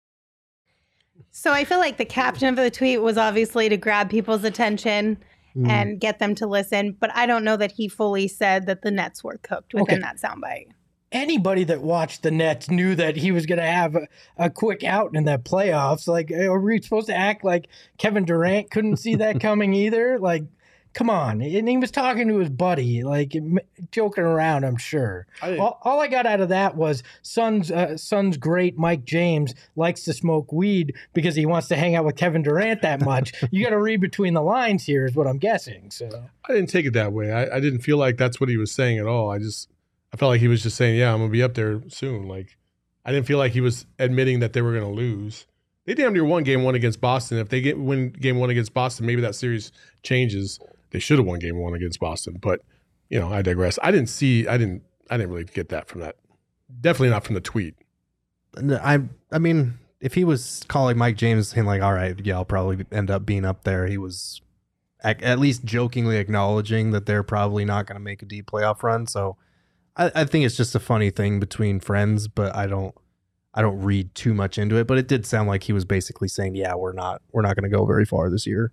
So 1.31 1.51
I 1.51 1.65
feel 1.65 1.79
like 1.79 1.97
the 1.97 2.05
caption 2.05 2.47
of 2.49 2.55
the 2.55 2.71
tweet 2.71 3.01
was 3.01 3.17
obviously 3.17 3.67
to 3.69 3.77
grab 3.77 4.09
people's 4.09 4.43
attention 4.43 5.17
Mm. 5.55 5.69
and 5.69 6.01
get 6.01 6.19
them 6.19 6.35
to 6.35 6.47
listen, 6.47 6.97
but 6.99 7.15
I 7.15 7.25
don't 7.25 7.45
know 7.45 7.55
that 7.55 7.71
he 7.71 7.87
fully 7.87 8.27
said 8.27 8.65
that 8.65 8.81
the 8.81 8.91
Nets 8.91 9.23
were 9.23 9.39
cooked 9.41 9.73
within 9.73 9.83
Okay. 9.83 10.01
that 10.01 10.17
soundbite. 10.17 10.67
Anybody 11.15 11.63
that 11.63 11.81
watched 11.81 12.23
the 12.23 12.31
Nets 12.31 12.69
knew 12.69 12.93
that 12.95 13.15
he 13.15 13.31
was 13.31 13.45
going 13.45 13.59
to 13.59 13.65
have 13.65 13.95
a, 13.95 14.07
a 14.37 14.49
quick 14.49 14.83
out 14.83 15.15
in 15.15 15.23
that 15.23 15.45
playoffs. 15.45 16.09
Like, 16.09 16.29
are 16.29 16.59
we 16.59 16.81
supposed 16.81 17.07
to 17.07 17.15
act 17.15 17.45
like 17.45 17.69
Kevin 17.97 18.25
Durant 18.25 18.69
couldn't 18.69 18.97
see 18.97 19.15
that 19.15 19.39
coming 19.39 19.73
either? 19.73 20.19
Like, 20.19 20.43
come 20.91 21.09
on. 21.09 21.41
And 21.41 21.69
he 21.69 21.77
was 21.77 21.89
talking 21.91 22.27
to 22.27 22.39
his 22.39 22.49
buddy, 22.49 23.03
like 23.03 23.33
joking 23.91 24.25
around, 24.25 24.65
I'm 24.65 24.75
sure. 24.75 25.25
I- 25.41 25.57
all, 25.57 25.79
all 25.83 26.01
I 26.01 26.07
got 26.07 26.25
out 26.25 26.41
of 26.41 26.49
that 26.49 26.75
was 26.75 27.01
Son's 27.21 27.71
uh, 27.71 27.95
Son's 27.95 28.35
great 28.35 28.77
Mike 28.77 29.05
James 29.05 29.53
likes 29.77 30.03
to 30.03 30.13
smoke 30.13 30.51
weed 30.51 30.95
because 31.13 31.35
he 31.35 31.45
wants 31.45 31.69
to 31.69 31.77
hang 31.77 31.95
out 31.95 32.03
with 32.03 32.17
Kevin 32.17 32.41
Durant 32.41 32.81
that 32.81 32.99
much. 32.99 33.31
you 33.51 33.63
got 33.63 33.69
to 33.69 33.79
read 33.81 34.01
between 34.01 34.33
the 34.33 34.41
lines 34.41 34.83
here, 34.83 35.05
is 35.05 35.15
what 35.15 35.27
I'm 35.27 35.37
guessing. 35.37 35.91
So 35.91 36.09
I 36.49 36.53
didn't 36.53 36.69
take 36.69 36.85
it 36.85 36.93
that 36.93 37.13
way. 37.13 37.31
I, 37.31 37.55
I 37.55 37.59
didn't 37.61 37.79
feel 37.79 37.97
like 37.97 38.17
that's 38.17 38.41
what 38.41 38.49
he 38.49 38.57
was 38.57 38.71
saying 38.71 38.97
at 38.99 39.05
all. 39.05 39.29
I 39.31 39.39
just 39.39 39.69
I 40.13 40.17
felt 40.17 40.29
like 40.29 40.41
he 40.41 40.47
was 40.47 40.63
just 40.63 40.77
saying, 40.77 40.97
"Yeah, 40.97 41.13
I'm 41.13 41.19
gonna 41.19 41.31
be 41.31 41.43
up 41.43 41.53
there 41.53 41.81
soon." 41.89 42.27
Like 42.27 42.57
I 43.03 43.11
didn't 43.11 43.27
feel 43.27 43.37
like 43.37 43.51
he 43.51 43.61
was 43.61 43.85
admitting 43.99 44.39
that 44.39 44.53
they 44.53 44.61
were 44.61 44.73
gonna 44.73 44.91
lose. 44.91 45.45
They 45.85 45.93
damn 45.93 46.13
near 46.13 46.25
won 46.25 46.43
game 46.43 46.63
one 46.63 46.75
against 46.75 46.99
Boston. 46.99 47.37
If 47.37 47.49
they 47.49 47.61
get 47.61 47.77
win 47.77 48.09
game 48.09 48.37
one 48.37 48.49
against 48.49 48.73
Boston, 48.73 49.05
maybe 49.05 49.21
that 49.21 49.35
series 49.35 49.71
changes. 50.03 50.59
They 50.91 50.99
should 50.99 51.19
have 51.19 51.27
won 51.27 51.39
game 51.39 51.57
one 51.57 51.73
against 51.73 51.99
Boston, 51.99 52.37
but 52.41 52.61
you 53.09 53.19
know, 53.19 53.31
I 53.31 53.41
digress. 53.41 53.77
I 53.83 53.91
didn't 53.91 54.09
see. 54.09 54.47
I 54.47 54.57
didn't. 54.57 54.83
I 55.09 55.17
didn't 55.17 55.31
really 55.31 55.45
get 55.45 55.69
that 55.69 55.87
from 55.87 56.01
that. 56.01 56.15
Definitely 56.81 57.09
not 57.09 57.23
from 57.23 57.35
the 57.35 57.41
tweet. 57.41 57.75
I 58.57 59.01
I 59.31 59.37
mean, 59.37 59.77
if 60.01 60.13
he 60.13 60.23
was 60.23 60.63
calling 60.67 60.97
Mike 60.97 61.17
James 61.17 61.49
saying 61.49 61.65
like, 61.65 61.81
"All 61.81 61.93
right, 61.93 62.19
yeah, 62.23 62.35
I'll 62.35 62.45
probably 62.45 62.85
end 62.91 63.11
up 63.11 63.25
being 63.25 63.45
up 63.45 63.63
there," 63.63 63.85
he 63.87 63.97
was 63.97 64.41
at, 65.03 65.21
at 65.21 65.39
least 65.39 65.63
jokingly 65.63 66.17
acknowledging 66.17 66.91
that 66.91 67.05
they're 67.05 67.23
probably 67.23 67.63
not 67.63 67.85
going 67.85 67.95
to 67.95 68.03
make 68.03 68.23
a 68.23 68.25
deep 68.25 68.49
playoff 68.49 68.81
run. 68.81 69.05
So 69.05 69.37
I, 69.97 70.11
I 70.15 70.25
think 70.25 70.45
it's 70.45 70.57
just 70.57 70.75
a 70.75 70.79
funny 70.79 71.09
thing 71.09 71.39
between 71.39 71.79
friends, 71.79 72.27
but 72.27 72.55
I 72.55 72.67
don't 72.67 72.95
I 73.53 73.61
don't 73.61 73.81
read 73.81 74.13
too 74.15 74.33
much 74.33 74.57
into 74.57 74.75
it. 74.77 74.87
But 74.87 74.97
it 74.97 75.07
did 75.07 75.25
sound 75.25 75.47
like 75.47 75.63
he 75.63 75.73
was 75.73 75.85
basically 75.85 76.27
saying, 76.27 76.55
"Yeah, 76.55 76.75
we're 76.75 76.93
not 76.93 77.21
we're 77.31 77.41
not 77.41 77.55
going 77.55 77.69
to 77.69 77.75
go 77.75 77.85
very 77.85 78.05
far 78.05 78.29
this 78.29 78.45
year." 78.45 78.71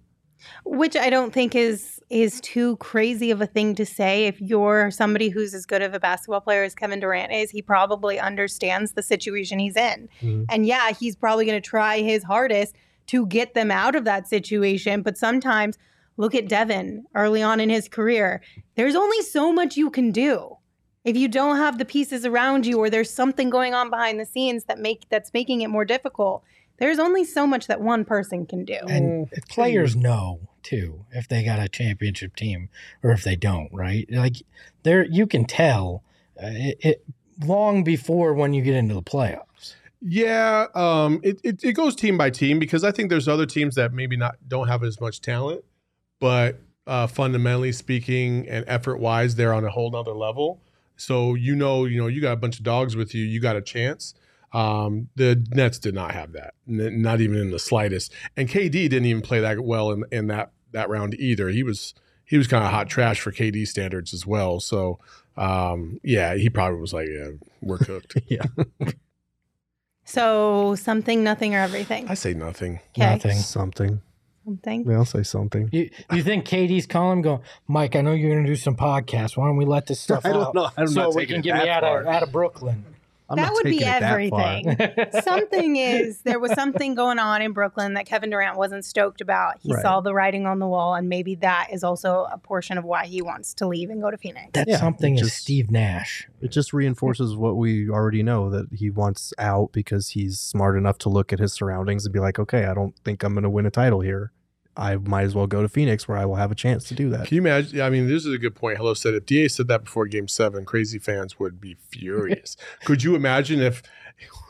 Which 0.64 0.96
I 0.96 1.08
don't 1.08 1.32
think 1.32 1.54
is 1.54 2.00
is 2.10 2.40
too 2.40 2.76
crazy 2.78 3.30
of 3.30 3.40
a 3.40 3.46
thing 3.46 3.76
to 3.76 3.86
say. 3.86 4.26
If 4.26 4.40
you're 4.40 4.90
somebody 4.90 5.28
who's 5.28 5.54
as 5.54 5.66
good 5.66 5.82
of 5.82 5.94
a 5.94 6.00
basketball 6.00 6.40
player 6.40 6.64
as 6.64 6.74
Kevin 6.74 6.98
Durant 6.98 7.32
is, 7.32 7.50
he 7.50 7.62
probably 7.62 8.18
understands 8.18 8.92
the 8.92 9.02
situation 9.02 9.60
he's 9.60 9.76
in. 9.76 10.08
Mhm. 10.20 10.46
And 10.50 10.66
yeah, 10.66 10.92
he's 10.92 11.14
probably 11.14 11.46
going 11.46 11.62
to 11.62 11.68
try 11.68 12.00
his 12.00 12.24
hardest 12.24 12.74
to 13.06 13.26
get 13.26 13.54
them 13.54 13.70
out 13.70 13.94
of 13.94 14.04
that 14.04 14.26
situation. 14.26 15.02
But 15.02 15.16
sometimes, 15.16 15.78
look 16.16 16.34
at 16.34 16.48
Devin 16.48 17.04
early 17.14 17.42
on 17.42 17.60
in 17.60 17.70
his 17.70 17.88
career. 17.88 18.42
There's 18.74 18.96
only 18.96 19.22
so 19.22 19.52
much 19.52 19.76
you 19.76 19.90
can 19.90 20.10
do. 20.10 20.56
If 21.04 21.16
you 21.16 21.28
don't 21.28 21.56
have 21.56 21.78
the 21.78 21.84
pieces 21.84 22.24
around 22.24 22.64
you, 22.64 22.78
or 22.78 22.88
there's 22.88 23.10
something 23.10 23.50
going 23.50 23.74
on 23.74 23.90
behind 23.90 24.20
the 24.20 24.26
scenes 24.26 24.64
that 24.64 24.78
make 24.78 25.08
that's 25.08 25.32
making 25.32 25.62
it 25.62 25.68
more 25.68 25.84
difficult, 25.84 26.44
there's 26.78 26.98
only 26.98 27.24
so 27.24 27.46
much 27.46 27.66
that 27.66 27.80
one 27.80 28.04
person 28.04 28.46
can 28.46 28.64
do. 28.64 28.78
and 28.88 29.30
players 29.48 29.96
know 29.96 30.40
too 30.62 31.04
if 31.10 31.26
they 31.26 31.44
got 31.44 31.58
a 31.58 31.68
championship 31.68 32.36
team 32.36 32.68
or 33.02 33.10
if 33.10 33.24
they 33.24 33.34
don't 33.34 33.68
right 33.72 34.06
like 34.10 34.36
there 34.84 35.04
you 35.04 35.26
can 35.26 35.44
tell 35.44 36.04
uh, 36.40 36.46
it, 36.46 36.78
it 36.80 37.04
long 37.44 37.82
before 37.82 38.32
when 38.32 38.54
you 38.54 38.62
get 38.62 38.74
into 38.74 38.94
the 38.94 39.02
playoffs 39.02 39.74
Yeah, 40.04 40.66
um, 40.74 41.20
it, 41.22 41.40
it 41.44 41.62
it 41.62 41.72
goes 41.74 41.94
team 41.94 42.18
by 42.18 42.30
team 42.30 42.58
because 42.58 42.82
I 42.82 42.90
think 42.90 43.08
there's 43.08 43.28
other 43.28 43.46
teams 43.46 43.76
that 43.76 43.92
maybe 43.92 44.16
not 44.16 44.34
don't 44.48 44.66
have 44.66 44.82
as 44.82 45.00
much 45.00 45.20
talent, 45.20 45.64
but 46.18 46.60
uh, 46.88 47.06
fundamentally 47.06 47.70
speaking 47.70 48.48
and 48.48 48.64
effort 48.66 48.98
wise, 48.98 49.36
they're 49.36 49.54
on 49.54 49.64
a 49.64 49.70
whole 49.70 49.92
nother 49.92 50.12
level. 50.12 50.60
So 50.96 51.34
you 51.34 51.54
know, 51.54 51.84
you 51.84 52.00
know, 52.00 52.06
you 52.06 52.20
got 52.20 52.32
a 52.32 52.36
bunch 52.36 52.58
of 52.58 52.64
dogs 52.64 52.96
with 52.96 53.14
you, 53.14 53.24
you 53.24 53.40
got 53.40 53.56
a 53.56 53.62
chance. 53.62 54.14
Um, 54.52 55.08
the 55.16 55.44
Nets 55.50 55.78
did 55.78 55.94
not 55.94 56.12
have 56.12 56.32
that, 56.32 56.54
n- 56.68 57.00
not 57.00 57.20
even 57.22 57.38
in 57.38 57.50
the 57.50 57.58
slightest. 57.58 58.12
And 58.36 58.48
KD 58.48 58.70
didn't 58.70 59.06
even 59.06 59.22
play 59.22 59.40
that 59.40 59.60
well 59.60 59.90
in 59.90 60.04
in 60.12 60.26
that 60.28 60.52
that 60.72 60.88
round 60.88 61.14
either. 61.14 61.48
He 61.48 61.62
was 61.62 61.94
he 62.24 62.36
was 62.36 62.46
kind 62.46 62.64
of 62.64 62.70
hot 62.70 62.88
trash 62.88 63.20
for 63.20 63.32
KD 63.32 63.66
standards 63.66 64.12
as 64.12 64.26
well. 64.26 64.60
So 64.60 64.98
um, 65.36 65.98
yeah, 66.02 66.34
he 66.34 66.50
probably 66.50 66.80
was 66.80 66.92
like, 66.92 67.08
yeah, 67.08 67.30
we're 67.62 67.78
cooked. 67.78 68.18
yeah, 68.26 68.44
So 70.04 70.74
something, 70.74 71.24
nothing, 71.24 71.54
or 71.54 71.58
everything. 71.58 72.08
I 72.08 72.14
say 72.14 72.34
nothing. 72.34 72.80
Okay. 72.96 73.10
nothing 73.10 73.38
something. 73.38 74.02
Something. 74.44 74.88
Yeah, 74.88 74.96
I'll 74.96 75.04
say 75.04 75.22
something. 75.22 75.68
you, 75.70 75.90
you 76.12 76.22
think 76.22 76.44
KD's 76.46 76.86
calling 76.86 77.18
him 77.18 77.22
going 77.22 77.40
Mike 77.68 77.94
I 77.94 78.00
know 78.00 78.12
you're 78.12 78.34
gonna 78.34 78.46
do 78.46 78.56
some 78.56 78.76
podcasts 78.76 79.36
why 79.36 79.46
don't 79.46 79.56
we 79.56 79.64
let 79.64 79.86
this 79.86 80.00
stuff 80.06 80.26
I 80.26 80.32
don't 80.32 80.46
out 80.48 80.54
know. 80.54 80.70
I'm 80.76 80.88
so 80.88 81.02
not 81.02 81.14
we 81.14 81.26
can 81.26 81.42
get 81.42 81.62
me 81.62 81.68
out 81.68 81.84
of 81.84 82.06
out 82.06 82.22
of 82.22 82.32
Brooklyn 82.32 82.84
I'm 83.32 83.36
that 83.36 83.46
not 83.46 83.52
would 83.54 83.64
be 83.64 83.78
taking 83.78 83.88
it 83.88 84.00
that 84.00 84.30
far. 84.30 84.40
everything. 85.10 85.22
something 85.22 85.76
is 85.76 86.20
there 86.22 86.38
was 86.38 86.52
something 86.52 86.94
going 86.94 87.18
on 87.18 87.42
in 87.42 87.52
Brooklyn 87.52 87.94
that 87.94 88.06
Kevin 88.06 88.30
Durant 88.30 88.56
wasn't 88.56 88.84
stoked 88.84 89.20
about. 89.20 89.54
He 89.60 89.72
Right. 89.72 89.82
saw 89.82 90.00
the 90.00 90.12
writing 90.14 90.46
on 90.46 90.58
the 90.58 90.66
wall, 90.68 90.94
and 90.94 91.08
maybe 91.08 91.34
that 91.36 91.68
is 91.72 91.82
also 91.82 92.26
a 92.30 92.38
portion 92.38 92.78
of 92.78 92.84
why 92.84 93.06
he 93.06 93.22
wants 93.22 93.54
to 93.54 93.66
leave 93.66 93.90
and 93.90 94.00
go 94.02 94.10
to 94.10 94.16
Phoenix. 94.18 94.50
That 94.52 94.68
Yeah, 94.68 94.78
something 94.78 95.14
it 95.16 95.22
is 95.22 95.28
just- 95.28 95.38
Steve 95.42 95.70
Nash. 95.70 96.28
It 96.40 96.48
just 96.52 96.72
reinforces 96.72 97.34
what 97.36 97.56
we 97.56 97.88
already 97.88 98.22
know 98.22 98.50
that 98.50 98.66
he 98.72 98.90
wants 98.90 99.32
out 99.38 99.70
because 99.72 100.10
he's 100.10 100.38
smart 100.38 100.76
enough 100.76 100.98
to 100.98 101.08
look 101.08 101.32
at 101.32 101.38
his 101.38 101.52
surroundings 101.52 102.04
and 102.04 102.12
be 102.12 102.20
like, 102.20 102.38
okay, 102.38 102.66
I 102.66 102.74
don't 102.74 102.94
think 103.04 103.22
I'm 103.22 103.32
going 103.32 103.44
to 103.44 103.50
win 103.50 103.64
a 103.66 103.70
title 103.70 104.00
here. 104.00 104.32
I 104.76 104.96
might 104.96 105.24
as 105.24 105.34
well 105.34 105.46
go 105.46 105.60
to 105.62 105.68
Phoenix 105.68 106.08
where 106.08 106.16
I 106.16 106.24
will 106.24 106.36
have 106.36 106.50
a 106.50 106.54
chance 106.54 106.84
to 106.84 106.94
do 106.94 107.10
that. 107.10 107.26
Can 107.26 107.36
you 107.36 107.42
imagine? 107.42 107.80
I 107.80 107.90
mean, 107.90 108.08
this 108.08 108.24
is 108.24 108.32
a 108.32 108.38
good 108.38 108.54
point. 108.54 108.78
Hello 108.78 108.94
said 108.94 109.14
if 109.14 109.26
Da 109.26 109.48
said 109.48 109.68
that 109.68 109.84
before 109.84 110.06
Game 110.06 110.28
Seven, 110.28 110.64
crazy 110.64 110.98
fans 110.98 111.38
would 111.38 111.60
be 111.60 111.76
furious. 111.90 112.56
Could 112.84 113.02
you 113.02 113.14
imagine 113.14 113.60
if? 113.60 113.82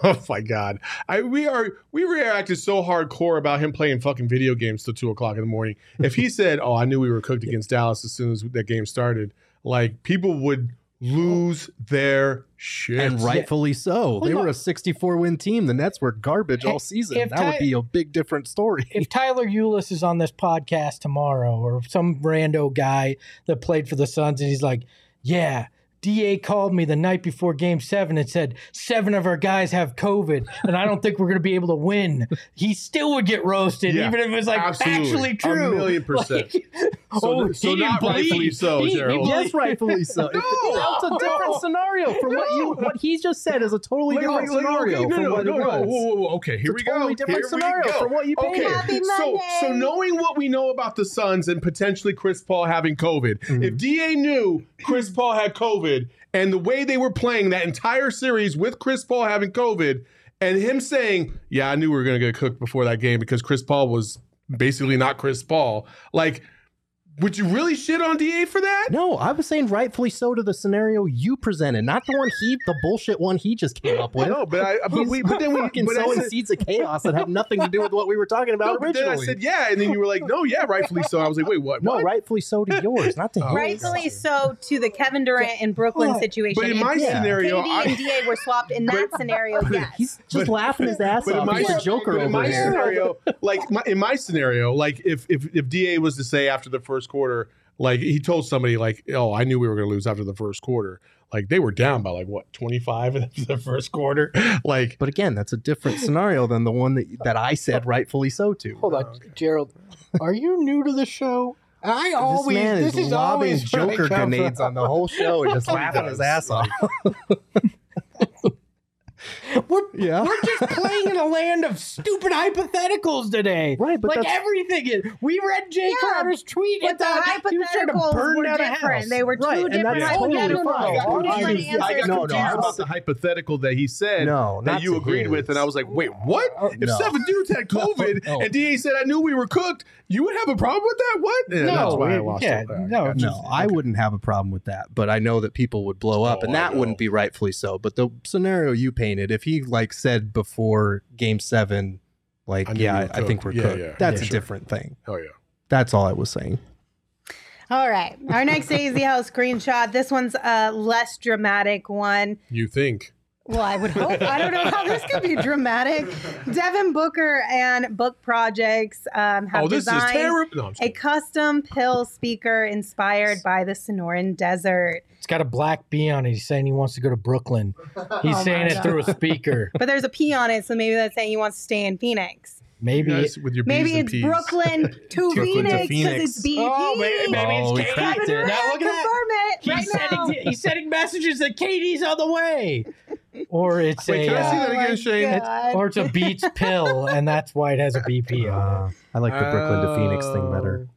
Oh 0.04 0.20
my 0.28 0.40
God! 0.40 0.80
I 1.08 1.22
we 1.22 1.46
are 1.46 1.68
we 1.92 2.02
reacted 2.02 2.58
so 2.58 2.82
hardcore 2.82 3.38
about 3.38 3.60
him 3.60 3.72
playing 3.72 4.00
fucking 4.00 4.28
video 4.28 4.56
games 4.56 4.82
till 4.82 4.92
two 4.94 5.10
o'clock 5.10 5.36
in 5.36 5.40
the 5.40 5.46
morning. 5.46 5.76
If 6.00 6.16
he 6.16 6.28
said, 6.40 6.58
"Oh, 6.60 6.74
I 6.74 6.84
knew 6.84 6.98
we 6.98 7.08
were 7.08 7.20
cooked 7.20 7.44
against 7.44 7.70
Dallas 7.70 8.04
as 8.04 8.10
soon 8.10 8.32
as 8.32 8.42
that 8.42 8.66
game 8.66 8.84
started," 8.84 9.32
like 9.62 10.02
people 10.02 10.34
would 10.40 10.72
lose 11.03 11.68
their 11.84 12.46
shit. 12.57 13.00
And 13.00 13.20
rightfully 13.20 13.72
so. 13.72 14.20
They 14.24 14.34
Well, 14.34 14.44
were 14.44 14.50
a 14.50 14.55
64 14.55 15.16
win 15.16 15.36
team. 15.36 15.66
The 15.66 15.74
Nets 15.74 16.00
were 16.00 16.12
garbage 16.12 16.64
all 16.64 16.78
season. 16.78 17.16
if 17.18 17.30
That 17.30 17.36
Ty- 17.36 17.50
would 17.50 17.59
be 17.59 17.72
a 17.72 17.82
big 17.82 18.12
different 18.12 18.46
story. 18.46 18.84
If 18.92 19.09
Tyler 19.09 19.46
Ulis 19.46 19.90
is 19.90 20.03
on 20.05 20.18
this 20.18 20.30
podcast 20.30 21.00
tomorrow, 21.00 21.57
or 21.59 21.82
some 21.88 22.20
rando 22.20 22.72
guy 22.72 23.16
that 23.46 23.61
played 23.61 23.88
for 23.88 23.96
the 23.96 24.07
Suns, 24.07 24.40
and 24.40 24.48
he's 24.48 24.62
like, 24.62 24.84
"Yeah." 25.22 25.66
DA 26.03 26.36
called 26.36 26.74
me 26.74 26.84
the 26.84 26.96
night 26.96 27.22
before 27.22 27.55
game 27.55 27.80
seven 27.80 28.18
and 28.18 28.28
said, 28.28 28.57
Seven 28.72 29.14
of 29.14 29.24
our 29.24 29.36
guys 29.36 29.70
have 29.72 29.96
COVID, 29.96 30.46
and 30.64 30.76
I 30.76 30.84
don't 30.84 31.00
think 31.00 31.18
we're 31.18 31.26
going 31.28 31.36
to 31.38 31.40
be 31.40 31.55
able 31.55 31.68
to 31.68 31.74
win. 31.76 32.26
He 32.55 32.74
still 32.74 33.14
would 33.14 33.24
get 33.24 33.44
roasted, 33.44 33.94
Yeah, 33.94 34.09
even 34.09 34.20
if 34.20 34.26
it 34.26 34.34
was 34.34 34.46
like 34.46 34.61
absolutely. 34.61 35.09
actually 35.09 35.30
A 35.30 35.34
true. 35.36 35.76
million 35.76 36.05
percent. 36.12 36.53
Like, 36.55 36.66
So- 37.20 37.42
oh, 37.48 37.53
so 37.53 37.68
he 37.68 37.76
not 37.76 38.00
didn't 38.00 38.14
rightfully 38.14 38.50
so, 38.53 38.84
he- 38.84 38.90
he 38.92 38.96
Gerald. 38.96 39.28
Yes, 39.28 39.53
rightfully 39.55 40.03
so. 40.05 40.28
If- 40.32 40.32
That's 40.32 41.05
a 41.05 41.18
different 41.18 41.61
scenario 41.61 42.14
from 42.20 42.34
what 42.34 42.50
you 42.53 42.72
what 42.78 42.96
he 42.96 43.18
just 43.18 43.42
said 43.42 43.62
is 43.62 43.72
a 43.74 43.78
totally 43.78 44.16
Wait, 44.16 44.22
different 44.22 44.48
wait, 44.50 44.57
wait, 44.57 44.64
scenario 44.64 44.98
okay, 45.00 45.09
no, 45.09 45.14
from 45.14 45.22
no, 45.24 45.30
what 45.34 45.44
no, 45.46 45.55
it 45.55 45.59
no. 45.61 45.66
was. 45.68 45.86
Whoa, 45.86 46.03
whoa, 46.07 46.14
whoa. 46.14 46.34
Okay, 46.36 46.57
here 46.59 46.72
It's 46.72 46.82
we 46.84 46.90
a 46.90 46.92
totally 46.94 47.14
go. 47.14 47.26
different 47.26 47.36
Here 47.36 47.42
we 47.44 47.48
scenario 47.62 47.84
go. 47.92 47.98
from 48.00 48.12
what 48.12 48.26
you 48.26 48.34
Okay, 48.38 48.48
painted. 48.61 48.72
Happy 48.72 49.00
so 49.05 49.38
so 49.61 49.72
knowing 49.74 50.16
what 50.16 50.38
we 50.38 50.48
know 50.48 50.70
about 50.70 50.96
the 50.96 51.05
Suns 51.05 51.48
and 51.48 51.61
potentially 51.62 52.14
Chris 52.14 52.42
Paul 52.42 52.64
having 52.64 52.96
COVID, 52.96 53.40
Mm-hmm. 53.40 53.62
if 53.62 53.76
Da 53.76 54.14
knew 54.16 54.64
Chris 54.82 55.11
Paul 55.11 55.34
had 55.34 55.55
COVID 55.55 55.91
and 56.32 56.53
the 56.53 56.59
way 56.59 56.84
they 56.84 56.97
were 56.97 57.12
playing 57.12 57.51
that 57.51 57.64
entire 57.64 58.11
series 58.11 58.57
with 58.57 58.78
Chris 58.78 59.05
Paul 59.05 59.24
having 59.24 59.53
COVID, 59.53 60.05
and 60.40 60.59
him 60.59 60.80
saying, 60.80 61.38
"Yeah, 61.51 61.70
I 61.70 61.76
knew 61.76 61.90
we 61.90 61.97
were 61.97 62.05
going 62.05 62.20
to 62.20 62.26
get 62.26 62.34
cooked 62.34 62.59
before 62.59 62.84
that 62.84 63.01
game 63.01 63.20
because 63.20 63.43
Chris 63.43 63.62
Paul 63.62 63.88
was 63.88 64.18
basically 64.57 64.97
not 64.97 65.18
Chris 65.18 65.43
Paul," 65.43 65.86
like. 66.12 66.43
Would 67.20 67.36
you 67.36 67.44
really 67.46 67.74
shit 67.74 68.00
on 68.00 68.16
Da 68.16 68.46
for 68.46 68.60
that? 68.60 68.88
No, 68.90 69.16
I 69.18 69.32
was 69.32 69.46
saying 69.46 69.66
rightfully 69.68 70.08
so 70.08 70.34
to 70.34 70.42
the 70.42 70.54
scenario 70.54 71.04
you 71.04 71.36
presented, 71.36 71.82
not 71.84 72.04
the 72.06 72.16
one 72.16 72.30
he, 72.40 72.56
the 72.66 72.74
bullshit 72.82 73.20
one 73.20 73.36
he 73.36 73.54
just 73.54 73.82
came 73.82 74.00
up 74.00 74.14
with. 74.14 74.28
No, 74.28 74.46
but 74.46 74.60
I, 74.60 74.78
but 74.88 75.06
we, 75.06 75.20
but 75.22 75.38
then 75.38 75.52
we, 75.52 75.60
fucking 75.60 75.84
but 75.84 75.98
I 75.98 76.04
sowing 76.04 76.20
said- 76.22 76.30
seeds 76.30 76.50
of 76.50 76.58
chaos 76.60 77.02
that 77.02 77.14
have 77.14 77.28
nothing 77.28 77.60
to 77.60 77.68
do 77.68 77.82
with 77.82 77.92
what 77.92 78.08
we 78.08 78.16
were 78.16 78.24
talking 78.24 78.48
No, 78.48 78.54
about 78.54 78.80
but 78.80 78.94
then. 78.94 79.08
I 79.10 79.16
said 79.16 79.42
yeah, 79.42 79.68
and 79.70 79.78
then 79.78 79.92
you 79.92 79.98
were 79.98 80.06
like, 80.06 80.24
no, 80.24 80.44
yeah, 80.44 80.64
rightfully 80.64 81.02
so. 81.02 81.20
I 81.20 81.28
was 81.28 81.36
like, 81.36 81.46
wait, 81.46 81.58
what? 81.62 81.82
no, 81.82 81.92
what? 81.96 82.04
rightfully 82.04 82.40
so 82.40 82.64
to 82.64 82.80
yours, 82.82 83.16
not 83.18 83.34
to 83.34 83.40
Oh, 83.44 83.48
his. 83.48 83.54
Rightfully 83.56 84.08
so 84.08 84.56
to 84.62 84.80
the 84.80 84.88
Kevin 84.88 85.24
Durant 85.24 85.60
and 85.60 85.74
Brooklyn 85.74 86.18
situation. 86.18 86.60
But 86.60 86.70
in 86.70 86.78
my 86.78 86.96
KD 86.96 87.00
scenario, 87.12 87.58
I- 87.60 87.82
and 87.84 87.98
Da 87.98 88.26
were 88.26 88.36
swapped 88.36 88.70
in 88.70 88.86
that 88.92 89.08
scenario, 89.18 89.60
yes. 89.70 89.92
He's 89.98 90.18
just 90.28 90.48
laughing 90.48 90.88
his 90.88 90.98
ass 90.98 91.24
But 91.26 91.36
off. 91.36 91.46
my, 91.46 91.58
He's 91.60 91.68
a 91.68 91.78
joker 91.80 92.12
but 92.16 92.22
in 92.22 92.32
my 92.32 92.48
here. 92.48 92.64
scenario, 92.70 93.18
like 93.42 93.70
my, 93.70 93.82
in 93.86 93.98
my 93.98 94.14
scenario, 94.16 94.72
like 94.72 95.02
if 95.04 95.26
if 95.28 95.54
if 95.54 95.68
Da 95.68 95.98
was 95.98 96.16
to 96.16 96.24
say 96.24 96.48
after 96.48 96.70
the 96.70 96.80
first 96.80 97.01
quarter, 97.09 97.48
like 97.78 98.00
he 98.00 98.20
told 98.20 98.46
somebody 98.46 98.76
like, 98.76 99.05
"Oh, 99.12 99.32
I 99.32 99.44
knew 99.44 99.59
we 99.59 99.68
were 99.68 99.74
going 99.74 99.88
to 99.88 99.90
lose 99.94 100.07
after 100.07 100.24
the 100.24 100.34
first 100.34 100.62
quarter." 100.62 101.00
Like 101.32 101.48
they 101.48 101.59
were 101.59 101.72
down 101.72 102.03
by 102.03 102.11
like 102.11 102.26
what 102.26 102.53
twenty 102.53 102.78
five 102.78 103.16
in 103.16 103.30
the 103.46 103.57
first 103.57 103.92
quarter. 103.92 104.32
Like 104.64 104.96
But 104.98 105.09
again, 105.09 105.34
that's 105.34 105.53
a 105.53 105.57
different 105.57 105.98
scenario 105.98 106.46
than 106.46 106.64
the 106.64 106.72
one 106.72 106.94
that 106.94 107.07
that 107.24 107.36
I 107.36 107.55
said 107.55 107.86
rightfully 107.86 108.30
so 108.30 108.55
to. 108.55 108.76
Hold 108.76 108.94
on, 108.94 109.18
Gerald. 109.34 109.72
Are 110.20 110.32
you 110.32 110.62
new 110.62 110.84
to 110.84 110.92
the 110.92 111.07
show? 111.07 111.57
I 111.82 112.11
This 112.11 112.14
always 112.14 112.55
man 112.55 112.76
this 112.76 112.94
is 112.94 113.07
is 113.07 113.12
lobbing 113.12 113.48
always 113.48 113.64
Joker 113.70 114.09
grenades 114.09 114.61
on 114.61 114.74
the 114.74 114.86
whole 114.86 115.09
show 115.09 115.42
and 115.42 115.53
just 115.53 115.66
laughing 115.66 116.05
his 116.05 116.20
ass 116.20 116.48
off. 116.48 116.68
We're 119.68 119.82
Yeah. 119.94 120.22
we're 120.22 120.40
just 120.44 120.72
playing 120.72 121.09
in 121.11 121.16
a 121.16 121.24
land 121.26 121.64
of 121.64 121.78
stupid 121.78 122.32
hypotheticals 122.32 123.30
today. 123.30 123.76
Right, 123.78 124.00
but 124.00 124.16
like 124.16 124.26
everything 124.26 124.86
is. 124.88 125.03
We 125.20 125.40
read 125.46 125.64
Jae 125.70 125.88
Yeah, 125.88 125.94
Crowder's 126.00 126.42
tweet. 126.42 126.80
But 126.82 126.98
the 126.98 127.05
thought 127.05 127.42
he 127.50 127.59
was 127.59 127.68
trying 127.72 127.88
hypotheticals 127.88 128.14
were 128.36 128.42
different. 128.44 128.74
house. 128.78 129.09
They 129.09 129.22
were 129.22 129.36
two 129.36 129.44
Right, 129.46 129.59
and 129.64 129.72
different 129.72 130.00
that's 130.00 130.16
totally 130.16 130.38
hypotheticals. 130.38 130.64
fine. 130.64 130.94
Two 130.94 130.98
I- 130.98 131.22
different 131.22 131.26
I- 131.28 131.40
I 131.42 131.72
answers. 131.72 131.78
got 131.78 132.09
No, 132.09 132.14
no, 132.14 132.20
confused 132.26 132.34
I- 132.34 132.53
about 132.53 132.76
the 132.76 132.84
hypothetical 132.86 133.59
that 133.59 133.72
he 133.74 133.86
said 133.86 134.26
No, 134.26 134.62
that 134.64 134.82
you 134.82 134.96
agreed 134.96 135.22
his. 135.22 135.28
with, 135.28 135.48
and 135.48 135.59
I 135.59 135.64
was 135.64 135.74
like, 135.74 135.86
"Wait, 135.88 136.11
uh, 136.11 136.14
what? 136.24 136.50
Uh, 136.61 136.66
if 136.72 136.78
no. 136.80 136.98
seven 136.98 137.22
dudes 137.26 137.50
had 137.50 137.68
COVID 137.68 138.26
No. 138.26 138.40
and 138.40 138.53
Da 138.53 138.76
said 138.76 138.92
I 138.98 139.05
knew 139.05 139.20
we 139.20 139.34
were 139.34 139.46
cooked, 139.46 139.84
you 140.09 140.24
would 140.24 140.36
have 140.36 140.48
a 140.48 140.57
problem 140.57 140.82
with 140.84 140.98
that? 140.98 141.18
What? 141.20 141.44
Yeah, 141.50 141.62
No, 141.66 141.74
that's 141.74 141.94
why 141.96 142.14
I 142.14 142.18
lost 142.18 142.42
yeah, 142.42 142.64
no, 142.68 142.88
Gotcha. 143.07 143.18
No, 143.26 143.44
I 143.50 143.66
wouldn't 143.66 143.96
have 143.96 144.12
a 144.12 144.18
problem 144.18 144.50
with 144.50 144.64
that, 144.64 144.86
but 144.94 145.09
I 145.11 145.18
know 145.18 145.40
that 145.40 145.55
people 145.55 145.84
would 145.86 145.98
blow 145.98 146.24
up, 146.24 146.40
Oh, 146.42 146.46
and 146.46 146.55
that 146.55 146.74
wouldn't 146.74 146.98
be 146.98 147.09
rightfully 147.09 147.53
so. 147.53 147.78
But 147.78 147.96
the 147.96 148.09
scenario 148.24 148.72
you 148.72 148.92
painted, 148.92 149.30
if 149.30 149.41
he 149.43 149.62
like 149.62 149.93
said 149.93 150.32
before 150.32 151.03
Game 151.16 151.38
Seven, 151.38 152.01
like, 152.47 152.68
I 152.68 152.72
yeah, 152.72 153.09
I, 153.12 153.20
I 153.20 153.24
think 153.24 153.45
we're 153.45 153.53
Yeah, 153.53 153.62
cooked. 153.62 153.78
yeah. 153.80 153.95
That's 153.99 154.20
Yeah, 154.20 154.22
a 154.22 154.26
sure. 154.26 154.40
different 154.40 154.68
thing. 154.68 154.97
Oh 155.07 155.16
yeah. 155.16 155.28
That's 155.68 155.95
all 155.95 156.07
I 156.07 156.12
was 156.12 156.30
saying. 156.30 156.59
All 157.70 157.88
right. 157.88 158.18
Our 158.28 158.45
next 158.45 158.66
Daisy 158.68 159.01
House 159.03 159.30
screenshot. 159.30 159.93
This 159.93 160.11
one's 160.11 160.36
a 160.45 160.70
less 160.72 161.16
dramatic 161.16 161.88
one. 161.88 162.38
You 162.51 162.66
think? 162.68 163.14
Well, 163.47 163.62
I 163.62 163.76
would 163.76 163.90
hope. 163.90 164.20
I 164.22 164.38
don't 164.38 164.53
know 164.53 164.64
how 164.64 164.84
this 164.84 165.03
could 165.11 165.22
be 165.22 165.34
dramatic. 165.43 166.07
Devin 166.53 166.93
Booker 166.93 167.43
and 167.51 167.97
Book 167.97 168.20
Projects 168.22 169.07
um, 169.14 169.47
have 169.47 169.64
oh, 169.64 169.68
this 169.68 169.78
is 169.86 169.93
designed. 169.93 170.51
No, 170.55 170.72
a 170.80 170.90
custom 170.90 171.62
pill 171.62 172.05
speaker 172.05 172.64
inspired 172.66 173.38
by 173.43 173.64
the 173.64 173.72
Sonoran 173.72 174.36
Desert. 174.36 175.03
It's 175.22 175.26
got 175.28 175.40
a 175.40 175.44
black 175.44 175.88
bee 175.88 176.10
on 176.10 176.26
it. 176.26 176.30
He's 176.30 176.44
saying 176.48 176.66
he 176.66 176.72
wants 176.72 176.94
to 176.94 177.00
go 177.00 177.08
to 177.08 177.14
Brooklyn. 177.16 177.76
He's 178.22 178.34
Oh 178.36 178.42
saying 178.42 178.66
my 178.66 178.74
it 178.74 178.82
through 178.82 178.98
a 178.98 179.04
speaker. 179.04 179.70
But 179.78 179.86
there's 179.86 180.02
a 180.02 180.08
P 180.08 180.32
on 180.34 180.50
it, 180.50 180.64
so 180.64 180.74
maybe 180.74 180.96
that's 180.96 181.14
saying 181.14 181.28
he 181.28 181.36
wants 181.36 181.58
to 181.58 181.62
stay 181.62 181.86
in 181.86 181.96
Phoenix. 181.96 182.60
Maybe. 182.80 183.12
You 183.12 183.20
guys 183.20 183.38
with 183.38 183.54
your 183.54 183.64
Maybe 183.64 183.90
B's 183.90 183.98
and 183.98 184.02
it's 184.08 184.10
P's. 184.10 184.24
Brooklyn 184.24 184.96
to 185.10 185.34
Brooklyn 185.36 185.64
to 185.66 185.86
Phoenix 185.86 185.88
because 185.88 186.36
it's 186.38 186.44
BP. 186.44 186.56
Oh, 186.58 186.96
maybe, 186.96 187.30
maybe 187.30 187.52
Oh, 187.64 187.76
it's 187.76 187.92
cracked 187.92 188.20
KD. 188.22 188.28
it. 188.30 188.46
Now 188.48 188.66
look 188.72 188.82
at 188.82 188.84
that. 188.88 189.56
It 189.60 189.62
He's 189.62 189.74
right 189.94 190.10
now. 190.10 190.26
sending, 190.26 190.42
he's 190.42 190.60
sending 190.60 190.88
messages 190.88 191.38
that 191.38 191.56
KD's 191.56 192.02
on 192.02 192.18
the 192.18 192.26
way. 192.32 192.84
Or 193.48 193.80
it's 193.80 194.08
Wait, 194.08 194.24
a 194.28 194.34
can 194.34 194.36
I 194.42 194.50
see 194.50 194.56
uh, 194.56 194.60
that 194.60 194.68
Oh 194.68 194.72
again, 194.72 194.96
Shane? 194.96 195.38
God. 195.38 195.74
or 195.76 195.86
it's 195.86 195.96
a 195.98 196.08
Beats 196.08 196.44
pill, 196.56 197.06
and 197.06 197.28
that's 197.28 197.54
why 197.54 197.74
it 197.74 197.78
has 197.78 197.94
a 197.94 198.00
BP 198.00 198.52
on 198.52 198.88
it. 198.88 198.88
Uh, 198.88 198.90
I 199.14 199.18
like 199.20 199.32
the 199.34 199.38
Brooklyn 199.38 199.82
to 199.82 199.94
Phoenix 199.94 200.26
thing 200.26 200.50
better. 200.50 200.88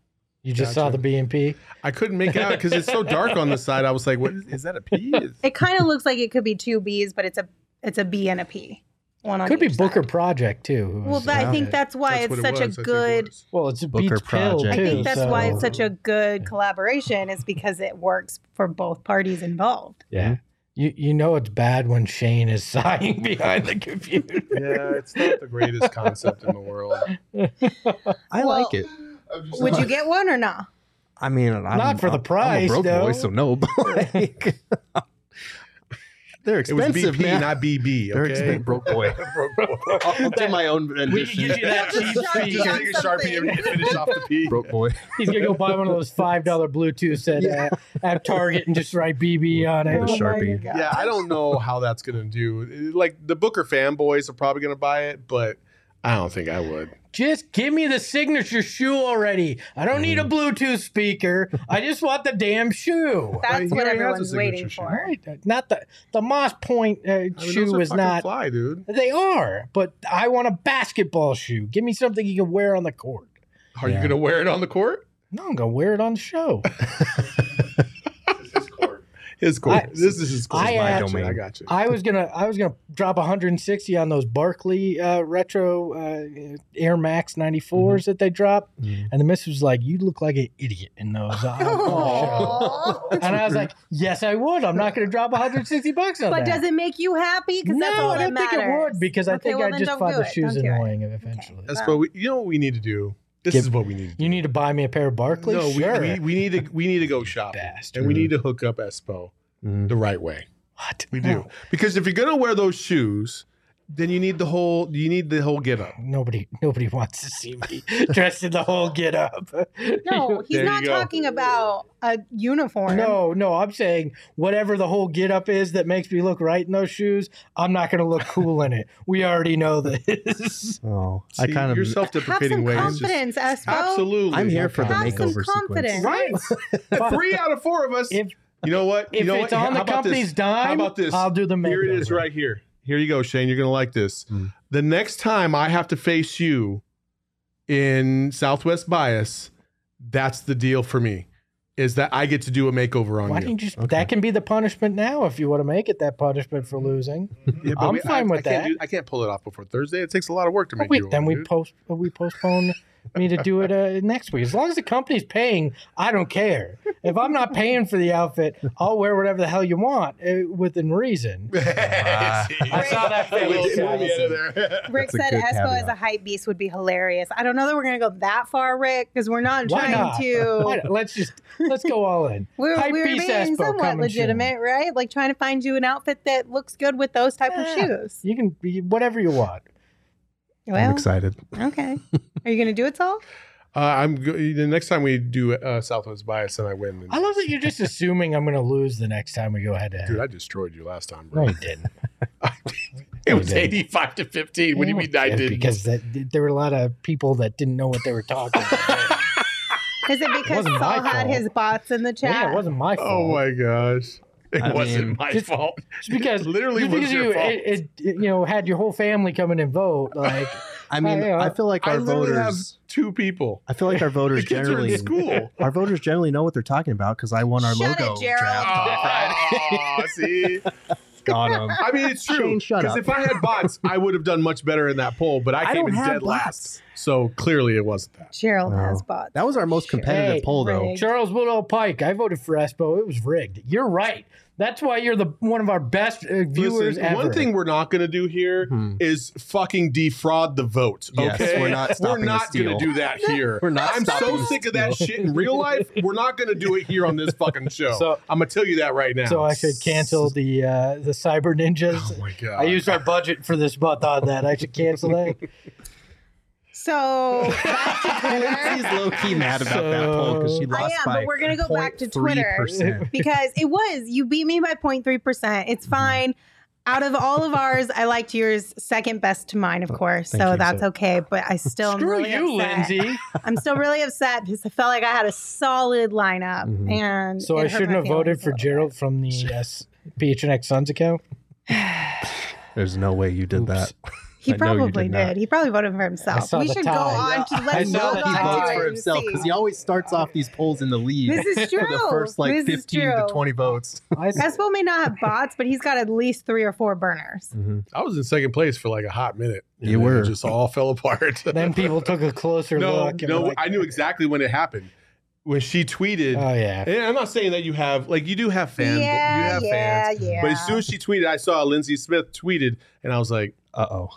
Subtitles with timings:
[0.45, 1.09] You just saw the Gotcha.
[1.27, 1.55] BNP.
[1.83, 3.83] I couldn't make it out because it's so dark on the side.
[3.83, 6.31] I was like, "What is, is that a P?" It kind of looks like it
[6.31, 7.47] could be two B's, but it's a
[7.83, 8.83] it's a B and a P.
[9.23, 10.07] One on Could be Booker side.
[10.09, 11.01] Project too.
[11.03, 12.61] Well, that, I think that's why That's it's what it such was.
[12.61, 13.35] a I think it good.
[13.51, 14.73] well, it's a Booker Beats pill Project.
[14.79, 17.31] I think that's why it's such a good collaboration.
[17.31, 20.05] Is because it works for both parties involved.
[20.11, 20.35] yeah.
[20.77, 24.41] You you know it's bad when Shane is sighing behind the computer.
[24.51, 26.93] Yeah, it's not the greatest concept in the world.
[27.33, 27.49] I
[28.43, 28.85] Well, like it.
[29.59, 30.67] Would you get one or not?
[31.17, 33.01] I mean, I'm, Not for the I'm- price, I'm a broke though.
[33.05, 33.55] boy, so no.
[33.57, 33.69] But
[34.15, 34.55] like,
[36.43, 37.41] they're It was expensive, BP, man.
[37.41, 38.13] not BB.
[38.13, 39.15] They're Okay, expensive, broke boy.
[40.03, 41.47] I'll do my own We can rendition.
[41.47, 42.69] give you that cheap Sharpie speaker.
[42.69, 44.47] on Take a sharpie and finish off the P.
[44.47, 44.89] broke boy.
[45.17, 48.75] He's gonna go buy one of those five dollar Bluetooths at uh, at Target and
[48.75, 49.99] just write BB on it.
[49.99, 50.63] With a Sharpie.
[50.63, 52.91] Yeah, I don't know how that's gonna do.
[52.93, 55.57] Like the Booker fanboys are probably gonna buy it, but
[56.03, 56.91] I don't think I would.
[57.15, 59.59] Just give me the signature shoe already.
[59.73, 61.49] I don't need a Bluetooth speaker.
[61.69, 63.39] I just want the damn shoe.
[63.41, 64.81] That's he what already has a everyone's waiting signature shoe.
[64.81, 65.31] for.
[65.31, 68.21] Right, Not the the Moss Point uh, I mean, those shoe are is fucking not.
[68.23, 68.85] fly, dude.
[68.85, 71.67] They are, but I want a basketball shoe.
[71.67, 73.29] Give me something you can wear on the court.
[73.81, 75.07] Are you gonna wear it on the court?
[75.31, 76.61] No, I'm gonna wear it on the show.
[79.39, 79.75] His court.
[79.77, 80.65] I- this is his court.
[80.65, 81.25] I, my domain.
[81.25, 81.65] I got you.
[81.69, 86.97] I was gonna I was gonna drop 160 on those Barkley uh, retro uh, Air
[86.97, 88.11] Max 94s Mm-hmm.
[88.11, 89.07] that they dropped, Mhm.
[89.11, 93.45] and the miss was like, "You look like an idiot in those." on and I
[93.45, 94.63] was like, "Yes, I would.
[94.63, 97.61] I'm not gonna drop 160 bucks on But that." But does it make you happy?
[97.61, 99.77] Because no, that's all I that don't think it would because I think well, I
[99.77, 100.31] just don't find the it.
[100.33, 100.73] shoes Don't do it.
[100.73, 101.63] annoying eventually.
[101.65, 102.09] That's what we.
[102.13, 103.15] You know what we need to do.
[103.45, 104.09] This Give- is what we need.
[104.09, 104.23] To do.
[104.23, 105.53] You need to buy me a pair of Barkley.
[105.55, 106.01] no, sure.
[106.01, 107.99] we, we, we need to we need to go shopping, Bastard.
[108.01, 109.31] and we need to hook up Espo
[109.63, 109.87] Mhm.
[109.87, 110.47] the right way.
[110.77, 111.05] what?
[111.11, 111.43] We No.
[111.43, 113.45] do because if you're gonna wear those shoes,
[113.87, 115.93] then you need the whole you need the whole get up.
[115.99, 119.53] Nobody, nobody wants to see me dressed in the whole get up.
[120.05, 120.91] No, he's There you not go.
[120.91, 122.95] talking about a uniform.
[122.97, 126.65] No, no, I'm saying whatever the whole get up is that makes me look right
[126.65, 128.87] in those shoes, I'm not going to look cool in it.
[129.05, 130.79] We already know this.
[130.85, 132.77] Oh, I kind of your Have self-deprecating some ways.
[132.77, 133.67] Just, confidence, Espo.
[133.67, 135.93] absolutely, I'm here for the Have some makeover confidence.
[136.03, 136.51] sequence.
[136.91, 138.07] Right, three out of four of us.
[138.11, 138.27] If
[138.63, 139.09] you know what?
[139.11, 139.65] if you know it's what?
[139.67, 140.11] on the How about this?
[140.13, 141.13] company's dime, How about this?
[141.13, 141.67] I'll do the makeover.
[141.69, 142.61] Here it is, right here.
[142.85, 143.47] Here you go, Shane.
[143.47, 144.25] You're gonna like this.
[144.25, 144.53] Mm.
[144.69, 146.81] The next time I have to face you
[147.67, 149.51] in Southwest Bias,
[149.99, 151.27] that's the deal for me.
[151.77, 153.41] Is that I get to do a makeover on why you?
[153.47, 153.87] don't you just Okay.
[153.87, 156.77] that can be the punishment now if you want to make it that punishment for
[156.79, 157.35] losing.
[157.65, 158.69] Yeah, but I'm we- fine I, with I can't that.
[158.69, 160.01] do- I can't pull it off before Thursday.
[160.01, 161.09] It takes a lot of work to make we, you.
[161.09, 161.47] then one, we dude.
[161.47, 162.73] post we postpone
[163.15, 164.43] me to do it uh, next week.
[164.43, 166.79] As long as the company's paying, I don't care.
[167.03, 170.47] If I'm not paying for the outfit, I'll wear whatever the hell you want uh,
[170.49, 171.49] within reason.
[171.55, 173.77] I saw that We'll face.
[173.77, 173.83] move me
[174.13, 174.81] out of there.
[174.89, 177.29] Rick That's said good Espo as a hype beast would be hilarious.
[177.35, 179.91] I don't know that we're gonna go that far, Rick, because we're not Why trying
[179.91, 180.19] not?
[180.19, 180.81] to.
[180.89, 182.47] Let's just let's go all in.
[182.57, 184.95] We're, Hype we're beast being Espo somewhat coming legitimate, right?
[184.95, 188.19] Like trying to find you an outfit that looks good with those type of shoes.
[188.23, 189.63] You can be whatever you want.
[190.67, 191.35] I'm Well, excited.
[191.59, 191.97] okay.
[192.45, 193.19] Are you gonna do it, Saul?
[193.75, 197.01] Uh, I'm go- the next time we do uh, Southwest Bias, and I win.
[197.01, 199.63] then- I love that you're just assuming I'm going to lose the next time we
[199.63, 200.19] go head to Dude, head.
[200.21, 201.47] I destroyed you last time, bro.
[201.47, 201.59] No, bro.
[201.61, 201.87] you didn't.
[203.27, 203.73] it was didn't.
[203.73, 204.77] 85 to 15.
[204.77, 205.49] What do you mean I Yeah, did?
[205.49, 205.99] Because that,
[206.31, 209.19] there were a lot of people that didn't know what they were talking about.
[210.09, 211.37] Is it because wasn't my Saul had fault.
[211.37, 212.29] his bots in the chat?
[212.29, 213.09] yeah, it wasn't my fault.
[213.09, 214.21] Oh my gosh.
[214.55, 215.77] It I wasn't mean, my just- fault.
[216.01, 217.51] Just because It literally just was because your you fault.
[217.51, 220.47] It, it, it, you know had your whole family come in and vote like
[220.91, 222.77] I mean, I, I feel like I our have voters.
[222.87, 223.63] two people.
[223.67, 225.51] I feel like our The voters kids are in generally school.
[225.59, 228.21] our voters generally know what they're talking about because I won our Shut it, logo
[228.21, 228.39] Gerald.
[228.39, 229.77] draft on Friday.
[229.77, 230.59] Aw, see,
[231.25, 231.69] Got 'em.
[231.71, 232.53] I mean it's true.
[232.59, 235.41] Because if I had bots, I would have done much better in that poll.
[235.41, 236.23] But I, I came in dead bots.
[236.23, 238.31] last, so clearly it wasn't that.
[238.33, 238.79] Gerald No.
[238.79, 239.31] has bots.
[239.33, 240.81] That was our most competitive Hey, poll, though.
[240.89, 240.97] Rick.
[240.97, 242.01] Charles Woodall Pike.
[242.01, 242.97] I voted for Espo.
[242.99, 243.61] It was rigged.
[243.67, 244.25] You're right.
[244.57, 247.15] That's why you're the one of our best uh, viewers Listen, ever.
[247.17, 248.69] one thing we're not going to do here
[249.01, 249.39] is Hmm.
[249.39, 251.09] fucking defraud the vote.
[251.13, 253.59] Yes, Okay, we're not stopping We're the not going to do that here.
[253.61, 255.89] We're not I'm so stopping the sick of that shit in real life.
[256.01, 257.97] We're not going to do it here on this fucking show.
[257.99, 259.25] So- I'm going to tell you that right now.
[259.25, 262.13] so I should cancel the uh, the Cyber Ninjas.
[262.15, 262.61] Oh my god!
[262.61, 264.45] I used our budget for this month on that.
[264.45, 265.35] I should cancel that.
[266.85, 268.75] So back to Twitter.
[268.75, 271.25] She's low key mad about that poll because she So- I lost am, by but
[271.25, 273.11] we're gonna go back to Twitter 0.3%.
[273.11, 275.67] because it was you beat me by 0.3 percent.
[275.69, 276.35] It's fine.
[276.87, 280.29] Out of all of ours, I liked yours second best to mine, of course.
[280.29, 280.57] thank So you.
[280.59, 281.19] that's okay.
[281.27, 282.89] But I still am Screw really you, upset.
[282.91, 283.17] Lindsay.
[283.43, 286.91] I'm still really upset because I felt like I had a solid lineup, Mhm.
[286.91, 289.63] and So I shouldn't have voted for little Gerald from the uh,
[290.19, 291.21] PHNX Suns account.
[292.75, 293.69] There's no way you did Oops.
[293.71, 293.93] that.
[294.45, 294.59] Bit.
[294.59, 295.37] He I probably did did.
[295.37, 296.51] He probably voted for himself.
[296.53, 297.37] We the should go tie.
[297.39, 300.31] on to let's saw move the he votes for himself because he always starts off
[300.33, 301.29] these polls in the lead.
[301.31, 301.87] This is for true.
[301.89, 304.01] the first like This 15 to 20 votes.
[304.17, 307.49] I, Espo may not have bots, but he's got at least three or four burners.
[307.55, 307.79] Mm-hmm.
[307.93, 309.63] I was in second place for like a hot minute.
[309.81, 310.21] and You then were.
[310.21, 311.41] It just all fell apart.
[311.45, 313.21] then people took a closer no, look.
[313.23, 314.89] no, like, I knew exactly when it happened.
[315.43, 316.85] When she tweeted, Oh yeah.
[316.87, 319.63] and I'm not saying that you have like you do have fans, Yeah, you have
[319.63, 320.19] yeah, fans.
[320.21, 320.41] yeah.
[320.41, 323.53] But as soon as she tweeted, I saw Lindsay Smith tweeted, and I was like,
[323.75, 324.09] Uh oh.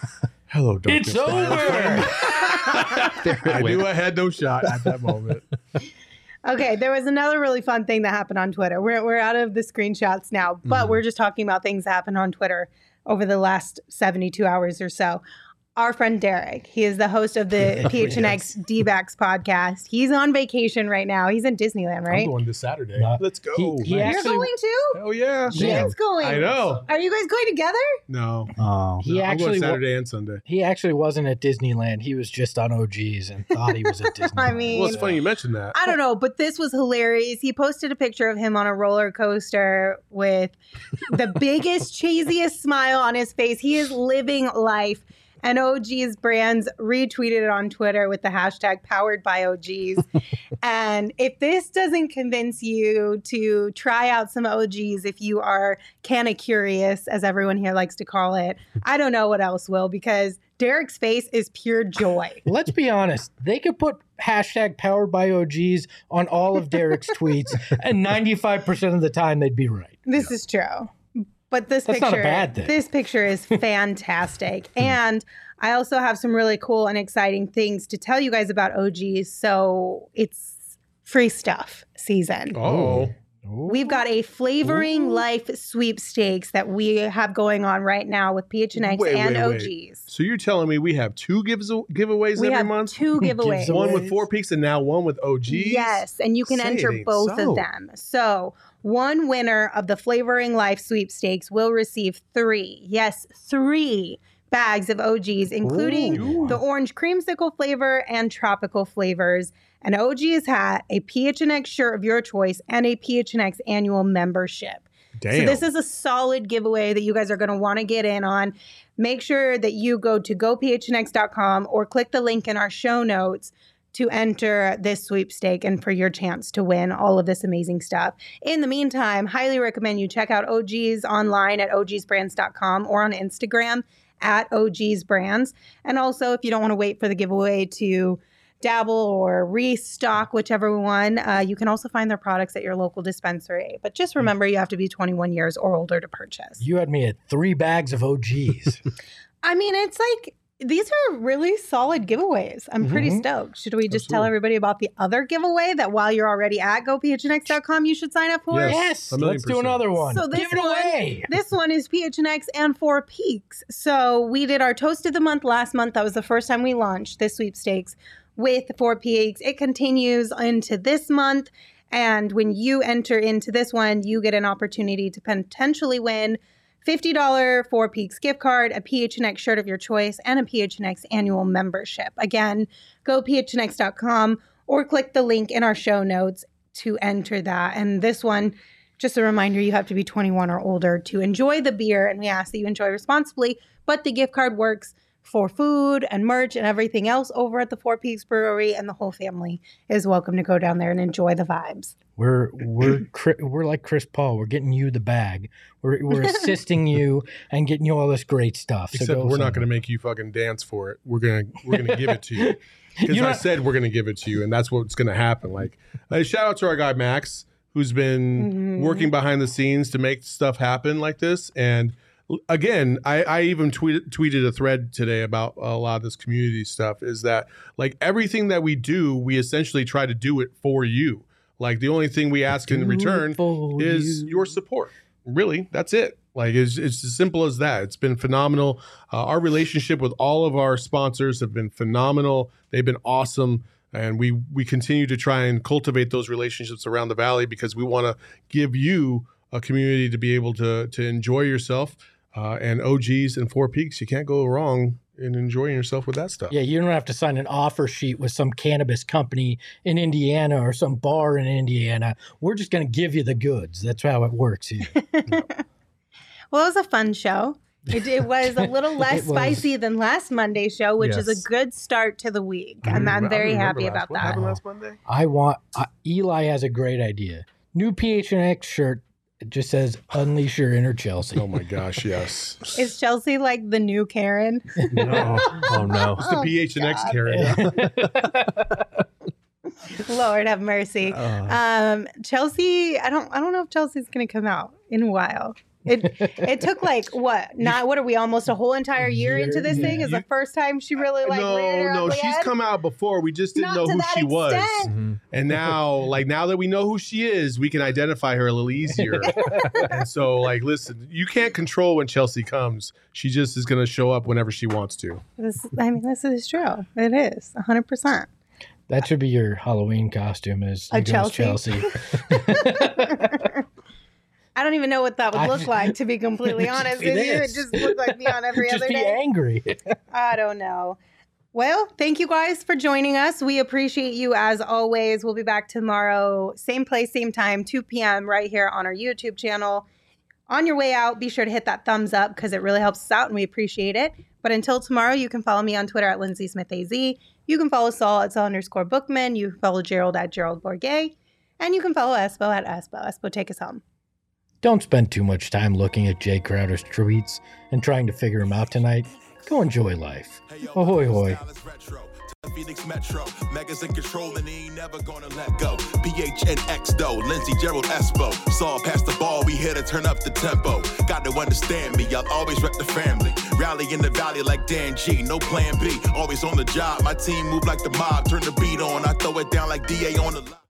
[0.46, 2.08] "Hello, darkness." It's my old over.
[3.50, 5.42] I knew I had no shot at that moment.
[6.46, 8.78] Okay, there was another really fun thing that happened on Twitter.
[8.78, 10.88] We're, we're out of the screenshots now, but Mhm.
[10.90, 12.68] we're just talking about things that happened on Twitter
[13.06, 15.22] over the last 72 hours or so.
[15.76, 16.68] Our friend Derek.
[16.68, 19.86] He is the host of the PHNX D-backs podcast.
[19.88, 21.28] He's on vacation right now.
[21.28, 22.22] He's in Disneyland, right?
[22.22, 22.98] I'm going this Saturday.
[23.00, 23.16] Yeah.
[23.20, 23.52] Let's go.
[23.56, 24.80] He- he You're actually- going too?
[24.98, 25.50] Oh yeah.
[25.50, 26.26] Shane's going.
[26.26, 26.84] I know.
[26.88, 27.78] Are you guys going together?
[28.06, 28.46] No.
[28.58, 30.38] Oh, He No, I'm actually going Saturday and Sunday.
[30.44, 32.02] He actually wasn't at Disneyland.
[32.02, 34.32] He was just on OGs and thought he was at Disneyland.
[34.38, 35.72] I mean- Well, it's funny you mentioned that.
[35.74, 37.40] I don't know, but this was hilarious.
[37.40, 40.52] He posted a picture of him on a roller coaster with
[41.10, 43.58] the biggest, cheesiest smile on his face.
[43.58, 45.04] He is living life.
[45.44, 50.02] And OG's brands retweeted it on Twitter with the hashtag powered by OGs.
[50.62, 56.28] and if this doesn't convince you to try out some OGs, if you are kind
[56.28, 59.90] of curious, as everyone here likes to call it, I don't know what else will
[59.90, 62.30] because Derek's face is pure joy.
[62.46, 63.30] Let's be honest.
[63.44, 69.02] They could put hashtag powered by OGs on all of Derek's tweets, and 95% of
[69.02, 69.98] the time they'd be right.
[70.06, 70.88] This is true.
[71.54, 72.66] But this That's picture not a bad thing.
[72.66, 73.46] this picture is
[73.96, 74.68] fantastic.
[74.74, 75.24] and
[75.60, 79.30] I also have some really cool and exciting things to tell you guys about OGs.
[79.32, 82.56] So it's free stuff season.
[82.56, 83.08] Oh.
[83.46, 83.66] oh.
[83.70, 88.98] We've got a flavoring life sweepstakes that we have going on right now with PHNX
[88.98, 89.64] Wait, and wait, OGs.
[89.64, 89.98] wait.
[90.06, 92.92] So you're telling me we have two gives giveaways We every have month?
[92.94, 93.72] two giveaways.
[93.72, 95.50] One with Four Peaks and now one with OGs?
[95.50, 97.50] Yes, and you can Say enter both so.
[97.50, 97.90] of them.
[97.94, 98.54] So,
[98.84, 104.18] one winner of the Flavoring Life sweepstakes will receive three, yes, three
[104.50, 106.46] bags of OGs, including Ooh.
[106.48, 112.20] the orange creamsicle flavor and tropical flavors, an OG's hat, a PHNX shirt of your
[112.20, 114.86] choice, and a PHNX annual membership.
[115.18, 115.40] Damn.
[115.40, 118.04] So this is a solid giveaway that you guys are going to want to get
[118.04, 118.52] in on.
[118.98, 123.50] Make sure that you go to gophnx.com or click the link in our show notes
[123.94, 128.14] to enter this sweepstake and for your chance to win all of this amazing stuff.
[128.42, 133.82] In the meantime, highly recommend you check out OGs online at ogsbrands.com or on Instagram
[134.20, 135.54] at OGs Brands.
[135.84, 138.18] And also, if you don't want to wait for the giveaway to
[138.60, 143.02] dabble or restock whichever one, uh, you can also find their products at your local
[143.02, 143.78] dispensary.
[143.82, 146.60] But just remember, you have to be 21 years or older to purchase.
[146.60, 148.80] You had me at three bags of OGs.
[149.42, 150.34] I mean, it's like
[150.66, 152.68] these are really solid giveaways.
[152.72, 153.18] I'm pretty Mhm.
[153.18, 153.58] stoked.
[153.58, 157.84] Should we just tell everybody about the other giveaway that while you're already at gophnx.com,
[157.86, 158.60] you should sign up for?
[158.60, 159.10] Yes.
[159.10, 160.14] yes, let's do another one.
[160.14, 161.24] So this Give it one- away.
[161.28, 163.62] This one is PHNX and Four Peaks.
[163.70, 165.94] So we did our Toast of the Month last month.
[165.94, 167.96] That was the first time we launched this sweepstakes
[168.36, 169.40] with Four Peaks.
[169.42, 171.50] It continues into this month.
[171.92, 176.38] And when you enter into this one, you get an opportunity to potentially win
[176.86, 181.44] $50 Four Peaks gift card, a PHNX shirt of your choice, and a PHNX annual
[181.44, 182.12] membership.
[182.18, 182.66] Again,
[183.04, 187.76] go phnx.com or click the link in our show notes to enter that.
[187.76, 188.54] And this one,
[188.98, 192.20] just a reminder you have to be 21 or older to enjoy the beer, and
[192.20, 193.58] we ask that you enjoy responsibly.
[193.86, 194.94] But the gift card works
[195.24, 198.92] for food and merch and everything else over at the Four Peaks Brewery, and the
[198.92, 201.96] whole family is welcome to go down there and enjoy the vibes.
[202.16, 203.08] We're we're
[203.40, 204.36] we're like Chris Paul.
[204.36, 205.50] We're getting you the bag.
[205.82, 208.90] We're we're assisting you and getting you all this great stuff.
[208.92, 211.00] So Except go we're not going to make you fucking dance for it.
[211.04, 212.54] We're gonna we're gonna give it to you
[213.00, 215.52] because I said we're gonna give it to you, and that's what's gonna happen.
[215.52, 215.76] Like,
[216.10, 218.80] uh, shout out to our guy Max, who's been Mhm.
[218.82, 221.50] working behind the scenes to make stuff happen like this.
[221.56, 221.96] And l-
[222.48, 226.64] again, I, I even tweeted tweeted a thread today about a lot of this community
[226.64, 227.02] stuff.
[227.02, 227.46] Is that
[227.76, 231.24] like everything that we do, we essentially try to do it for you.
[231.58, 233.34] Like the only thing we ask in Do it return
[233.80, 234.28] is you.
[234.28, 234.90] your support.
[235.24, 236.18] Really, that's it.
[236.34, 237.84] Like it's, it's as simple as that.
[237.84, 238.80] It's been phenomenal.
[239.12, 242.50] Uh, our relationship with all of our sponsors have been phenomenal.
[242.70, 247.14] They've been awesome, and we we continue to try and cultivate those relationships around the
[247.14, 248.16] valley because we want to
[248.48, 251.96] give you a community to be able to to enjoy yourself.
[252.36, 256.32] Uh, and OGs and Four Peaks, you can't go wrong in enjoying yourself with that
[256.32, 256.50] stuff.
[256.50, 260.60] Yeah, you don't have to sign an offer sheet with some cannabis company in Indiana
[260.60, 262.16] or some bar in Indiana.
[262.40, 263.82] We're just going to give you the goods.
[263.82, 264.86] That's how it works here.
[266.50, 267.56] Well, it was a fun show.
[267.86, 271.74] It, it was a little less spicy than last Monday's show, which is a good
[271.74, 272.78] start to the week.
[272.84, 274.22] I and I'm very don't happy last- about what that.
[274.26, 274.92] happened last Monday?
[275.04, 277.44] I want uh, Eli has a great idea.
[277.74, 279.02] New PHNX shirt.
[279.44, 282.56] It just says "Unleash your inner Chelsea." Oh my gosh, yes.
[282.78, 284.62] Is Chelsea like the new Karen?
[284.92, 285.38] no.
[285.70, 286.16] Oh no.
[286.18, 287.44] It's the Oh, PH and X Karen.
[290.08, 291.12] Lord have mercy.
[291.12, 295.02] Uh, Um, Chelsea, I don't, I don't know if Chelsea's going to come out in
[295.02, 295.54] a while.
[295.84, 297.56] It it took like what?
[297.58, 300.00] Not what are we almost a whole entire year, Year, into this thing?
[300.00, 301.56] Is you- the first time she really like no,
[301.92, 302.42] no, she's head?
[302.44, 303.20] come out before.
[303.20, 304.52] We just didn't Not know who that she was.
[304.54, 304.96] extent.
[304.96, 305.20] Mhm.
[305.32, 308.52] And now, like now that we know who she is, we can identify her a
[308.52, 309.20] little easier.
[309.90, 312.92] and so, like, listen, you can't control when Chelsea comes.
[313.12, 315.20] She just is going to show up whenever she wants to.
[315.38, 316.86] This, I mean, this is true.
[316.96, 318.28] It is hundred percent.
[318.88, 320.62] That should be your Halloween costume.
[320.62, 321.42] Is A you Chelsea?
[321.42, 321.82] Chelsea.
[324.56, 327.16] I don't even know what that would look like, to be completely honest with.
[327.16, 328.94] It just looked like me on every other day.
[328.94, 329.18] Just other be day.
[329.20, 329.64] angry.
[330.12, 330.98] I don't know.
[331.52, 333.40] Well, thank you guys for joining us.
[333.40, 335.24] We appreciate you as always.
[335.24, 339.36] We'll be back tomorrow, same place, same time, 2 p.m., right here on our YouTube
[339.36, 339.86] channel.
[340.48, 343.04] On your way out, be sure to hit that thumbs up because it really helps
[343.04, 344.12] us out and we appreciate it.
[344.42, 346.90] But until tomorrow, you can follow me on Twitter at Lindsay Smith AZ.
[346.90, 349.36] You can follow Saul at Saul underscore Bookman.
[349.36, 351.14] You can follow Gerald at Gerald Bourguet.
[351.60, 353.06] And you can follow Espo at Espo.
[353.06, 353.82] Espo, take us home.
[354.64, 357.40] Don't spend too much time looking at Jae Crowder's tweets
[357.70, 359.04] and trying to figure him out tonight.
[359.44, 360.40] Go enjoy life.
[360.74, 361.38] Ahoy, hoy.
[362.54, 365.76] Phoenix Metro, Megas in control and he ain't never gonna let go.
[365.76, 368.32] PHNX though, Lindsey Gerald Espo.
[368.52, 370.80] Saw past the ball, we here to turn up the tempo.
[371.06, 373.34] Got to understand me, I'll always rep the family.
[373.58, 375.98] Rally in the valley like Dan G, no plan B.
[376.14, 378.30] Always on the job, my team move like the mob.
[378.30, 380.63] Turn the beat on, I throw it down like DA on the line.